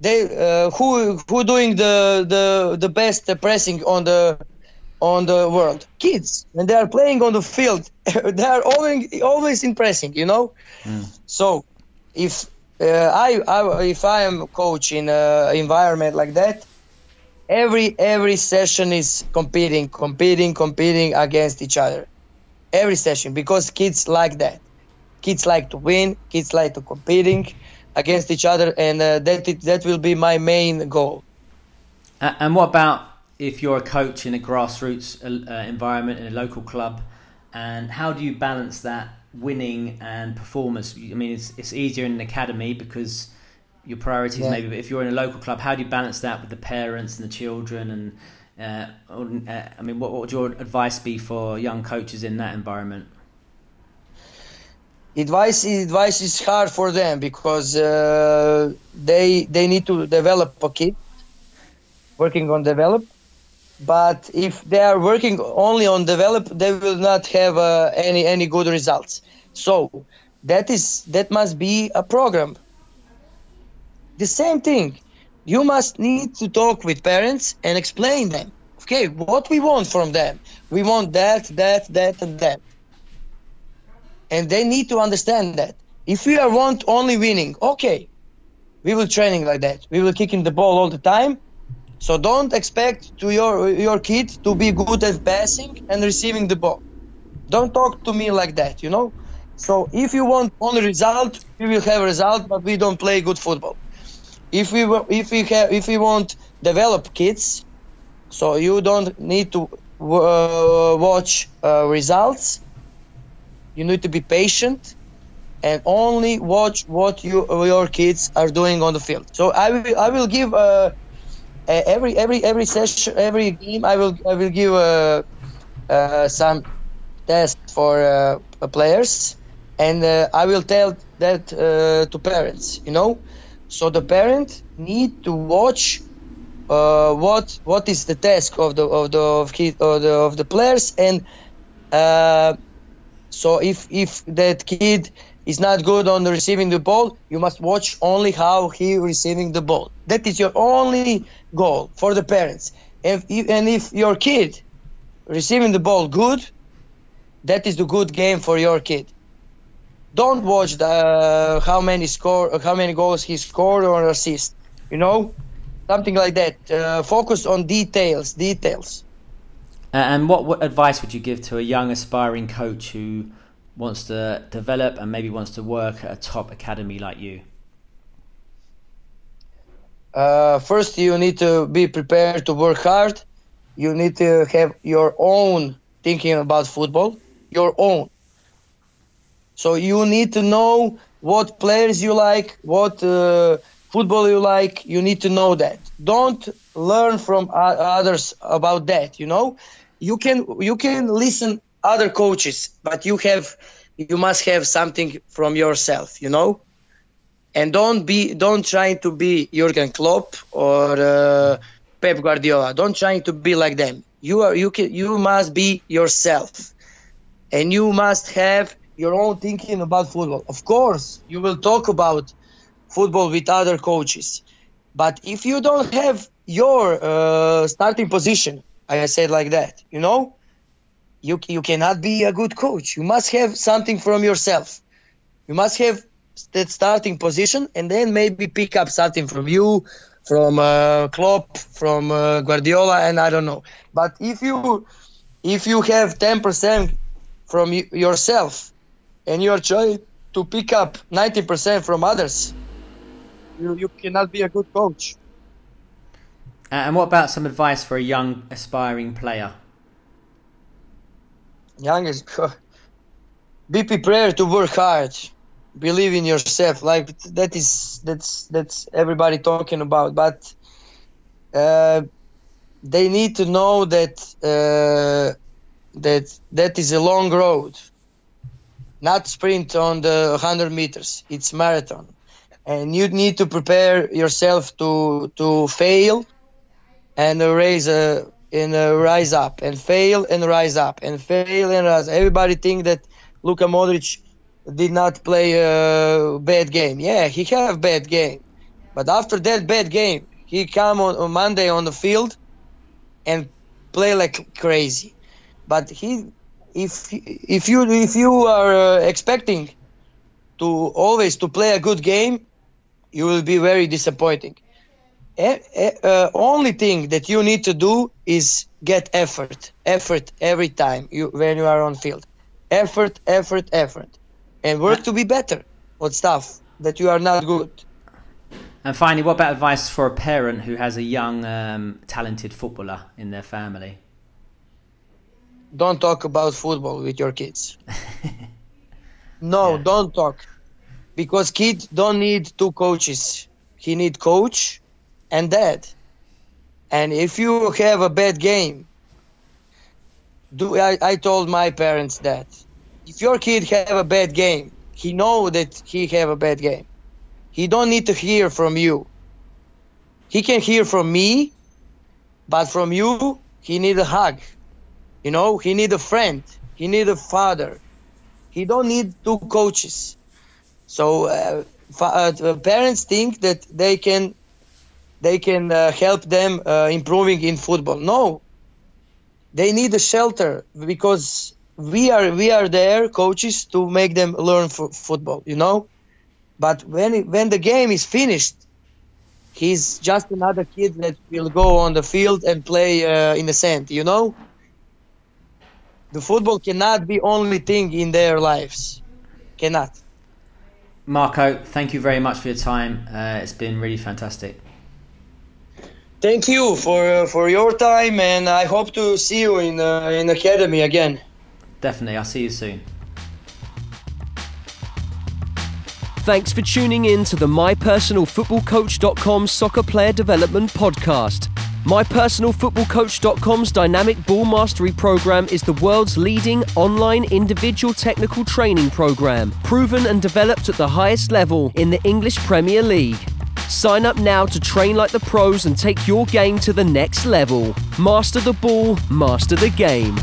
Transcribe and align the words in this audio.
they 0.00 0.22
uh, 0.24 0.70
who 0.70 1.18
who 1.28 1.44
doing 1.44 1.76
the 1.76 2.24
the 2.28 2.76
the 2.78 2.88
best 2.88 3.30
pressing 3.40 3.82
on 3.84 4.04
the 4.04 4.38
on 5.00 5.26
the 5.26 5.48
world. 5.48 5.86
Kids, 5.98 6.46
when 6.52 6.66
they 6.66 6.74
are 6.74 6.88
playing 6.88 7.22
on 7.22 7.32
the 7.32 7.42
field, 7.42 7.90
they 8.04 8.44
are 8.44 8.62
always 8.62 9.22
always 9.22 9.64
impressing, 9.64 10.14
you 10.14 10.26
know. 10.26 10.54
Mm. 10.84 11.06
So, 11.26 11.64
if 12.14 12.46
uh, 12.80 12.84
I, 12.86 13.40
I, 13.46 13.84
if 13.84 14.04
I 14.04 14.22
am 14.22 14.42
a 14.42 14.46
coach 14.46 14.92
in 14.92 15.08
an 15.08 15.56
environment 15.56 16.14
like 16.16 16.34
that, 16.34 16.66
every 17.48 17.98
every 17.98 18.36
session 18.36 18.92
is 18.92 19.24
competing, 19.32 19.88
competing, 19.88 20.54
competing 20.54 21.14
against 21.14 21.62
each 21.62 21.76
other. 21.76 22.08
Every 22.72 22.96
session 22.96 23.32
because 23.34 23.70
kids 23.70 24.08
like 24.08 24.38
that. 24.38 24.60
Kids 25.22 25.46
like 25.46 25.70
to 25.70 25.76
win. 25.76 26.16
Kids 26.30 26.52
like 26.52 26.74
to 26.74 26.80
competing 26.80 27.52
against 27.94 28.30
each 28.30 28.44
other, 28.44 28.74
and 28.76 29.00
uh, 29.00 29.18
that 29.20 29.48
it, 29.48 29.60
that 29.62 29.84
will 29.84 29.98
be 29.98 30.14
my 30.14 30.38
main 30.38 30.88
goal. 30.88 31.24
And 32.20 32.54
what 32.54 32.68
about 32.68 33.08
if 33.38 33.62
you're 33.62 33.78
a 33.78 33.82
coach 33.82 34.26
in 34.26 34.34
a 34.34 34.38
grassroots 34.38 35.22
uh, 35.22 35.50
uh, 35.50 35.66
environment 35.66 36.20
in 36.20 36.26
a 36.26 36.30
local 36.30 36.62
club, 36.62 37.02
and 37.52 37.90
how 37.90 38.12
do 38.12 38.22
you 38.22 38.34
balance 38.34 38.80
that 38.82 39.08
winning 39.34 39.98
and 40.00 40.36
performance? 40.36 40.94
I 40.96 41.14
mean, 41.14 41.32
it's, 41.32 41.52
it's 41.56 41.72
easier 41.72 42.04
in 42.04 42.12
an 42.12 42.20
academy 42.20 42.74
because 42.74 43.30
your 43.84 43.98
priorities 43.98 44.40
yeah. 44.40 44.50
maybe, 44.50 44.68
but 44.68 44.78
if 44.78 44.90
you're 44.90 45.02
in 45.02 45.08
a 45.08 45.12
local 45.12 45.40
club, 45.40 45.60
how 45.60 45.74
do 45.74 45.82
you 45.82 45.88
balance 45.88 46.20
that 46.20 46.40
with 46.40 46.50
the 46.50 46.56
parents 46.56 47.18
and 47.18 47.28
the 47.28 47.32
children? 47.32 47.90
And 47.90 48.16
uh, 48.58 48.90
uh, 49.12 49.68
I 49.78 49.82
mean, 49.82 49.98
what, 49.98 50.12
what 50.12 50.20
would 50.22 50.32
your 50.32 50.46
advice 50.46 50.98
be 50.98 51.18
for 51.18 51.58
young 51.58 51.82
coaches 51.82 52.24
in 52.24 52.36
that 52.38 52.54
environment? 52.54 53.06
Advice 55.16 55.64
advice 55.64 56.20
is 56.20 56.40
hard 56.42 56.70
for 56.70 56.92
them 56.92 57.20
because 57.20 57.74
uh, 57.74 58.72
they 58.92 59.46
they 59.46 59.66
need 59.66 59.86
to 59.86 60.06
develop 60.06 60.62
a 60.62 60.70
kid, 60.70 60.96
working 62.18 62.50
on 62.50 62.62
develop, 62.62 63.04
but 63.78 64.30
if 64.34 64.62
they 64.64 64.80
are 64.80 65.00
working 65.00 65.40
only 65.40 65.86
on 65.86 66.04
develop 66.04 66.46
they 66.50 66.72
will 66.72 66.96
not 66.98 67.26
have 67.28 67.56
uh, 67.56 67.90
any 67.94 68.26
any 68.26 68.46
good 68.46 68.66
results. 68.66 69.22
So 69.54 70.06
that 70.44 70.70
is 70.70 71.04
that 71.04 71.30
must 71.30 71.58
be 71.58 71.90
a 71.94 72.02
program. 72.02 72.56
The 74.18 74.26
same 74.26 74.60
thing. 74.60 75.00
You 75.44 75.64
must 75.64 75.98
need 75.98 76.34
to 76.36 76.48
talk 76.50 76.84
with 76.84 77.02
parents 77.02 77.56
and 77.62 77.78
explain 77.78 78.28
them. 78.30 78.52
Okay 78.82 79.08
what 79.08 79.48
we 79.50 79.60
want 79.60 79.86
from 79.86 80.12
them? 80.12 80.40
We 80.70 80.82
want 80.82 81.14
that 81.14 81.46
that 81.56 81.92
that 81.94 82.22
and 82.22 82.38
that 82.40 82.60
and 84.30 84.50
they 84.50 84.64
need 84.64 84.88
to 84.90 84.98
understand 85.00 85.58
that 85.58 85.80
if 86.06 86.26
we 86.26 86.38
are 86.38 86.50
want 86.50 86.84
only 86.88 87.16
winning 87.18 87.56
okay 87.62 88.10
we 88.84 88.94
will 88.94 89.08
training 89.08 89.44
like 89.46 89.62
that 89.62 89.86
we 89.90 90.00
will 90.02 90.12
kicking 90.14 90.44
the 90.44 90.52
ball 90.52 90.78
all 90.78 90.90
the 90.90 90.98
time 90.98 91.38
so 92.00 92.18
don't 92.18 92.52
expect 92.54 93.16
to 93.18 93.30
your 93.30 93.68
your 93.70 94.00
kid 94.00 94.30
to 94.44 94.54
be 94.54 94.72
good 94.72 95.04
at 95.04 95.24
passing 95.24 95.76
and 95.88 96.02
receiving 96.04 96.48
the 96.48 96.56
ball. 96.56 96.84
Don't 97.50 97.72
talk 97.74 98.04
to 98.04 98.12
me 98.14 98.30
like 98.32 98.56
that, 98.56 98.82
you 98.82 98.90
know. 98.90 99.14
So 99.56 99.88
if 99.92 100.14
you 100.14 100.26
want 100.26 100.54
only 100.60 100.82
result, 100.84 101.44
we 101.58 101.68
will 101.68 101.82
have 101.82 102.02
result, 102.02 102.48
but 102.48 102.62
we 102.64 102.76
don't 102.76 102.98
play 102.98 103.20
good 103.22 103.38
football. 103.38 103.78
If 104.52 104.72
we 104.72 104.82
if 105.10 105.30
we 105.32 105.44
have 105.44 105.72
if 105.72 105.88
we 105.88 105.98
want 105.98 106.36
develop 106.62 107.14
kids, 107.14 107.64
so 108.30 108.56
you 108.56 108.82
don't 108.82 109.18
need 109.20 109.52
to 109.52 109.64
uh, 110.00 110.96
watch 110.98 111.50
uh, 111.64 111.86
results. 111.86 112.65
You 113.76 113.84
need 113.84 114.02
to 114.04 114.10
be 114.10 114.22
patient 114.22 114.96
and 115.62 115.82
only 115.86 116.40
watch 116.40 116.84
what 116.86 117.24
you 117.24 117.46
your 117.66 117.88
kids 117.88 118.30
are 118.36 118.48
doing 118.48 118.82
on 118.82 118.94
the 118.94 119.00
field. 119.00 119.26
So 119.32 119.52
I 119.52 119.70
will 119.70 119.98
I 119.98 120.10
will 120.10 120.28
give. 120.28 120.54
Uh, 120.54 120.92
every 121.86 122.16
every 122.16 122.44
every 122.44 122.66
session, 122.66 123.14
every 123.16 123.50
game, 123.52 123.84
I 123.84 123.96
will 123.96 124.16
I 124.28 124.34
will 124.34 124.50
give 124.50 124.72
uh, 124.72 125.22
uh, 125.88 126.28
some 126.28 126.64
tests 127.26 127.72
for 127.72 128.02
uh, 128.02 128.68
players, 128.68 129.36
and 129.78 130.02
uh, 130.04 130.28
I 130.34 130.46
will 130.46 130.62
tell 130.62 130.96
that 131.18 131.52
uh, 131.52 132.06
to 132.10 132.18
parents. 132.18 132.80
You 132.86 132.92
know, 132.92 133.22
so 133.68 133.90
the 133.90 134.02
parent 134.02 134.62
need 134.76 135.22
to 135.24 135.32
watch 135.32 136.02
what 136.68 137.58
what 137.64 137.88
is 137.88 138.04
the 138.06 138.16
task 138.16 138.58
of 138.58 138.76
the 138.76 138.86
of 138.86 139.10
the 139.12 139.20
of, 139.20 139.52
kid, 139.52 139.76
of 139.80 140.02
the 140.02 140.12
of 140.12 140.36
the 140.36 140.44
players, 140.44 140.94
and 140.98 141.26
so 143.36 143.58
if 143.58 143.86
if 143.90 144.24
that 144.26 144.64
kid 144.66 145.10
is 145.44 145.60
not 145.60 145.84
good 145.84 146.08
on 146.08 146.24
receiving 146.24 146.70
the 146.70 146.80
ball, 146.80 147.18
you 147.28 147.38
must 147.38 147.60
watch 147.60 147.96
only 148.00 148.32
how 148.32 148.70
he 148.70 148.96
receiving 148.98 149.52
the 149.52 149.62
ball. 149.62 149.92
That 150.06 150.26
is 150.26 150.40
your 150.40 150.52
only 150.54 151.28
goal 151.54 151.92
for 151.96 152.14
the 152.14 152.24
parents. 152.24 152.72
If, 153.02 153.24
and 153.30 153.68
if 153.68 153.92
your 153.92 154.16
kid 154.16 154.60
receiving 155.26 155.72
the 155.72 155.80
ball 155.80 156.08
good, 156.08 156.40
that 157.44 157.66
is 157.66 157.76
the 157.76 157.84
good 157.84 158.12
game 158.12 158.40
for 158.40 158.58
your 158.58 158.80
kid. 158.80 159.12
Don't 160.14 160.42
watch 160.44 160.72
the 160.78 161.62
how 161.64 161.80
many 161.82 162.06
score 162.06 162.58
how 162.60 162.74
many 162.74 162.94
goals 162.94 163.22
he 163.22 163.36
scored 163.36 163.84
or 163.84 164.08
assist. 164.08 164.56
You 164.90 164.98
know, 164.98 165.36
something 165.90 166.14
like 166.14 166.34
that. 166.36 166.56
Uh, 166.70 167.02
focus 167.02 167.46
on 167.46 167.66
details, 167.66 168.34
details. 168.34 169.05
And 169.96 170.28
what, 170.28 170.44
what 170.44 170.62
advice 170.62 171.00
would 171.00 171.14
you 171.14 171.20
give 171.20 171.40
to 171.42 171.56
a 171.56 171.62
young 171.62 171.90
aspiring 171.90 172.48
coach 172.48 172.90
who 172.90 173.30
wants 173.78 174.04
to 174.08 174.44
develop 174.50 174.98
and 174.98 175.10
maybe 175.10 175.30
wants 175.30 175.52
to 175.52 175.62
work 175.62 176.04
at 176.04 176.12
a 176.12 176.16
top 176.16 176.52
academy 176.52 176.98
like 176.98 177.18
you? 177.18 177.40
Uh, 180.12 180.58
first, 180.58 180.98
you 180.98 181.16
need 181.16 181.38
to 181.38 181.66
be 181.66 181.88
prepared 181.88 182.44
to 182.44 182.52
work 182.52 182.76
hard. 182.76 183.22
You 183.74 183.94
need 183.94 184.16
to 184.18 184.44
have 184.44 184.74
your 184.82 185.14
own 185.18 185.76
thinking 186.02 186.34
about 186.34 186.66
football, 186.66 187.18
your 187.50 187.74
own. 187.78 188.10
So 189.54 189.74
you 189.76 190.04
need 190.04 190.34
to 190.34 190.42
know 190.42 190.98
what 191.20 191.58
players 191.58 192.02
you 192.02 192.12
like, 192.12 192.58
what 192.60 193.02
uh, 193.02 193.58
football 193.90 194.28
you 194.28 194.40
like. 194.40 194.84
You 194.84 195.00
need 195.00 195.22
to 195.22 195.30
know 195.30 195.54
that. 195.54 195.78
Don't 196.02 196.46
learn 196.74 197.16
from 197.16 197.50
others 197.50 198.34
about 198.42 198.86
that. 198.86 199.18
You 199.18 199.26
know, 199.26 199.56
you 200.00 200.18
can 200.18 200.46
you 200.60 200.76
can 200.76 201.08
listen 201.08 201.60
other 201.82 202.10
coaches, 202.10 202.70
but 202.82 203.06
you 203.06 203.16
have 203.18 203.56
you 203.96 204.16
must 204.16 204.44
have 204.46 204.66
something 204.66 205.18
from 205.28 205.56
yourself. 205.56 206.20
You 206.20 206.30
know, 206.30 206.62
and 207.54 207.72
don't 207.72 208.04
be 208.06 208.34
don't 208.34 208.64
try 208.64 208.94
to 208.94 209.12
be 209.12 209.48
Jurgen 209.52 209.90
Klopp 209.90 210.34
or 210.52 210.96
uh, 210.98 211.58
Pep 212.00 212.20
Guardiola. 212.22 212.74
Don't 212.74 212.96
try 212.96 213.20
to 213.20 213.32
be 213.32 213.54
like 213.54 213.76
them. 213.76 214.04
You 214.20 214.42
are 214.42 214.54
you 214.54 214.70
can 214.70 214.92
you 214.92 215.18
must 215.18 215.54
be 215.54 215.82
yourself, 215.88 216.74
and 217.52 217.72
you 217.72 217.92
must 217.92 218.32
have 218.32 218.76
your 218.96 219.14
own 219.14 219.38
thinking 219.38 219.80
about 219.80 220.12
football. 220.12 220.44
Of 220.48 220.64
course, 220.64 221.22
you 221.26 221.40
will 221.40 221.56
talk 221.58 221.88
about 221.88 222.32
football 222.90 223.30
with 223.30 223.48
other 223.48 223.78
coaches, 223.78 224.42
but 224.94 225.20
if 225.24 225.44
you 225.46 225.60
don't 225.60 225.92
have 225.94 226.28
your 226.46 226.98
uh, 227.02 227.66
starting 227.68 228.08
position, 228.08 228.62
I 228.88 229.06
said 229.06 229.30
like 229.30 229.50
that, 229.50 229.82
you 229.90 230.00
know, 230.00 230.36
you 231.20 231.40
you 231.48 231.62
cannot 231.62 232.00
be 232.00 232.24
a 232.24 232.32
good 232.32 232.56
coach. 232.56 232.96
You 232.96 233.02
must 233.02 233.30
have 233.32 233.56
something 233.56 233.98
from 233.98 234.22
yourself. 234.22 234.80
You 235.48 235.54
must 235.54 235.78
have 235.78 236.04
that 236.52 236.68
starting 236.70 237.18
position 237.18 237.68
and 237.74 237.90
then 237.90 238.12
maybe 238.12 238.46
pick 238.46 238.76
up 238.76 238.88
something 238.88 239.26
from 239.26 239.48
you, 239.48 239.84
from 240.26 240.58
uh, 240.58 241.08
Klopp, 241.08 241.56
from 241.58 242.10
uh, 242.10 242.42
Guardiola, 242.42 243.00
and 243.08 243.18
I 243.18 243.30
don't 243.30 243.46
know. 243.46 243.62
But 243.94 244.16
if 244.20 244.42
you 244.42 244.86
if 245.42 245.66
you 245.66 245.80
have 245.82 246.18
10% 246.18 246.96
from 247.46 247.72
yourself 247.72 248.72
and 249.26 249.42
you're 249.42 249.60
trying 249.60 250.00
to 250.34 250.44
pick 250.44 250.72
up 250.72 250.98
90% 251.12 251.84
from 251.84 252.02
others, 252.02 252.52
you, 253.60 253.76
you 253.76 253.88
cannot 253.88 254.32
be 254.32 254.42
a 254.42 254.48
good 254.48 254.66
coach. 254.72 255.16
And 256.70 256.96
what 256.96 257.04
about 257.04 257.30
some 257.30 257.46
advice 257.46 257.84
for 257.84 257.96
a 257.96 258.02
young 258.02 258.42
aspiring 258.50 259.14
player? 259.14 259.54
Young 261.78 262.06
is 262.06 262.24
be 263.70 263.84
prepared 263.84 264.38
to 264.38 264.44
work 264.44 264.70
hard. 264.70 265.16
Believe 265.78 266.14
in 266.14 266.24
yourself. 266.24 266.82
Like 266.82 267.18
that 267.18 267.54
is 267.54 268.00
that's 268.02 268.46
that's 268.48 268.88
everybody 268.92 269.38
talking 269.38 269.80
about 269.80 270.14
but 270.14 270.54
uh, 271.54 272.02
they 272.82 273.08
need 273.08 273.36
to 273.36 273.44
know 273.44 273.84
that 273.84 274.18
uh, 274.42 275.38
that 276.00 276.38
that 276.52 276.78
is 276.78 276.92
a 276.92 277.00
long 277.00 277.30
road. 277.30 277.78
Not 279.00 279.28
sprint 279.28 279.76
on 279.76 280.00
the 280.00 280.38
100 280.40 280.72
meters. 280.72 281.22
It's 281.28 281.52
marathon. 281.52 282.08
And 282.64 282.96
you 282.96 283.08
need 283.08 283.38
to 283.38 283.46
prepare 283.46 284.12
yourself 284.12 284.76
to 284.78 285.30
to 285.36 285.68
fail 285.68 286.24
and 287.16 287.40
raise 287.40 287.88
a 287.88 288.26
and 288.52 288.72
rise 288.74 289.32
up 289.32 289.60
and 289.62 289.78
fail 289.78 290.26
and 290.30 290.44
rise 290.44 290.76
up 290.76 291.00
and 291.02 291.20
fail 291.20 291.70
and 291.70 291.86
rise 291.86 292.08
everybody 292.08 292.54
think 292.54 292.84
that 292.84 293.06
Luka 293.42 293.64
Modric 293.64 294.18
did 294.74 294.92
not 294.92 295.22
play 295.24 295.52
a 295.54 296.38
bad 296.38 296.70
game. 296.70 297.00
Yeah, 297.00 297.28
he 297.28 297.44
had 297.44 297.74
a 297.74 297.78
bad 297.78 298.08
game, 298.08 298.40
but 298.94 299.08
after 299.08 299.38
that 299.40 299.66
bad 299.66 299.90
game, 299.90 300.26
he 300.46 300.66
come 300.66 301.00
on, 301.00 301.16
on 301.16 301.32
Monday 301.32 301.68
on 301.68 301.84
the 301.84 301.92
field 301.92 302.36
and 303.26 303.50
play 303.92 304.14
like 304.14 304.54
crazy. 304.56 305.16
But 305.66 305.90
he, 305.90 306.26
if 306.74 307.08
if 307.12 307.68
you 307.68 307.90
if 307.90 308.16
you 308.16 308.32
are 308.46 308.74
uh, 308.74 309.00
expecting 309.00 309.70
to 310.58 310.66
always 310.66 311.36
to 311.38 311.48
play 311.48 311.72
a 311.74 311.80
good 311.80 312.02
game, 312.02 312.46
you 313.12 313.26
will 313.26 313.42
be 313.42 313.58
very 313.58 313.86
disappointing. 313.86 314.56
Uh, 315.38 316.30
only 316.32 316.72
thing 316.72 317.08
that 317.08 317.28
you 317.28 317.42
need 317.42 317.64
to 317.64 317.74
do 317.74 318.10
is 318.24 318.66
get 318.82 319.10
effort, 319.12 319.72
effort 319.84 320.32
every 320.40 320.70
time 320.70 321.08
you 321.10 321.28
when 321.28 321.58
you 321.58 321.66
are 321.66 321.82
on 321.82 321.94
field, 321.94 322.24
effort, 322.70 323.20
effort, 323.26 323.68
effort 323.72 324.08
and 324.64 324.80
work 324.80 325.02
to 325.04 325.12
be 325.12 325.24
better 325.24 325.62
with 325.98 326.14
stuff 326.14 326.60
that 326.80 326.98
you 327.00 327.10
are 327.10 327.18
not 327.18 327.44
good. 327.44 327.70
And 328.84 328.96
finally, 328.96 329.22
what 329.22 329.32
about 329.32 329.52
advice 329.52 329.88
for 329.88 330.06
a 330.06 330.14
parent 330.14 330.62
who 330.62 330.76
has 330.76 330.96
a 330.96 331.02
young, 331.02 331.44
um, 331.44 332.00
talented 332.06 332.52
footballer 332.54 333.02
in 333.16 333.30
their 333.30 333.42
family? 333.42 333.98
Don't 335.74 336.00
talk 336.00 336.24
about 336.24 336.54
football 336.54 337.02
with 337.02 337.18
your 337.18 337.32
kids. 337.32 337.78
no, 339.40 339.76
yeah. 339.76 339.82
don't 339.82 340.14
talk, 340.14 340.46
because 341.16 341.50
kids 341.50 341.86
don't 341.88 342.20
need 342.20 342.52
two 342.56 342.72
coaches. 342.72 343.48
He 343.76 343.94
need 343.94 344.18
coach 344.18 344.80
and 345.30 345.50
dad. 345.50 345.86
And 346.90 347.12
if 347.12 347.38
you 347.38 347.70
have 347.72 348.00
a 348.00 348.10
bad 348.10 348.38
game, 348.38 348.86
do 350.54 350.78
I, 350.78 350.98
I 351.02 351.16
told 351.16 351.48
my 351.48 351.70
parents 351.70 352.18
that 352.18 352.46
if 353.06 353.20
your 353.20 353.38
kid 353.38 353.64
have 353.64 353.96
a 353.96 354.04
bad 354.04 354.34
game, 354.34 354.72
he 354.94 355.12
know 355.12 355.50
that 355.50 355.82
he 355.84 356.06
have 356.08 356.28
a 356.28 356.36
bad 356.36 356.58
game. 356.60 356.86
He 357.50 357.66
don't 357.66 357.90
need 357.90 358.06
to 358.06 358.12
hear 358.12 358.50
from 358.50 358.76
you. 358.76 359.06
He 360.28 360.42
can 360.42 360.60
hear 360.60 360.84
from 360.84 361.10
me, 361.10 361.52
but 362.48 362.66
from 362.66 362.92
you, 362.92 363.38
he 363.60 363.78
need 363.78 363.98
a 363.98 364.04
hug. 364.04 364.40
You 365.24 365.30
know, 365.30 365.58
he 365.58 365.74
need 365.74 365.92
a 365.92 365.98
friend. 365.98 366.42
He 366.74 366.88
need 366.88 367.08
a 367.08 367.16
father. 367.16 367.80
He 368.50 368.64
don't 368.64 368.88
need 368.88 369.14
two 369.24 369.38
coaches. 369.38 370.16
So 370.86 371.26
uh, 371.26 371.64
uh, 372.00 372.54
parents 372.62 373.04
think 373.04 373.40
that 373.40 373.66
they 373.70 373.96
can 373.96 374.34
they 375.20 375.38
can 375.38 375.72
uh, 375.72 375.92
help 375.92 376.22
them 376.22 376.60
uh, 376.66 376.88
improving 376.92 377.42
in 377.42 377.56
football. 377.56 377.96
No, 377.96 378.42
they 379.56 379.72
need 379.72 379.94
a 379.94 379.98
shelter 379.98 380.66
because 380.78 381.56
we 381.76 382.10
are 382.10 382.30
we 382.30 382.50
are 382.50 382.68
there 382.68 383.08
coaches 383.08 383.66
to 383.66 383.88
make 383.88 384.14
them 384.14 384.32
learn 384.32 384.68
football 384.68 385.42
you 385.46 385.56
know? 385.56 385.88
But 386.58 386.84
when 386.84 387.30
when 387.30 387.48
the 387.50 387.58
game 387.58 387.90
is 387.90 388.04
finished 388.04 388.56
he's 389.52 389.98
just 389.98 390.30
another 390.30 390.64
kid 390.64 390.94
that 390.96 391.16
will 391.30 391.50
go 391.50 391.78
on 391.78 391.94
the 391.94 392.02
field 392.02 392.44
and 392.44 392.64
play 392.64 393.04
uh, 393.04 393.34
in 393.34 393.46
the 393.46 393.52
sand 393.52 393.90
you 393.90 394.04
know? 394.04 394.34
The 396.12 396.20
football 396.20 396.58
cannot 396.58 397.06
be 397.06 397.20
only 397.20 397.58
thing 397.58 397.92
in 397.92 398.12
their 398.12 398.38
lives. 398.40 399.02
Cannot. 399.58 399.90
Marko 401.06 401.62
thank 401.64 401.94
you 401.94 402.00
very 402.00 402.20
much 402.20 402.38
for 402.38 402.48
your 402.48 402.56
time. 402.56 403.06
Uh, 403.10 403.40
it's 403.42 403.52
been 403.52 403.80
really 403.80 403.96
fantastic 403.96 404.60
thank 406.20 406.48
you 406.48 406.76
for 406.76 407.26
for 407.26 407.48
your 407.48 407.72
time 407.72 408.20
and 408.20 408.48
i 408.48 408.64
hope 408.64 408.92
to 408.92 409.16
see 409.16 409.40
you 409.40 409.58
in 409.58 409.80
uh, 409.80 410.08
in 410.08 410.28
academy 410.30 410.82
again 410.82 411.20
Definitely. 411.80 412.16
I'll 412.16 412.24
see 412.24 412.42
you 412.42 412.50
soon. 412.50 412.80
Thanks 416.20 416.52
for 416.52 416.62
tuning 416.62 417.04
in 417.04 417.22
to 417.24 417.36
the 417.36 417.46
MyPersonalFootballCoach.com 417.46 419.46
Soccer 419.46 419.82
Player 419.84 420.12
Development 420.12 420.72
Podcast. 420.72 421.48
MyPersonalFootballCoach.com's 421.84 423.70
Dynamic 423.70 424.26
Ball 424.26 424.44
Mastery 424.44 424.90
program 424.90 425.46
is 425.52 425.62
the 425.62 425.74
world's 425.74 426.18
leading 426.18 426.64
online 426.74 427.32
individual 427.32 427.94
technical 427.94 428.44
training 428.44 428.90
program, 428.90 429.52
proven 429.62 430.06
and 430.06 430.20
developed 430.20 430.68
at 430.68 430.74
the 430.74 430.88
highest 430.88 431.30
level 431.30 431.70
in 431.76 431.90
the 431.90 432.02
English 432.02 432.38
Premier 432.38 432.82
League. 432.82 433.35
Sign 433.68 434.06
up 434.06 434.16
now 434.16 434.46
to 434.46 434.60
train 434.60 434.96
like 434.96 435.10
the 435.10 435.20
pros 435.20 435.66
and 435.66 435.76
take 435.76 436.06
your 436.06 436.24
game 436.26 436.58
to 436.60 436.72
the 436.72 436.84
next 436.84 437.26
level. 437.26 437.74
Master 437.98 438.40
the 438.40 438.52
ball, 438.52 438.98
master 439.10 439.56
the 439.56 439.70
game. 439.70 440.16